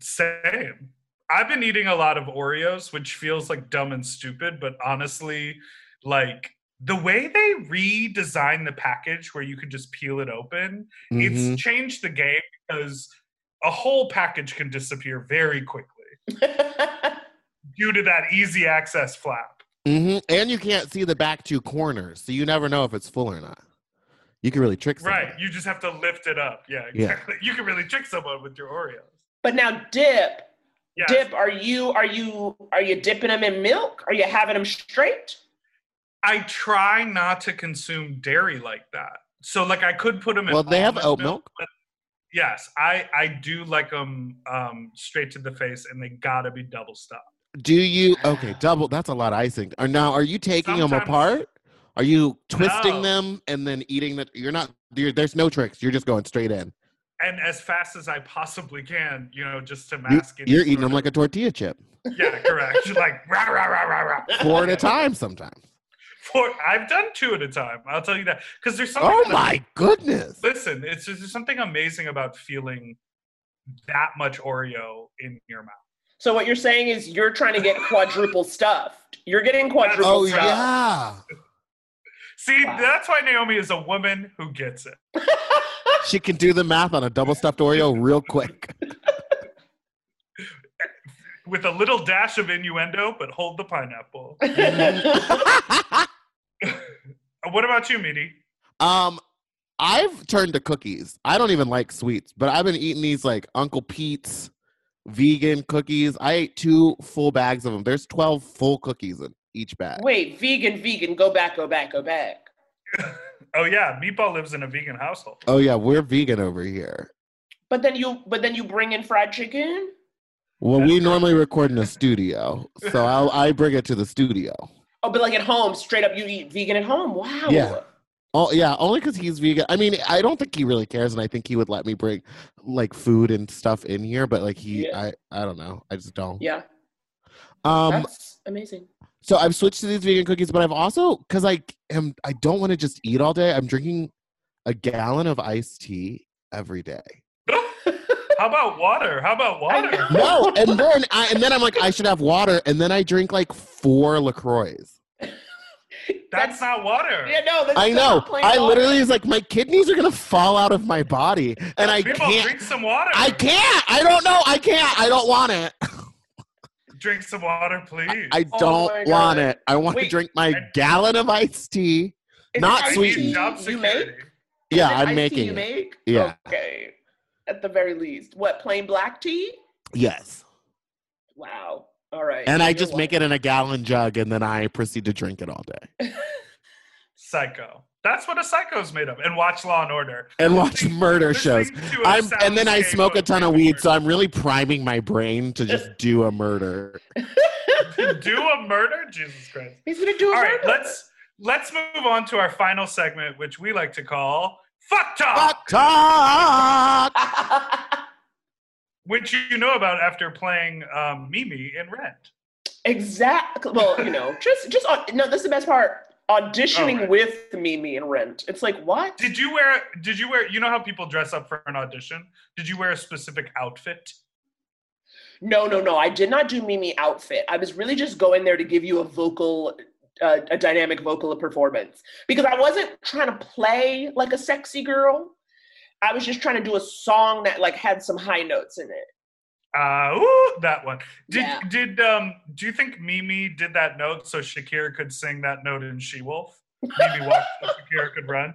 same. 0.00 0.90
I've 1.30 1.48
been 1.48 1.62
eating 1.62 1.86
a 1.86 1.94
lot 1.94 2.16
of 2.16 2.24
Oreos, 2.24 2.92
which 2.92 3.14
feels 3.16 3.50
like 3.50 3.68
dumb 3.70 3.92
and 3.92 4.04
stupid, 4.04 4.60
but 4.60 4.76
honestly, 4.84 5.56
like 6.04 6.50
the 6.80 6.96
way 6.96 7.26
they 7.28 7.54
redesigned 7.68 8.64
the 8.64 8.72
package 8.72 9.34
where 9.34 9.44
you 9.44 9.56
could 9.56 9.68
just 9.70 9.90
peel 9.92 10.20
it 10.20 10.28
open, 10.30 10.86
Mhm. 11.12 11.52
it's 11.54 11.62
changed 11.62 12.02
the 12.02 12.08
game 12.08 12.40
because 12.68 13.08
a 13.64 13.70
whole 13.70 14.08
package 14.08 14.54
can 14.54 14.70
disappear 14.70 15.20
very 15.28 15.60
quickly 15.62 16.04
due 17.76 17.92
to 17.92 18.02
that 18.04 18.32
easy 18.32 18.66
access 18.66 19.16
flap. 19.16 19.62
Mhm. 19.86 20.22
And 20.28 20.50
you 20.50 20.58
can't 20.58 20.90
see 20.90 21.04
the 21.04 21.16
back 21.16 21.42
two 21.44 21.60
corners, 21.60 22.20
so 22.22 22.32
you 22.32 22.46
never 22.46 22.68
know 22.68 22.84
if 22.84 22.94
it's 22.94 23.08
full 23.08 23.30
or 23.30 23.40
not. 23.40 23.58
You 24.42 24.50
can 24.52 24.60
really 24.60 24.76
trick 24.76 25.00
someone. 25.00 25.20
Right. 25.20 25.38
You 25.40 25.48
just 25.50 25.66
have 25.66 25.80
to 25.80 25.90
lift 25.90 26.26
it 26.26 26.38
up. 26.38 26.64
Yeah, 26.68 26.84
Yeah. 26.94 27.10
exactly. 27.10 27.34
You 27.42 27.54
can 27.54 27.64
really 27.64 27.84
trick 27.84 28.06
someone 28.06 28.40
with 28.42 28.56
your 28.56 28.68
Oreos. 28.68 29.02
But 29.42 29.54
now 29.54 29.82
dip, 29.92 30.42
Yeah. 30.96 31.06
dip, 31.08 31.32
are 31.32 31.50
you 31.50 31.90
are 31.92 32.06
you 32.06 32.56
are 32.72 32.82
you 32.82 33.00
dipping 33.00 33.28
them 33.28 33.44
in 33.44 33.62
milk? 33.62 34.04
Are 34.06 34.14
you 34.14 34.24
having 34.24 34.54
them 34.54 34.64
straight? 34.64 35.36
I 36.24 36.40
try 36.40 37.04
not 37.04 37.40
to 37.42 37.52
consume 37.52 38.20
dairy 38.20 38.58
like 38.58 38.90
that. 38.92 39.18
So 39.42 39.64
like 39.64 39.82
I 39.82 39.92
could 39.92 40.20
put 40.20 40.34
them 40.36 40.48
in 40.48 40.54
Well, 40.54 40.64
they 40.64 40.80
have 40.80 40.98
oat 41.02 41.20
milk. 41.20 41.48
but 41.58 41.68
yes, 42.32 42.70
I 42.76 43.08
I 43.14 43.28
do 43.28 43.64
like 43.64 43.90
them 43.90 44.38
um 44.50 44.90
straight 44.94 45.30
to 45.32 45.38
the 45.38 45.52
face 45.52 45.86
and 45.90 46.02
they 46.02 46.08
got 46.08 46.42
to 46.42 46.50
be 46.50 46.62
double 46.62 46.94
stuffed. 46.94 47.22
Do 47.62 47.74
you? 47.74 48.14
Okay, 48.24 48.52
double. 48.54 48.88
That's 48.88 49.08
a 49.08 49.14
lot 49.14 49.32
of 49.32 49.38
icing. 49.38 49.72
Or 49.78 49.88
now, 49.88 50.12
are 50.12 50.22
you 50.22 50.38
taking 50.38 50.76
them 50.76 50.92
apart? 50.92 51.48
Are 51.96 52.02
you 52.02 52.38
twisting 52.48 52.96
No. 52.96 53.02
them 53.02 53.42
and 53.48 53.66
then 53.66 53.82
eating 53.88 54.16
that? 54.16 54.28
You're 54.34 54.52
not. 54.52 54.70
You're, 54.94 55.12
there's 55.12 55.34
no 55.34 55.48
tricks. 55.48 55.82
You're 55.82 55.90
just 55.90 56.06
going 56.06 56.24
straight 56.26 56.50
in. 56.52 56.72
And 57.20 57.40
as 57.40 57.60
fast 57.60 57.96
as 57.96 58.06
I 58.08 58.20
possibly 58.20 58.82
can, 58.82 59.28
you 59.32 59.44
know, 59.44 59.60
just 59.60 59.88
to 59.90 59.96
You, 59.96 60.02
mask 60.02 60.40
any 60.40 60.50
you're 60.52 60.62
eating 60.64 60.80
them 60.80 60.92
like 60.92 61.06
a 61.06 61.10
tortilla 61.10 61.50
chip, 61.50 61.76
Yeah, 62.16 62.38
correct. 62.40 62.94
like 62.94 63.28
rah 63.28 63.44
rah 63.50 63.66
rah 63.66 63.82
rah 63.82 64.00
rah. 64.02 64.24
four 64.42 64.62
at 64.62 64.68
a 64.70 64.76
time 64.76 65.14
sometimes. 65.14 65.64
Four 66.32 66.50
I've 66.64 66.88
done 66.88 67.06
two 67.14 67.34
at 67.34 67.42
a 67.42 67.48
time. 67.48 67.78
I'll 67.88 68.02
tell 68.02 68.16
you 68.16 68.24
that. 68.24 68.42
Because 68.62 68.76
there's 68.78 68.92
something 68.92 69.10
Oh 69.12 69.24
that- 69.24 69.32
my 69.32 69.64
goodness! 69.74 70.38
Listen, 70.42 70.84
it's 70.86 71.06
just 71.06 71.20
there's 71.20 71.32
something 71.32 71.58
amazing 71.58 72.06
about 72.06 72.36
feeling 72.36 72.96
that 73.86 74.10
much 74.16 74.38
Oreo 74.38 75.08
in 75.20 75.38
your 75.48 75.62
mouth. 75.62 75.72
So 76.18 76.34
what 76.34 76.46
you're 76.46 76.56
saying 76.56 76.88
is 76.88 77.08
you're 77.08 77.30
trying 77.30 77.54
to 77.54 77.60
get 77.60 77.76
quadruple 77.88 78.44
stuffed. 78.44 79.18
You're 79.26 79.42
getting 79.42 79.70
quadruple 79.70 80.04
Oh 80.06 80.26
stuffed. 80.26 80.44
yeah, 80.44 81.14
See, 82.36 82.64
Wow. 82.64 82.76
that's 82.78 83.08
why 83.08 83.20
Naomi 83.20 83.56
is 83.56 83.70
a 83.70 83.80
woman 83.80 84.30
who 84.38 84.52
gets 84.52 84.86
it. 84.86 84.94
she 86.06 86.18
can 86.18 86.36
do 86.36 86.52
the 86.52 86.64
math 86.64 86.94
on 86.94 87.04
a 87.04 87.10
double 87.10 87.34
stuffed 87.34 87.58
Oreo 87.58 87.96
real 87.98 88.20
quick. 88.22 88.74
With 91.46 91.64
a 91.64 91.70
little 91.70 92.04
dash 92.04 92.36
of 92.38 92.50
innuendo, 92.50 93.16
but 93.18 93.30
hold 93.30 93.56
the 93.56 93.64
pineapple. 93.64 94.36
what 97.50 97.64
about 97.64 97.88
you, 97.88 97.98
Midi? 97.98 98.32
um, 98.80 99.18
I've 99.78 100.26
turned 100.26 100.52
to 100.54 100.60
cookies. 100.60 101.18
I 101.24 101.38
don't 101.38 101.50
even 101.52 101.68
like 101.68 101.92
sweets, 101.92 102.32
but 102.36 102.48
I've 102.48 102.64
been 102.64 102.74
eating 102.76 103.02
these 103.02 103.24
like 103.24 103.46
Uncle 103.54 103.82
Pete's 103.82 104.50
vegan 105.06 105.62
cookies. 105.68 106.16
I 106.20 106.32
ate 106.32 106.56
two 106.56 106.96
full 107.00 107.30
bags 107.30 107.64
of 107.64 107.72
them. 107.72 107.84
There's 107.84 108.06
twelve 108.06 108.42
full 108.42 108.78
cookies 108.78 109.20
in 109.20 109.34
each 109.54 109.78
bag. 109.78 110.00
Wait, 110.02 110.38
vegan, 110.38 110.82
vegan, 110.82 111.14
go 111.14 111.32
back, 111.32 111.56
go 111.56 111.66
back, 111.66 111.92
go 111.92 112.02
back. 112.02 112.47
Oh 113.54 113.64
yeah, 113.64 113.98
Meatball 114.00 114.34
lives 114.34 114.54
in 114.54 114.62
a 114.62 114.66
vegan 114.66 114.96
household. 114.96 115.42
Oh 115.46 115.58
yeah, 115.58 115.74
we're 115.74 116.02
vegan 116.02 116.38
over 116.38 116.62
here. 116.62 117.10
But 117.70 117.82
then 117.82 117.96
you 117.96 118.22
but 118.26 118.42
then 118.42 118.54
you 118.54 118.62
bring 118.64 118.92
in 118.92 119.02
fried 119.02 119.32
chicken? 119.32 119.92
Well, 120.60 120.80
That's 120.80 120.88
we 120.90 120.96
correct. 120.96 121.04
normally 121.04 121.34
record 121.34 121.70
in 121.70 121.78
a 121.78 121.86
studio, 121.86 122.68
so 122.90 123.06
I'll, 123.14 123.30
I 123.30 123.52
bring 123.52 123.74
it 123.74 123.84
to 123.86 123.94
the 123.94 124.04
studio. 124.04 124.52
Oh, 125.02 125.10
but 125.10 125.22
like 125.22 125.34
at 125.34 125.42
home, 125.42 125.74
straight 125.74 126.04
up 126.04 126.12
you 126.16 126.26
eat 126.26 126.52
vegan 126.52 126.76
at 126.76 126.84
home. 126.84 127.14
Wow. 127.14 127.48
Yeah. 127.50 127.80
Oh 128.34 128.52
yeah, 128.52 128.76
only 128.78 129.00
because 129.00 129.16
he's 129.16 129.38
vegan. 129.38 129.64
I 129.68 129.76
mean, 129.76 129.96
I 130.08 130.20
don't 130.20 130.38
think 130.38 130.54
he 130.54 130.64
really 130.64 130.86
cares, 130.86 131.12
and 131.14 131.22
I 131.22 131.26
think 131.26 131.46
he 131.48 131.56
would 131.56 131.68
let 131.68 131.86
me 131.86 131.94
bring 131.94 132.22
like 132.62 132.92
food 132.92 133.30
and 133.30 133.50
stuff 133.50 133.84
in 133.86 134.04
here. 134.04 134.26
But 134.26 134.42
like 134.42 134.58
he, 134.58 134.86
Yeah. 134.88 135.12
I, 135.32 135.40
I 135.40 135.44
don't 135.44 135.58
know. 135.58 135.84
I 135.90 135.96
just 135.96 136.14
don't. 136.14 136.40
Yeah. 136.42 136.62
Um. 137.64 137.92
That's 137.92 138.40
amazing. 138.46 138.86
So 139.22 139.36
I've 139.36 139.54
switched 139.54 139.80
to 139.80 139.86
these 139.86 139.98
vegan 140.04 140.24
cookies, 140.24 140.50
but 140.50 140.62
I've 140.62 140.72
also 140.72 141.16
because 141.16 141.44
I 141.44 141.62
am 141.90 142.14
I 142.24 142.32
don't 142.34 142.60
want 142.60 142.70
to 142.70 142.76
just 142.76 143.00
eat 143.04 143.20
all 143.20 143.34
day. 143.34 143.52
I'm 143.52 143.66
drinking 143.66 144.10
a 144.66 144.74
gallon 144.74 145.26
of 145.26 145.38
iced 145.40 145.80
tea 145.82 146.26
every 146.52 146.82
day. 146.82 147.00
How 148.38 148.46
about 148.46 148.78
water? 148.78 149.20
How 149.20 149.32
about 149.34 149.60
water? 149.60 150.06
No, 150.12 150.52
and 150.56 150.78
then 150.78 151.04
I 151.10 151.28
and 151.32 151.42
then 151.42 151.52
I'm 151.52 151.60
like 151.60 151.76
I 151.82 151.90
should 151.90 152.06
have 152.06 152.20
water, 152.20 152.60
and 152.66 152.80
then 152.80 152.92
I 152.92 153.02
drink 153.02 153.32
like 153.32 153.52
four 153.52 154.20
Lacroix. 154.20 154.76
That's 156.30 156.60
not 156.60 156.84
water. 156.84 157.26
Yeah, 157.28 157.40
no, 157.44 157.66
that's 157.66 157.78
I 157.78 157.90
know. 157.90 158.20
plain 158.20 158.44
I 158.44 158.58
water. 158.58 158.62
literally 158.76 158.98
is 158.98 159.08
like 159.08 159.24
my 159.26 159.40
kidneys 159.40 159.90
are 159.90 159.94
gonna 159.96 160.10
fall 160.12 160.56
out 160.56 160.70
of 160.72 160.86
my 160.86 161.02
body, 161.02 161.56
and 161.76 161.90
I 161.90 162.02
Meatball, 162.02 162.14
can't. 162.16 162.42
drink 162.44 162.60
some 162.60 162.82
water. 162.82 163.10
I 163.14 163.30
can't. 163.30 163.84
I 163.90 164.02
don't 164.02 164.24
know. 164.24 164.40
I 164.46 164.58
can't. 164.58 164.98
I 165.00 165.08
don't 165.08 165.26
want 165.28 165.52
it. 165.52 165.72
Drink 166.98 167.22
some 167.22 167.42
water, 167.42 167.82
please. 167.86 168.28
I 168.32 168.44
Oh 168.52 168.58
don't 168.58 168.88
my 168.92 169.04
want 169.06 169.36
God. 169.36 169.38
it. 169.38 169.60
I 169.66 169.76
want 169.76 169.98
to 169.98 170.08
drink 170.08 170.30
my 170.34 170.48
And- 170.48 170.66
gallon 170.74 171.16
of 171.16 171.28
iced 171.28 171.72
tea. 171.72 172.14
Not 172.56 172.88
it 172.88 172.94
sweet. 172.94 173.14
tea 173.14 173.26
need 173.26 173.34
job 173.34 173.58
You 173.66 173.78
make? 173.78 174.08
Yeah, 174.70 174.88
I'm 174.88 174.94
iced 175.00 175.08
tea 175.08 175.14
making 175.14 175.44
you 175.46 175.52
it. 175.52 175.54
make? 175.54 175.96
Yeah. 176.06 176.34
Okay. 176.46 176.90
At 177.46 177.62
the 177.62 177.68
very 177.68 177.94
least. 177.94 178.34
What, 178.36 178.60
plain 178.60 178.86
black 178.86 179.20
tea? 179.20 179.52
Yes. 179.94 180.44
Wow. 181.36 181.86
All 182.12 182.24
right. 182.24 182.48
And 182.48 182.62
I 182.62 182.70
You're 182.70 182.78
just 182.78 182.96
make 182.96 183.12
it 183.12 183.22
in 183.22 183.32
a 183.32 183.38
gallon 183.38 183.84
jug 183.84 184.16
and 184.16 184.30
then 184.32 184.42
I 184.42 184.66
proceed 184.66 185.04
to 185.06 185.12
drink 185.12 185.40
it 185.40 185.48
all 185.48 185.62
day. 186.00 186.12
Psycho. 187.14 187.84
That's 188.10 188.26
what 188.26 188.38
a 188.38 188.44
psycho's 188.44 188.92
made 188.94 189.08
of. 189.10 189.18
And 189.18 189.36
watch 189.36 189.64
Law 189.66 189.82
and 189.82 189.92
Order. 189.92 190.28
And 190.38 190.56
watch 190.56 190.72
Listening- 190.82 190.94
murder 190.94 191.34
shows. 191.34 191.70
listening 191.70 191.90
to 191.90 192.02
a 192.02 192.06
I'm 192.06 192.24
and 192.42 192.56
then 192.56 192.66
I 192.68 192.80
smoke 192.80 193.16
a 193.16 193.22
ton 193.22 193.42
of 193.42 193.50
murder. 193.52 193.62
weed, 193.64 193.80
so 193.80 193.90
I'm 193.90 194.06
really 194.06 194.28
priming 194.28 194.82
my 194.82 195.00
brain 195.00 195.52
to 195.54 195.66
just 195.66 195.90
do 195.98 196.24
a 196.24 196.32
murder. 196.32 196.98
do 197.16 198.38
a 198.42 198.66
murder? 198.66 199.04
Jesus 199.10 199.48
Christ. 199.52 199.74
He's 199.84 199.98
gonna 199.98 200.16
do 200.16 200.32
a 200.32 200.36
All 200.36 200.42
right, 200.42 200.52
murder. 200.64 200.68
let's 200.68 201.10
let's 201.38 201.70
move 201.72 202.06
on 202.06 202.24
to 202.26 202.38
our 202.38 202.48
final 202.50 202.86
segment, 202.86 203.36
which 203.38 203.58
we 203.58 203.72
like 203.74 203.92
to 203.92 204.02
call 204.02 204.58
Fuck 204.88 205.16
Talk, 205.18 205.36
Fuck 205.36 205.66
talk. 205.68 207.12
which 209.04 209.34
you 209.50 209.58
know 209.58 209.74
about 209.74 210.00
after 210.00 210.30
playing 210.30 210.82
um, 210.94 211.28
Mimi 211.30 211.72
in 211.78 211.90
Rent. 211.90 212.30
exactly. 212.86 213.72
Well, 213.72 214.02
you 214.02 214.10
know, 214.10 214.34
just 214.40 214.70
just 214.70 214.86
on, 214.86 215.04
no. 215.14 215.28
That's 215.28 215.42
the 215.42 215.48
best 215.50 215.66
part. 215.66 216.04
Auditioning 216.30 216.96
Oh, 216.96 217.00
right. 217.00 217.08
with 217.08 217.54
Mimi 217.54 217.96
and 217.96 218.10
Rent. 218.10 218.44
It's 218.48 218.62
like 218.62 218.78
what? 218.84 219.16
Did 219.16 219.38
you 219.38 219.52
wear? 219.54 219.82
Did 220.02 220.18
you 220.18 220.30
wear? 220.30 220.46
You 220.48 220.60
know 220.60 220.68
how 220.68 220.78
people 220.78 221.06
dress 221.06 221.32
up 221.32 221.48
for 221.48 221.62
an 221.66 221.74
audition? 221.76 222.26
Did 222.56 222.68
you 222.68 222.76
wear 222.76 222.90
a 222.90 222.96
specific 222.96 223.50
outfit? 223.58 224.12
No, 225.40 225.66
no, 225.66 225.80
no. 225.80 225.96
I 225.96 226.08
did 226.10 226.28
not 226.30 226.48
do 226.48 226.60
Mimi 226.62 226.96
outfit. 226.98 227.44
I 227.48 227.56
was 227.56 227.74
really 227.74 227.94
just 227.94 228.18
going 228.18 228.44
there 228.44 228.56
to 228.56 228.64
give 228.64 228.84
you 228.84 228.98
a 228.98 229.04
vocal, 229.04 229.78
uh, 230.20 230.40
a 230.50 230.58
dynamic 230.58 231.00
vocal 231.00 231.34
performance 231.36 232.02
because 232.26 232.44
I 232.44 232.58
wasn't 232.58 232.90
trying 233.02 233.28
to 233.28 233.36
play 233.46 234.10
like 234.14 234.32
a 234.32 234.38
sexy 234.38 234.82
girl. 234.82 235.30
I 236.02 236.12
was 236.12 236.26
just 236.26 236.42
trying 236.42 236.56
to 236.56 236.62
do 236.62 236.76
a 236.76 236.80
song 236.80 237.44
that 237.44 237.60
like 237.60 237.74
had 237.74 238.02
some 238.02 238.18
high 238.18 238.42
notes 238.42 238.78
in 238.78 238.90
it. 238.90 239.06
Uh, 239.76 240.14
ooh, 240.18 240.56
that 240.62 240.84
one. 240.84 240.98
Did 241.30 241.42
Yeah. 241.42 241.60
did 241.68 242.00
um? 242.00 242.34
Do 242.54 242.66
you 242.66 242.72
think 242.72 243.00
Mimi 243.00 243.48
did 243.50 243.74
that 243.74 243.98
note 243.98 244.26
so 244.26 244.40
Shakira 244.40 244.94
could 244.94 245.12
sing 245.12 245.40
that 245.42 245.62
note 245.64 245.82
in 245.82 245.98
She 245.98 246.22
Wolf? 246.22 246.58
Mimi 246.82 247.26
walked 247.26 247.46
so 247.62 247.68
Shakira 247.68 248.12
could 248.14 248.28
run. 248.28 248.54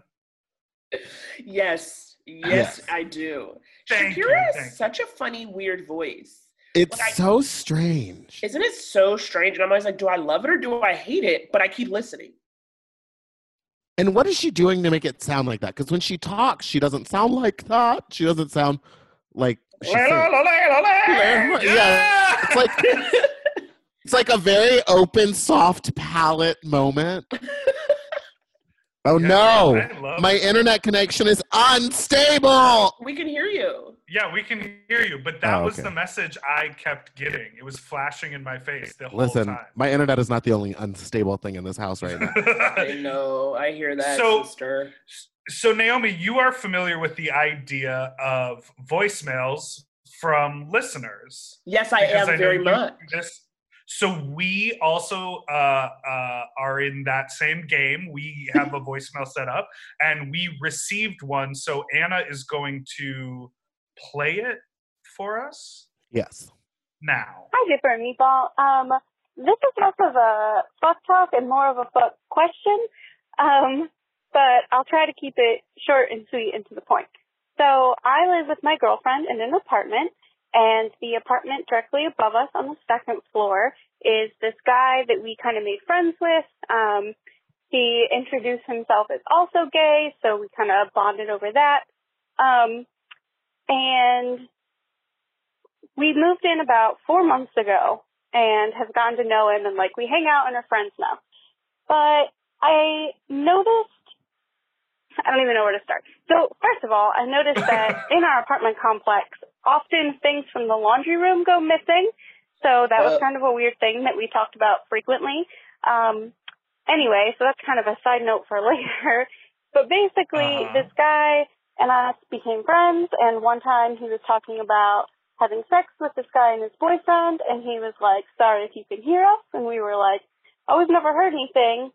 Yes, 1.44 2.18
yes, 2.26 2.46
Yes. 2.48 2.82
I 2.90 3.04
do. 3.04 3.58
Thank 3.90 4.16
Shakira 4.16 4.26
thank 4.26 4.56
has 4.56 4.66
you. 4.66 4.72
such 4.72 5.00
a 5.00 5.06
funny, 5.08 5.46
weird 5.48 5.88
voice. 5.88 6.48
It's 6.76 6.98
Like 7.00 7.10
I- 7.10 7.12
so 7.14 7.42
strange. 7.42 8.40
Isn't 8.44 8.62
it 8.62 8.74
so 8.76 9.18
strange? 9.18 9.56
And 9.58 9.64
I'm 9.64 9.70
always 9.72 9.86
like, 9.86 9.98
do 9.98 10.08
I 10.08 10.16
love 10.18 10.44
it 10.46 10.52
or 10.52 10.58
do 10.58 10.82
I 10.82 10.94
hate 10.94 11.24
it? 11.24 11.52
But 11.52 11.62
I 11.64 11.68
keep 11.68 11.90
listening. 11.90 12.34
And 13.98 14.16
what 14.16 14.26
is 14.28 14.38
she 14.40 14.50
doing 14.52 14.82
to 14.84 14.90
make 14.92 15.06
it 15.06 15.22
sound 15.22 15.48
like 15.48 15.62
that? 15.62 15.76
Because 15.76 15.92
when 15.92 16.00
she 16.02 16.18
talks, 16.18 16.66
she 16.66 16.80
doesn't 16.80 17.08
sound 17.08 17.34
like 17.34 17.64
that. 17.66 18.06
She 18.12 18.24
doesn't 18.26 18.50
sound 18.52 18.80
like 19.34 19.58
she's 19.58 19.63
saying- 19.63 19.63
Yeah. 19.92 20.30
Yeah. 21.64 22.38
It's 22.44 22.56
like 22.56 22.72
it's 24.04 24.14
like 24.14 24.30
a 24.30 24.38
very 24.38 24.82
open, 24.88 25.34
soft 25.34 25.96
palate 25.96 26.58
moment. 26.64 27.26
Oh 29.06 29.18
Yeah, 29.20 29.28
no. 29.28 30.18
My 30.20 30.32
it. 30.34 30.44
internet 30.44 30.82
connection 30.82 31.28
is 31.28 31.42
unstable. 31.52 32.94
We 33.02 33.16
can 33.16 33.28
hear 33.28 33.46
you. 33.46 33.98
Yeah, 34.10 34.32
we 34.32 34.44
can 34.44 34.78
hear 34.88 35.02
you, 35.02 35.20
but 35.24 35.42
that 35.42 35.56
Oh, 35.62 35.66
was 35.66 35.76
the 35.78 35.92
message 35.92 36.38
I 36.44 36.70
kept 36.70 37.16
getting. 37.16 37.48
It 37.58 37.64
was 37.64 37.78
flashing 37.80 38.34
in 38.34 38.44
my 38.44 38.58
face 38.60 38.96
the 38.96 39.10
whole 39.10 39.20
Listen, 39.20 39.48
time. 39.48 39.66
my 39.76 39.92
internet 39.92 40.20
is 40.20 40.30
not 40.30 40.44
the 40.44 40.54
only 40.54 40.74
unstable 40.78 41.38
thing 41.38 41.56
in 41.56 41.64
this 41.64 41.78
house 41.78 42.02
right 42.02 42.20
now. 42.20 42.32
I 42.78 42.94
know. 42.94 43.56
I 43.56 43.72
hear 43.74 43.96
that, 43.96 44.18
So- 44.18 44.44
sister. 44.44 44.94
so 45.50 45.74
Naomi, 45.74 46.10
you 46.12 46.38
are 46.40 46.52
familiar 46.52 47.00
with 47.00 47.16
the 47.16 47.32
idea 47.32 48.14
of 48.24 48.70
voicemails 48.90 49.82
from 50.22 50.70
listeners. 50.70 51.60
Yes, 51.66 51.92
I 51.92 52.02
am 52.02 52.28
know 52.28 52.38
very 52.38 52.60
much. 52.60 52.94
This. 53.12 53.42
So 53.96 54.20
we 54.28 54.76
also 54.82 55.44
uh, 55.48 55.54
uh, 55.54 56.44
are 56.58 56.82
in 56.82 57.04
that 57.04 57.30
same 57.30 57.68
game. 57.68 58.10
We 58.12 58.50
have 58.54 58.74
a 58.74 58.80
voicemail 58.90 59.28
set 59.28 59.48
up, 59.48 59.70
and 60.02 60.32
we 60.32 60.58
received 60.60 61.22
one. 61.22 61.54
So 61.54 61.86
Anna 61.94 62.24
is 62.28 62.44
going 62.44 62.86
to 62.98 63.52
play 64.12 64.38
it 64.38 64.58
for 65.16 65.48
us 65.48 65.88
Yes. 66.12 66.50
now. 67.04 67.46
Hi, 67.54 67.70
Dipper 67.70 67.94
and 67.94 68.02
Meatball. 68.02 68.48
Um, 68.58 68.90
this 69.38 69.46
is 69.46 69.74
less 69.80 69.94
of 70.00 70.16
a 70.16 70.64
fuck 70.82 70.98
talk 71.06 71.30
and 71.34 71.48
more 71.48 71.70
of 71.70 71.78
a 71.78 71.86
fuck 71.94 72.16
question. 72.32 72.80
Um, 73.38 73.90
but 74.34 74.66
I'll 74.72 74.86
try 74.86 75.06
to 75.06 75.14
keep 75.14 75.36
it 75.38 75.62
short 75.86 76.10
and 76.12 76.26
sweet 76.32 76.54
and 76.56 76.66
to 76.66 76.74
the 76.74 76.82
point. 76.82 77.06
So 77.60 77.94
I 78.04 78.26
live 78.40 78.48
with 78.50 78.58
my 78.64 78.76
girlfriend 78.80 79.28
in 79.30 79.40
an 79.40 79.54
apartment, 79.54 80.10
and 80.54 80.92
the 81.02 81.16
apartment 81.16 81.66
directly 81.68 82.06
above 82.06 82.36
us 82.36 82.50
on 82.54 82.68
the 82.68 82.76
second 82.88 83.22
floor 83.32 83.74
is 84.06 84.32
this 84.42 84.54
guy 84.66 85.04
that 85.08 85.22
we 85.22 85.36
kind 85.42 85.58
of 85.58 85.64
made 85.64 85.80
friends 85.88 86.16
with. 86.22 86.46
Um, 86.70 87.14
he 87.70 88.06
introduced 88.12 88.66
himself 88.68 89.08
as 89.12 89.22
also 89.30 89.70
gay, 89.72 90.14
so 90.22 90.38
we 90.38 90.48
kind 90.56 90.70
of 90.70 90.94
bonded 90.94 91.30
over 91.30 91.50
that. 91.52 91.90
Um, 92.38 92.86
and 93.68 94.48
we 95.98 96.14
moved 96.14 96.46
in 96.46 96.62
about 96.62 96.98
four 97.08 97.24
months 97.24 97.54
ago 97.58 98.04
and 98.34 98.74
have 98.74 98.94
gotten 98.94 99.18
to 99.18 99.28
know 99.28 99.50
him 99.50 99.66
and 99.66 99.76
like 99.76 99.98
we 99.98 100.06
hang 100.06 100.26
out 100.30 100.48
and 100.48 100.56
are 100.56 100.66
friends 100.70 100.92
now. 101.00 101.18
But 101.88 102.30
I 102.62 103.14
noticed 103.30 103.90
I 105.18 105.30
don't 105.30 105.42
even 105.42 105.54
know 105.54 105.64
where 105.64 105.78
to 105.78 105.84
start. 105.84 106.04
So 106.28 106.50
first 106.58 106.84
of 106.84 106.92
all, 106.92 107.14
I 107.14 107.26
noticed 107.26 107.66
that 107.66 108.06
in 108.12 108.24
our 108.24 108.42
apartment 108.42 108.78
complex, 108.82 109.30
often 109.66 110.20
things 110.22 110.46
from 110.52 110.68
the 110.68 110.76
laundry 110.76 111.16
room 111.18 111.44
go 111.44 111.60
missing. 111.60 112.10
So 112.62 112.88
that 112.90 113.04
was 113.04 113.16
Uh. 113.16 113.20
kind 113.20 113.36
of 113.36 113.44
a 113.44 113.52
weird 113.52 113.78
thing 113.80 114.04
that 114.06 114.16
we 114.18 114.28
talked 114.28 114.56
about 114.56 114.88
frequently. 114.90 115.48
Um, 115.84 116.34
anyway, 116.88 117.36
so 117.38 117.46
that's 117.46 117.60
kind 117.66 117.80
of 117.80 117.88
a 117.88 117.98
side 118.04 118.22
note 118.24 118.46
for 118.48 118.62
later. 118.72 119.28
But 119.74 119.90
basically, 119.90 120.66
Uh-huh. 120.68 120.74
this 120.74 120.92
guy 120.96 121.48
and 121.80 121.92
I 121.92 122.14
became 122.30 122.64
friends, 122.64 123.10
and 123.20 123.42
one 123.42 123.60
time 123.60 123.98
he 123.98 124.06
was 124.06 124.22
talking 124.28 124.60
about 124.60 125.08
having 125.40 125.64
sex 125.70 125.88
with 126.00 126.14
this 126.16 126.28
guy 126.32 126.54
and 126.54 126.62
his 126.62 126.72
boyfriend, 126.80 127.42
and 127.50 127.64
he 127.64 127.80
was 127.80 127.96
like, 128.00 128.24
sorry 128.38 128.66
if 128.66 128.76
you 128.76 128.86
can 128.86 129.02
hear 129.02 129.24
us, 129.26 129.42
and 129.54 129.66
we 129.66 129.82
were 129.82 129.96
like, 129.98 130.22
oh, 130.68 130.78
we've 130.78 130.90
never 130.94 131.12
heard 131.12 131.34
anything. 131.34 131.90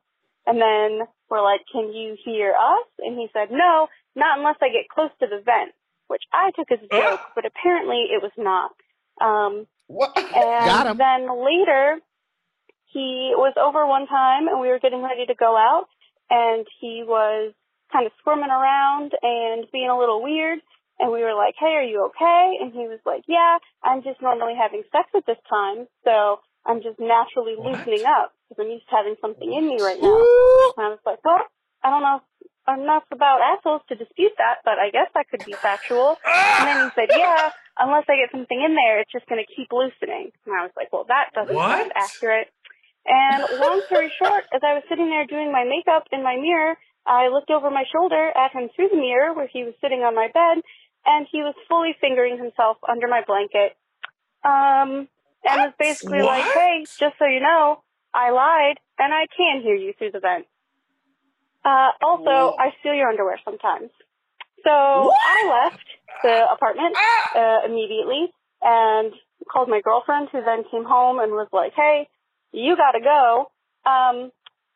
And 0.46 0.60
then 0.60 1.06
we're 1.30 1.42
like, 1.42 1.60
can 1.70 1.92
you 1.92 2.16
hear 2.24 2.52
us? 2.58 2.86
And 2.98 3.16
he 3.16 3.28
said, 3.32 3.52
no, 3.52 3.86
not 4.16 4.38
unless 4.38 4.56
I 4.60 4.68
get 4.70 4.88
close 4.92 5.10
to 5.20 5.26
the 5.28 5.38
vent, 5.44 5.72
which 6.08 6.22
I 6.32 6.50
took 6.56 6.70
as 6.72 6.78
a 6.82 6.88
joke, 6.88 7.20
but 7.34 7.44
apparently 7.46 8.08
it 8.10 8.20
was 8.22 8.32
not. 8.36 8.72
Um, 9.20 9.66
What? 9.86 10.14
Got 10.34 10.86
him. 10.86 11.00
and 11.00 11.00
then 11.00 11.20
later, 11.44 11.98
he 12.86 13.32
was 13.36 13.54
over 13.60 13.86
one 13.86 14.06
time 14.06 14.48
and 14.48 14.60
we 14.60 14.68
were 14.68 14.78
getting 14.80 15.02
ready 15.02 15.26
to 15.26 15.34
go 15.34 15.56
out 15.56 15.86
and 16.30 16.66
he 16.80 17.04
was 17.06 17.52
kind 17.92 18.06
of 18.06 18.12
squirming 18.18 18.50
around 18.50 19.12
and 19.22 19.66
being 19.72 19.88
a 19.90 19.98
little 19.98 20.22
weird. 20.22 20.58
And 21.00 21.12
we 21.12 21.22
were 21.22 21.34
like, 21.34 21.54
hey, 21.58 21.78
are 21.78 21.82
you 21.84 22.10
okay? 22.10 22.58
And 22.60 22.72
he 22.72 22.88
was 22.90 22.98
like, 23.06 23.22
yeah, 23.28 23.58
I'm 23.84 24.02
just 24.02 24.20
normally 24.20 24.54
having 24.60 24.82
sex 24.90 25.06
at 25.14 25.24
this 25.26 25.38
time. 25.48 25.86
So 26.04 26.40
I'm 26.66 26.82
just 26.82 26.98
naturally 26.98 27.54
What? 27.56 27.78
loosening 27.78 28.02
up 28.04 28.32
because 28.48 28.64
I'm 28.64 28.70
used 28.72 28.88
to 28.90 28.96
having 28.96 29.14
something 29.20 29.46
in 29.46 29.64
me 29.68 29.78
right 29.80 30.00
now. 30.00 30.18
And 30.76 30.82
I 30.84 30.90
was 30.90 30.98
like, 31.06 31.22
well, 31.24 31.38
I 31.84 31.90
don't 31.90 32.02
know 32.02 32.20
enough 32.68 33.04
about 33.10 33.40
assholes 33.40 33.82
to 33.88 33.96
dispute 33.96 34.32
that, 34.38 34.60
but 34.64 34.78
I 34.78 34.90
guess 34.90 35.08
that 35.14 35.28
could 35.30 35.44
be 35.44 35.52
factual. 35.54 36.16
And 36.24 36.68
then 36.68 36.84
he 36.84 36.90
said, 36.94 37.08
yeah, 37.16 37.50
unless 37.78 38.04
I 38.08 38.16
get 38.20 38.30
something 38.30 38.60
in 38.60 38.74
there, 38.74 39.00
it's 39.00 39.12
just 39.12 39.26
going 39.26 39.42
to 39.42 39.48
keep 39.48 39.72
loosening. 39.72 40.30
And 40.44 40.52
I 40.54 40.62
was 40.62 40.72
like, 40.76 40.92
well, 40.92 41.04
that 41.08 41.32
doesn't 41.34 41.54
sound 41.56 41.92
accurate. 41.96 42.48
And 43.06 43.42
long 43.58 43.80
story 43.86 44.12
short, 44.20 44.44
as 44.52 44.60
I 44.62 44.74
was 44.74 44.82
sitting 44.88 45.08
there 45.08 45.24
doing 45.24 45.50
my 45.50 45.64
makeup 45.64 46.04
in 46.12 46.22
my 46.22 46.36
mirror, 46.36 46.76
I 47.06 47.28
looked 47.28 47.50
over 47.50 47.70
my 47.70 47.84
shoulder 47.90 48.30
at 48.36 48.52
him 48.52 48.68
through 48.76 48.90
the 48.90 49.00
mirror 49.00 49.32
where 49.32 49.48
he 49.48 49.64
was 49.64 49.72
sitting 49.80 50.00
on 50.00 50.14
my 50.14 50.28
bed, 50.28 50.62
and 51.06 51.26
he 51.32 51.40
was 51.40 51.54
fully 51.68 51.96
fingering 52.00 52.36
himself 52.36 52.76
under 52.86 53.08
my 53.08 53.22
blanket. 53.26 53.76
Um, 54.44 55.08
and 55.44 55.72
was 55.72 55.74
basically 55.78 56.20
like, 56.20 56.44
hey, 56.44 56.84
just 56.84 57.16
so 57.18 57.24
you 57.24 57.40
know, 57.40 57.80
I 58.12 58.30
lied, 58.30 58.76
and 58.98 59.14
I 59.14 59.24
can 59.34 59.62
hear 59.62 59.74
you 59.74 59.94
through 59.96 60.10
the 60.12 60.20
vent. 60.20 60.46
Uh, 61.64 61.90
also. 62.02 62.56
I 62.58 62.70
steal 62.80 62.94
your 62.94 63.08
underwear 63.08 63.38
sometimes. 63.44 63.90
So 64.64 64.70
I 64.70 65.38
left 65.46 65.86
the 66.22 66.46
apartment 66.52 66.94
uh, 67.34 67.60
immediately 67.66 68.32
and 68.62 69.12
called 69.50 69.68
my 69.68 69.80
girlfriend, 69.80 70.28
who 70.32 70.42
then 70.44 70.64
came 70.70 70.84
home 70.84 71.18
and 71.20 71.32
was 71.32 71.48
like, 71.52 71.72
"Hey, 71.74 72.08
you 72.52 72.76
gotta 72.76 73.00
go." 73.00 73.50
Um, 73.86 74.30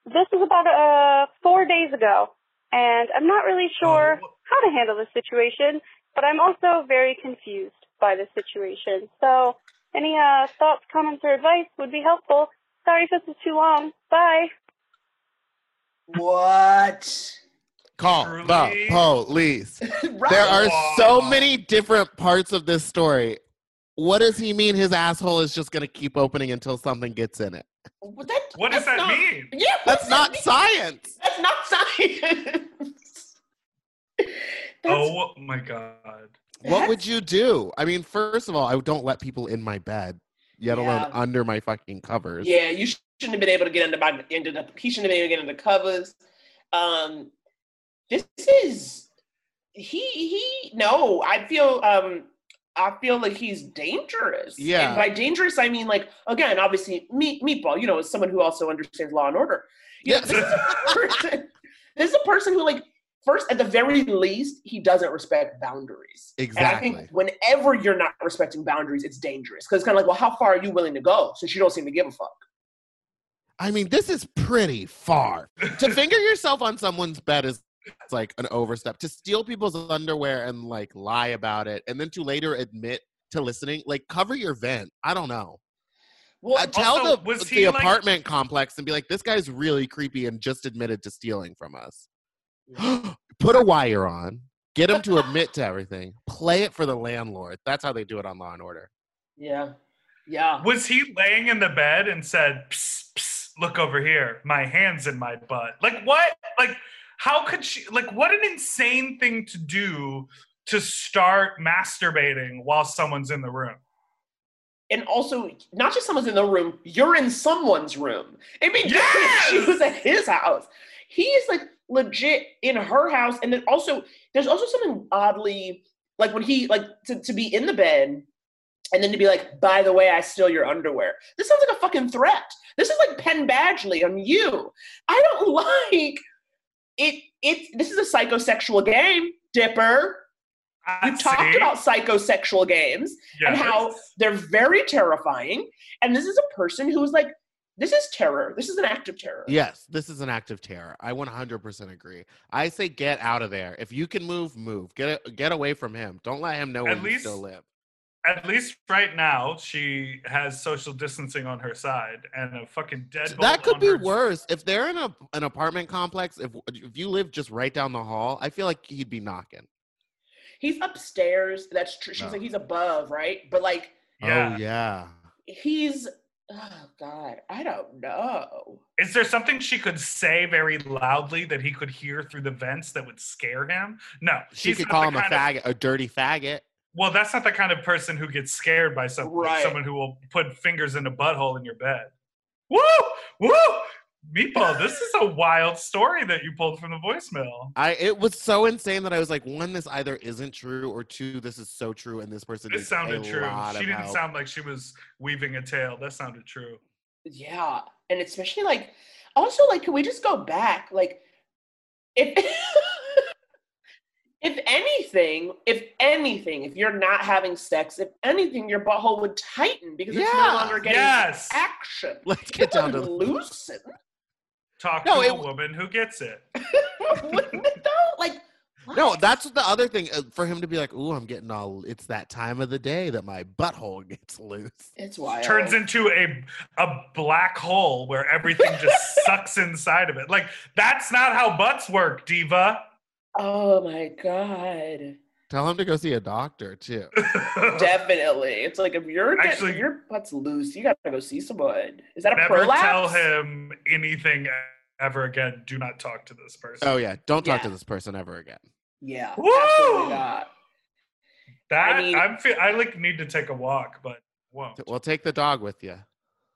this 0.07 0.27
is 0.33 0.41
about 0.43 0.67
uh, 0.67 1.27
four 1.43 1.65
days 1.65 1.93
ago, 1.93 2.31
and 2.73 3.09
I'm 3.15 3.27
not 3.27 3.45
really 3.45 3.69
sure 3.81 4.21
Oh. 4.23 4.29
how 4.45 4.61
to 4.67 4.71
handle 4.75 4.97
this 4.97 5.09
situation, 5.15 5.81
but 6.15 6.25
I'm 6.25 6.41
also 6.41 6.87
very 6.87 7.17
confused 7.21 7.75
by 8.01 8.15
the 8.17 8.27
situation. 8.35 9.09
So, 9.21 9.57
any 9.95 10.17
uh, 10.17 10.47
thoughts, 10.59 10.85
comments, 10.93 11.23
or 11.25 11.35
advice 11.35 11.67
would 11.79 11.91
be 11.93 12.03
helpful. 12.03 12.49
Sorry 12.85 13.05
if 13.05 13.11
this 13.11 13.23
is 13.29 13.37
too 13.45 13.55
long. 13.55 13.93
Bye. 14.11 14.47
What? 16.17 17.33
Call 17.99 18.25
Truly? 18.25 18.47
the 18.47 18.87
police. 18.91 19.81
right. 20.05 20.31
There 20.31 20.45
are 20.47 20.69
so 20.97 21.21
many 21.21 21.57
different 21.57 22.15
parts 22.17 22.53
of 22.53 22.67
this 22.67 22.85
story. 22.85 23.39
What 23.95 24.19
does 24.19 24.39
he 24.39 24.53
mean 24.53 24.75
his 24.75 24.93
asshole 24.93 25.41
is 25.41 25.55
just 25.55 25.71
going 25.71 25.83
to 25.83 25.87
keep 25.87 26.17
opening 26.17 26.51
until 26.51 26.79
something 26.79 27.13
gets 27.13 27.41
in 27.41 27.55
it? 27.55 27.67
What, 28.01 28.27
that, 28.29 28.41
What 28.57 28.73
does 28.73 28.85
that 28.87 28.97
not- 28.97 29.09
mean? 29.11 29.49
Yeah, 29.53 29.77
That's 29.87 30.09
not 30.09 30.33
that 30.33 30.43
science. 30.43 31.19
That's 31.23 31.41
not 31.41 31.55
science. 31.67 32.69
That's- 34.19 34.29
Oh 34.85 35.33
my 35.39 35.59
god. 35.59 36.29
What 36.63 36.89
would 36.89 37.05
you 37.05 37.21
do? 37.21 37.71
I 37.77 37.85
mean, 37.85 38.03
first 38.03 38.49
of 38.49 38.57
all, 38.57 38.67
I 38.67 38.79
don't 38.81 39.05
let 39.05 39.21
people 39.21 39.47
in 39.47 39.63
my 39.63 39.79
bed, 39.79 40.19
yet 40.63 40.79
alone 40.79 41.01
Yeah. 41.03 41.11
under 41.13 41.45
my 41.45 41.61
fucking 41.61 42.01
covers. 42.01 42.47
Yeah, 42.47 42.71
you 42.71 42.87
shouldn't 42.87 43.33
have 43.33 43.41
been 43.41 43.49
able 43.49 43.65
to 43.67 43.71
get 43.71 43.85
under 43.85 43.99
my 43.99 44.25
into 44.31 44.53
the. 44.53 44.67
He 44.77 44.91
shouldn't 44.91 45.11
have 45.11 45.17
been 45.17 45.25
able 45.25 45.25
to 45.25 45.29
get 45.29 45.41
under 45.41 45.53
the 45.53 45.63
covers. 45.63 46.15
Um, 46.73 47.31
this 48.09 48.25
is 48.39 49.09
he 49.73 50.01
he. 50.11 50.71
No, 50.75 51.23
I 51.23 51.47
feel 51.47 51.81
um. 51.85 52.25
I 52.75 52.95
feel 53.03 53.19
like 53.21 53.35
he's 53.37 53.63
dangerous. 53.65 54.59
Yeah. 54.59 54.89
And 54.89 54.97
by 54.97 55.11
dangerous, 55.11 55.59
I 55.59 55.69
mean 55.69 55.87
like 55.87 56.09
again, 56.27 56.59
obviously, 56.59 57.07
meat 57.11 57.43
meatball. 57.43 57.79
You 57.79 57.87
know, 57.87 57.99
is 57.99 58.09
someone 58.11 58.31
who 58.31 58.41
also 58.41 58.71
understands 58.71 59.13
law 59.13 59.29
and 59.29 59.37
order. 59.37 59.65
You 60.05 60.15
know, 60.15 60.21
Yes. 60.21 60.29
this 60.29 60.39
is 60.39 60.75
person. 60.95 61.49
This 61.97 62.11
is 62.11 62.17
a 62.23 62.27
person 62.27 62.55
who 62.55 62.65
like 62.65 62.83
first, 63.25 63.51
at 63.51 63.59
the 63.59 63.65
very 63.65 64.05
least, 64.05 64.61
he 64.65 64.81
doesn't 64.81 65.11
respect 65.13 65.61
boundaries. 65.61 66.35
And 66.39 66.45
I 66.45 66.45
Exactly. 66.45 66.93
think 66.93 67.11
whenever 67.11 67.75
you're 67.75 67.97
not 67.97 68.13
respecting 68.23 68.65
boundaries, 68.65 69.05
it's 69.05 69.19
dangerous 69.19 69.67
because 69.67 69.79
it's 69.83 69.85
kind 69.85 69.97
of 69.97 70.03
like, 70.05 70.07
well, 70.09 70.17
how 70.31 70.37
far 70.37 70.55
are 70.55 70.63
you 70.65 70.71
willing 70.71 70.95
to 70.95 71.01
go? 71.01 71.33
Since 71.37 71.55
you 71.55 71.61
don't 71.61 71.73
seem 71.73 71.85
to 71.85 71.91
give 71.91 72.07
a 72.07 72.11
fuck. 72.11 72.33
I 73.59 73.71
mean, 73.71 73.89
this 73.89 74.09
is 74.09 74.27
pretty 74.35 74.87
far. 74.87 75.49
to 75.79 75.91
finger 75.95 76.19
yourself 76.19 76.63
on 76.63 76.79
someone's 76.79 77.21
bed 77.21 77.45
is 77.45 77.63
it's 78.05 78.13
like 78.13 78.33
an 78.39 78.47
overstep. 78.51 78.99
To 78.99 79.09
steal 79.09 79.45
people's 79.45 79.75
underwear 79.91 80.47
and 80.47 80.65
like 80.65 80.95
lie 80.95 81.29
about 81.29 81.67
it, 81.69 81.83
and 81.89 82.01
then 82.01 82.11
to 82.11 82.23
later 82.23 82.55
admit 82.55 83.01
to 83.33 83.41
listening, 83.41 83.83
like 83.87 84.05
cover 84.09 84.35
your 84.37 84.55
vent. 84.55 84.91
I 85.03 85.15
don't 85.15 85.29
know. 85.29 85.59
Well, 86.41 86.59
Uh, 86.59 86.67
tell 86.67 86.99
Also, 86.99 87.17
the 87.23 87.45
the 87.45 87.67
like- 87.67 87.75
apartment 87.77 88.25
complex 88.25 88.75
and 88.79 88.87
be 88.87 88.93
like, 88.93 89.07
this 89.09 89.23
guy's 89.23 89.49
really 89.51 89.87
creepy 89.87 90.27
and 90.27 90.41
just 90.41 90.65
admitted 90.67 91.03
to 91.05 91.11
stealing 91.11 91.55
from 91.57 91.75
us. 91.75 92.09
Put 93.39 93.57
a 93.57 93.63
wire 93.63 94.07
on. 94.07 94.41
Get 94.75 94.91
him 94.91 95.03
to 95.03 95.19
admit 95.19 95.53
to 95.55 95.65
everything. 95.67 96.15
Play 96.27 96.63
it 96.63 96.73
for 96.73 96.87
the 96.87 96.95
landlord. 96.97 97.59
That's 97.67 97.85
how 97.85 97.93
they 97.93 98.05
do 98.05 98.19
it 98.19 98.27
on 98.27 98.39
Law 98.39 98.53
and 98.55 98.63
Order. 98.63 98.91
yeah, 99.37 99.73
yeah. 100.27 100.63
Was 100.63 100.87
he 100.87 101.13
laying 101.17 101.49
in 101.49 101.59
the 101.59 101.69
bed 101.69 102.09
and 102.09 102.25
said, 102.25 102.65
psst, 102.71 103.13
psst, 103.17 103.49
look 103.61 103.79
over 103.79 104.01
here, 104.01 104.41
my 104.45 104.65
hands 104.65 105.07
in 105.07 105.19
my 105.19 105.37
butt? 105.37 105.77
Like 105.83 106.05
what? 106.05 106.37
Like 106.59 106.77
how 107.19 107.45
could 107.45 107.65
she 107.65 107.85
like 107.91 108.11
what 108.13 108.33
an 108.33 108.41
insane 108.45 109.19
thing 109.19 109.45
to 109.47 109.59
do 109.59 110.29
to 110.67 110.81
start 110.81 111.59
masturbating 111.61 112.65
while 112.65 112.85
someone's 112.85 113.31
in 113.33 113.43
the 113.43 113.51
room. 113.51 113.75
and 114.91 115.05
also 115.05 115.51
not 115.73 115.93
just 115.93 116.07
someone's 116.07 116.29
in 116.29 116.35
the 116.35 116.45
room, 116.45 116.79
you're 116.85 117.17
in 117.17 117.31
someone's 117.31 117.97
room. 117.97 118.37
I 118.63 118.69
mean, 118.71 118.85
Yes! 118.89 119.49
she 119.51 119.59
was 119.59 119.81
at 119.81 119.97
his 119.97 120.27
house. 120.27 120.67
He 121.09 121.25
is 121.25 121.49
like 121.49 121.63
legit 121.89 122.47
in 122.63 122.77
her 122.77 123.11
house, 123.11 123.39
and 123.43 123.53
then 123.53 123.63
also 123.67 124.03
there's 124.35 124.47
also 124.47 124.67
something 124.67 125.07
oddly 125.13 125.83
like 126.19 126.35
when 126.35 126.43
he 126.43 126.67
like 126.67 126.85
to, 127.07 127.21
to 127.21 127.33
be 127.33 127.53
in 127.55 127.67
the 127.67 127.73
bed 127.73 128.23
and 128.93 129.03
then 129.03 129.11
to 129.11 129.19
be 129.19 129.27
like, 129.27 129.61
by 129.61 129.83
the 129.83 129.93
way, 129.93 130.11
I 130.11 130.21
steal 130.21 130.49
your 130.49 130.67
underwear. 130.67 131.15
This 131.39 131.49
sounds 131.49 131.65
like 131.67 131.77
a 131.77 131.81
fucking 131.81 132.11
threat. 132.11 132.45
This 132.77 132.91
is 132.91 132.99
like 133.07 133.19
Penn 133.19 133.49
Badgley 133.49 134.05
on 134.05 134.19
you. 134.19 134.73
I 135.09 135.23
don't 135.31 135.49
like 135.53 136.19
it. 136.99 137.23
It 137.43 137.77
this 137.77 137.91
is 137.91 137.99
a 137.99 138.17
psychosexual 138.17 138.85
game, 138.85 139.31
Dipper. 139.53 140.19
I 140.87 141.11
We 141.11 141.17
talked 141.17 141.57
about 141.57 141.77
psychosexual 141.77 142.67
games 142.67 143.15
and 143.47 143.57
how 143.57 143.95
they're 144.19 144.33
very 144.33 144.83
terrifying. 144.85 145.69
And 146.03 146.15
this 146.15 146.25
is 146.25 146.37
a 146.39 146.57
person 146.57 146.91
who's 146.91 147.13
like, 147.13 147.29
this 147.79 147.93
is 147.93 148.09
terror. 148.13 148.53
This 148.57 148.69
is 148.69 148.77
an 148.79 148.85
act 148.85 149.09
of 149.09 149.19
terror. 149.19 149.45
Yes, 149.49 149.87
this 149.89 150.09
is 150.09 150.21
an 150.21 150.29
act 150.29 150.51
of 150.51 150.61
terror. 150.61 150.97
I 151.01 151.13
100% 151.13 151.91
agree. 151.93 152.25
I 152.51 152.69
say 152.69 152.89
get 152.89 153.19
out 153.21 153.43
of 153.43 153.51
there. 153.51 153.75
If 153.79 153.93
you 153.93 154.07
can 154.07 154.25
move, 154.25 154.57
move. 154.57 154.95
Get 154.95 155.23
a, 155.27 155.31
get 155.31 155.53
away 155.53 155.75
from 155.75 155.95
him. 155.95 156.21
Don't 156.23 156.41
let 156.41 156.57
him 156.57 156.73
know 156.73 156.87
At 156.87 156.97
where 156.97 156.97
you 156.97 157.03
least- 157.03 157.21
still 157.21 157.39
live. 157.41 157.63
At 158.25 158.47
least 158.47 158.77
right 158.89 159.17
now, 159.17 159.57
she 159.57 160.21
has 160.27 160.63
social 160.63 160.93
distancing 160.93 161.45
on 161.45 161.59
her 161.59 161.75
side 161.75 162.21
and 162.37 162.57
a 162.57 162.67
fucking 162.67 163.07
dead. 163.11 163.35
That 163.41 163.65
could 163.65 163.75
on 163.75 163.81
be 163.81 163.89
her- 163.89 163.99
worse. 163.99 164.47
If 164.49 164.65
they're 164.65 164.89
in 164.91 164.97
a, 164.97 165.13
an 165.33 165.43
apartment 165.43 165.89
complex, 165.89 166.39
if 166.39 166.53
if 166.73 166.97
you 166.97 167.09
live 167.09 167.33
just 167.33 167.51
right 167.51 167.75
down 167.75 167.91
the 167.91 168.05
hall, 168.05 168.39
I 168.41 168.49
feel 168.51 168.67
like 168.67 168.87
he'd 168.87 169.11
be 169.11 169.19
knocking. 169.19 169.67
He's 170.61 170.79
upstairs. 170.81 171.67
That's 171.73 171.99
true. 171.99 172.15
She's 172.15 172.27
No. 172.27 172.31
like, 172.33 172.43
he's 172.43 172.55
above, 172.55 173.11
right? 173.11 173.51
But 173.51 173.61
like, 173.63 173.91
Yeah. 174.23 174.53
Oh 174.55 174.57
yeah. 174.57 175.09
he's, 175.47 176.07
oh 176.53 176.89
God, 176.99 177.37
I 177.49 177.63
don't 177.63 178.01
know. 178.01 178.81
Is 178.99 179.13
there 179.15 179.25
something 179.25 179.59
she 179.59 179.79
could 179.79 179.99
say 179.99 180.47
very 180.47 180.79
loudly 180.79 181.45
that 181.47 181.63
he 181.63 181.73
could 181.73 181.91
hear 181.91 182.23
through 182.23 182.43
the 182.43 182.51
vents 182.51 182.93
that 182.93 183.07
would 183.07 183.19
scare 183.21 183.67
him? 183.67 183.99
No. 184.21 184.41
She 184.53 184.75
could 184.75 184.89
call 184.89 185.03
him 185.09 185.17
a 185.17 185.23
kind 185.23 185.33
of- 185.35 185.41
faggot, 185.41 185.63
a 185.65 185.75
dirty 185.75 186.09
faggot. 186.09 186.61
well, 186.95 187.11
that's 187.11 187.33
not 187.33 187.45
the 187.45 187.53
kind 187.53 187.73
of 187.73 187.83
person 187.83 188.17
who 188.17 188.29
gets 188.29 188.53
scared 188.53 188.95
by 188.95 189.07
something. 189.07 189.33
Right. 189.35 189.63
Someone 189.63 189.85
who 189.85 189.95
will 189.95 190.19
put 190.31 190.57
fingers 190.57 190.95
in 190.95 191.07
a 191.07 191.11
butthole 191.11 191.59
in 191.59 191.65
your 191.65 191.75
bed. 191.77 192.07
Woo! 192.69 192.81
Woo! 193.41 193.51
Meatball, 194.35 194.79
this 194.79 194.93
is 195.01 195.11
a 195.21 195.27
wild 195.27 195.77
story 195.77 196.25
that 196.25 196.43
you 196.45 196.53
pulled 196.57 196.79
from 196.79 196.93
the 196.93 196.97
voicemail. 196.99 197.73
I 197.77 197.95
it 197.95 198.17
was 198.17 198.41
so 198.41 198.67
insane 198.67 199.03
that 199.03 199.13
I 199.13 199.19
was 199.19 199.29
like, 199.29 199.45
one, 199.45 199.73
this 199.73 199.87
either 199.89 200.17
isn't 200.17 200.53
true, 200.53 200.91
or 200.91 201.03
two, 201.05 201.41
this 201.41 201.59
is 201.59 201.69
so 201.69 201.93
true, 201.93 202.21
and 202.21 202.33
this 202.33 202.45
person 202.45 202.71
This 202.71 202.81
needs 202.81 202.89
sounded 202.89 203.27
a 203.27 203.31
true. 203.31 203.43
lot 203.43 203.75
She 203.75 203.85
didn't 203.85 204.03
help. 204.03 204.13
sound 204.15 204.33
like 204.33 204.47
she 204.47 204.61
was 204.61 204.95
weaving 205.19 205.57
a 205.57 205.63
tale. 205.63 205.99
That 206.01 206.13
sounded 206.13 206.47
true. 206.47 206.79
Yeah. 207.25 207.81
And 208.11 208.21
especially 208.21 208.63
like, 208.63 208.91
also 209.37 209.67
like, 209.69 209.83
can 209.83 209.93
we 209.93 210.03
just 210.03 210.23
go 210.23 210.39
back? 210.39 210.89
Like, 210.93 211.21
if, 212.17 212.33
if 214.43 214.59
anything, 214.67 215.53
if 215.67 215.85
anything, 216.01 216.65
if 216.65 216.75
you're 216.77 216.93
not 216.97 217.21
having 217.23 217.57
sex, 217.57 217.99
if 217.99 218.09
anything, 218.23 218.69
your 218.69 218.81
butthole 218.81 219.21
would 219.21 219.37
tighten 219.37 219.97
because 219.97 220.17
it's 220.17 220.33
no 220.33 220.55
longer 220.55 220.79
getting 220.79 220.99
Yes. 220.99 221.49
action. 221.53 222.17
Let's 222.25 222.51
get 222.51 222.71
down 222.71 222.93
to 222.93 222.99
It 222.99 223.01
would 223.03 223.11
loosen. 223.29 223.79
Talk 224.83 225.07
No, 225.07 225.23
to 225.23 225.29
a 225.31 225.35
it- 225.35 225.39
woman 225.41 225.73
who 225.73 225.87
gets 225.89 226.21
it. 226.21 226.43
Wouldn't 227.23 227.65
it 227.67 227.85
though? 227.85 227.91
Like, 228.19 228.41
No, 228.97 229.15
that's 229.21 229.49
the 229.49 229.67
other 229.67 229.87
thing 229.87 230.09
uh, 230.13 230.23
for 230.33 230.45
him 230.45 230.61
to 230.61 230.67
be 230.67 230.77
like, 230.77 230.93
"Ooh, 230.93 231.13
I'm 231.13 231.25
getting 231.25 231.51
all." 231.53 231.85
It's 231.87 232.07
that 232.07 232.29
time 232.29 232.61
of 232.61 232.69
the 232.69 232.79
day 232.81 233.11
that 233.11 233.25
my 233.25 233.45
butthole 233.45 234.07
gets 234.09 234.41
loose. 234.41 234.71
it's 234.97 235.19
wild. 235.19 235.45
Turns 235.45 235.73
into 235.73 236.09
a 236.09 236.45
a 236.83 237.01
black 237.15 237.57
hole 237.57 238.09
where 238.09 238.29
everything 238.29 238.73
just 238.81 239.15
sucks 239.25 239.57
inside 239.57 240.11
of 240.11 240.17
it. 240.17 240.29
Like 240.29 240.47
that's 240.75 241.13
not 241.13 241.33
how 241.35 241.57
butts 241.57 241.89
work, 241.89 242.27
diva. 242.27 242.83
Oh 243.39 243.81
my 243.83 244.09
god. 244.23 245.17
Tell 245.49 245.69
him 245.69 245.77
to 245.77 245.85
go 245.85 245.97
see 245.97 246.15
a 246.15 246.21
doctor 246.21 246.75
too. 246.77 247.05
Definitely. 247.79 248.53
It's 248.65 248.79
like 248.79 248.95
if 248.95 249.05
you're 249.05 249.37
getting, 249.37 249.51
Actually- 249.51 249.79
your 249.79 250.01
butt's 250.09 250.33
loose, 250.33 250.75
you 250.75 250.83
gotta 250.83 250.97
go 251.11 251.21
see 251.21 251.41
someone. 251.41 252.01
Is 252.17 252.25
that 252.25 252.33
a 252.33 252.37
Never 252.37 252.55
prolapse? 252.57 252.81
tell 252.83 253.09
him 253.09 253.71
anything 253.89 254.49
ever 255.03 255.25
again. 255.25 255.63
Do 255.67 255.79
not 255.79 255.99
talk 255.99 256.27
to 256.27 256.35
this 256.35 256.57
person. 256.57 256.89
Oh 256.89 256.97
yeah, 256.97 257.17
don't 257.27 257.45
talk 257.45 257.63
to 257.63 257.71
this 257.71 257.85
person 257.85 258.17
ever 258.17 258.37
again. 258.37 258.59
Yeah, 259.01 259.35
Woo! 259.37 259.53
absolutely 259.53 260.15
not. 260.15 260.51
that 261.71 261.97
I 261.97 262.03
mean- 262.03 262.15
I'm 262.15 262.39
feel, 262.39 262.57
I 262.61 262.71
like 262.71 262.99
need 262.99 263.19
to 263.19 263.27
take 263.27 263.49
a 263.49 263.55
walk, 263.55 264.01
but 264.03 264.19
won't. 264.53 264.81
Well, 264.87 265.01
take 265.01 265.23
the 265.23 265.33
dog 265.33 265.61
with 265.61 265.83
you. 265.83 265.97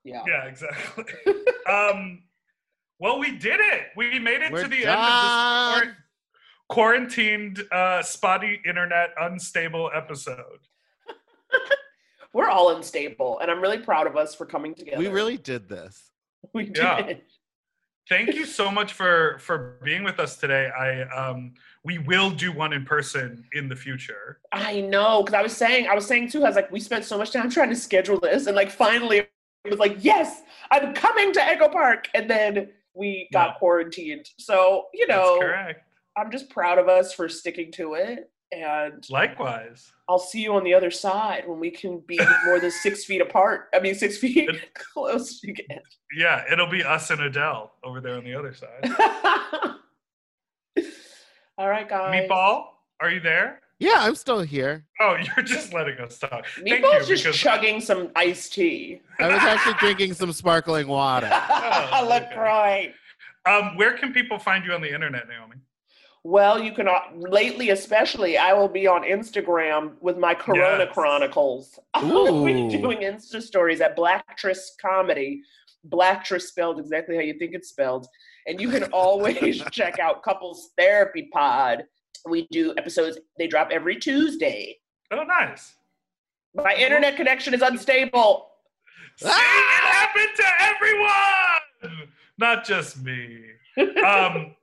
Yeah. 0.05 0.22
Yeah, 0.26 0.44
exactly. 0.44 1.05
um, 1.68 2.22
well, 2.99 3.18
we 3.18 3.36
did 3.36 3.61
it. 3.61 3.88
We 3.97 4.18
made 4.18 4.42
it 4.42 4.53
We're 4.53 4.62
to 4.62 4.68
the 4.68 4.86
end 4.86 5.01
of 5.01 5.80
this 5.82 5.94
quarantined, 6.68 7.62
uh, 7.72 8.03
spotty 8.03 8.61
internet, 8.64 9.11
unstable 9.20 9.90
episode. 9.94 10.61
We're 12.32 12.49
all 12.49 12.76
unstable, 12.76 13.38
and 13.40 13.51
I'm 13.51 13.61
really 13.61 13.78
proud 13.78 14.07
of 14.07 14.16
us 14.16 14.34
for 14.34 14.47
coming 14.47 14.74
together. 14.74 14.99
We 14.99 15.09
really 15.09 15.36
did 15.36 15.68
this. 15.68 16.11
we 16.53 16.66
did. 16.66 16.76
Yeah. 16.76 17.14
Thank 18.09 18.34
you 18.34 18.46
so 18.46 18.70
much 18.70 18.92
for 18.92 19.38
for 19.40 19.78
being 19.82 20.04
with 20.04 20.20
us 20.20 20.36
today. 20.36 20.68
I 20.68 21.02
um, 21.09 21.54
we 21.84 21.98
will 21.98 22.30
do 22.30 22.52
one 22.52 22.72
in 22.72 22.84
person 22.84 23.44
in 23.52 23.68
the 23.68 23.74
future. 23.74 24.38
I 24.52 24.80
know, 24.80 25.22
because 25.22 25.34
I 25.34 25.42
was 25.42 25.57
saying, 25.57 25.88
I 25.88 25.94
was 25.94 26.07
saying 26.07 26.30
too, 26.30 26.44
I 26.44 26.48
was 26.48 26.57
like, 26.57 26.70
we 26.70 26.78
spent 26.80 27.04
so 27.04 27.18
much 27.18 27.32
time 27.32 27.50
trying 27.50 27.70
to 27.70 27.76
schedule 27.76 28.20
this, 28.20 28.46
and 28.46 28.54
like 28.54 28.70
finally 28.70 29.18
it 29.18 29.70
was 29.70 29.80
like, 29.80 29.96
yes, 30.00 30.42
I'm 30.70 30.94
coming 30.94 31.32
to 31.32 31.42
Echo 31.42 31.68
Park, 31.68 32.09
and 32.14 32.30
then 32.30 32.68
we 32.94 33.28
got 33.32 33.48
Yeah. 33.48 33.54
quarantined. 33.59 34.30
So 34.38 34.86
you 34.94 35.07
That's 35.09 35.18
know, 35.18 35.38
correct. 35.40 35.82
I'm 36.16 36.30
just 36.30 36.48
proud 36.48 36.78
of 36.78 36.88
us 36.88 37.12
for 37.12 37.28
sticking 37.28 37.72
to 37.72 37.94
it, 37.94 38.30
and 38.52 39.04
Likewise. 39.11 39.92
I'll 40.09 40.18
see 40.20 40.40
you 40.40 40.54
on 40.54 40.62
the 40.62 40.72
other 40.72 40.90
side 40.90 41.48
when 41.48 41.59
we 41.59 41.70
can 41.70 41.98
be 42.07 42.18
more 42.44 42.61
than 42.61 42.70
six 42.70 43.04
feet 43.04 43.20
apart. 43.20 43.68
I 43.74 43.80
mean, 43.80 43.94
six 43.96 44.18
feet 44.18 44.48
close 44.74 45.42
again. 45.42 45.80
Yeah, 46.16 46.44
it'll 46.50 46.68
be 46.70 46.84
us 46.84 47.11
and 47.11 47.20
Adele 47.20 47.72
over 47.82 48.00
there 48.00 48.14
on 48.16 48.22
the 48.24 48.34
other 48.34 48.54
side. 48.54 48.84
All 51.59 51.68
right, 51.68 51.88
guys. 51.88 52.28
Meatball, 52.28 52.66
are 53.00 53.11
you 53.11 53.18
there? 53.20 53.61
Yeah, 53.78 53.96
I'm 53.98 54.14
still 54.14 54.40
here. 54.40 54.84
Oh, 55.00 55.16
you're 55.36 55.44
just 55.44 55.72
letting 55.72 55.98
us 55.98 56.18
talk. 56.18 56.46
Thank 56.64 56.84
Meatball's 56.84 57.09
you, 57.09 57.16
just 57.16 57.24
because 57.24 57.36
chugging 57.36 57.80
some 57.80 58.11
iced 58.14 58.52
tea. 58.54 59.00
I 59.18 59.28
was 59.28 59.38
actually 59.42 59.74
drinking 59.80 60.14
some 60.14 60.32
sparkling 60.32 60.86
water. 60.86 61.28
Oh, 61.32 62.07
Look 62.09 62.24
okay. 62.24 62.36
right. 62.38 62.94
um, 63.46 63.76
where 63.76 63.96
can 63.96 64.12
people 64.12 64.38
find 64.38 64.64
you 64.64 64.72
on 64.72 64.80
the 64.82 64.92
internet, 64.94 65.26
Naomi? 65.28 65.57
Well, 66.27 66.61
you 66.61 66.72
can 66.72 66.89
uh, 66.89 66.99
lately, 67.14 67.70
especially, 67.70 68.37
I 68.37 68.53
will 68.53 68.66
be 68.68 68.89
on 68.89 69.05
Instagram 69.05 69.93
with 70.01 70.18
my 70.18 70.35
Corona 70.35 70.85
Yes. 70.85 70.93
Chronicles. 70.93 71.79
I'll 71.95 72.45
be 72.45 72.66
doing 72.68 72.99
Insta 72.99 73.41
stories 73.41 73.81
at 73.81 73.97
Blacktress 73.97 74.70
Comedy. 74.83 75.43
Blacktress 75.89 76.41
spelled 76.49 76.81
exactly 76.81 77.14
how 77.14 77.22
you 77.22 77.39
think 77.39 77.55
it's 77.55 77.68
spelled. 77.68 78.09
And 78.49 78.61
you 78.61 78.70
can 78.70 78.83
always 78.93 79.62
check 79.70 80.01
out 80.01 80.24
Couples 80.24 80.70
Therapy 80.77 81.29
Pod. 81.33 81.85
We 82.29 82.49
do 82.51 82.74
episodes, 82.77 83.18
they 83.39 83.47
drop 83.47 83.68
every 83.70 83.95
Tuesday. 83.95 84.79
Oh, 85.12 85.22
nice. 85.22 85.77
My 86.57 86.74
internet 86.74 87.14
connection 87.14 87.55
is 87.55 87.62
unstable. 87.62 88.49
See, 89.18 89.29
it 89.29 89.33
happened 89.33 90.31
to 90.39 90.45
everyone, 90.61 92.09
not 92.37 92.64
just 92.64 93.01
me. 93.05 93.43
Um, 94.05 94.57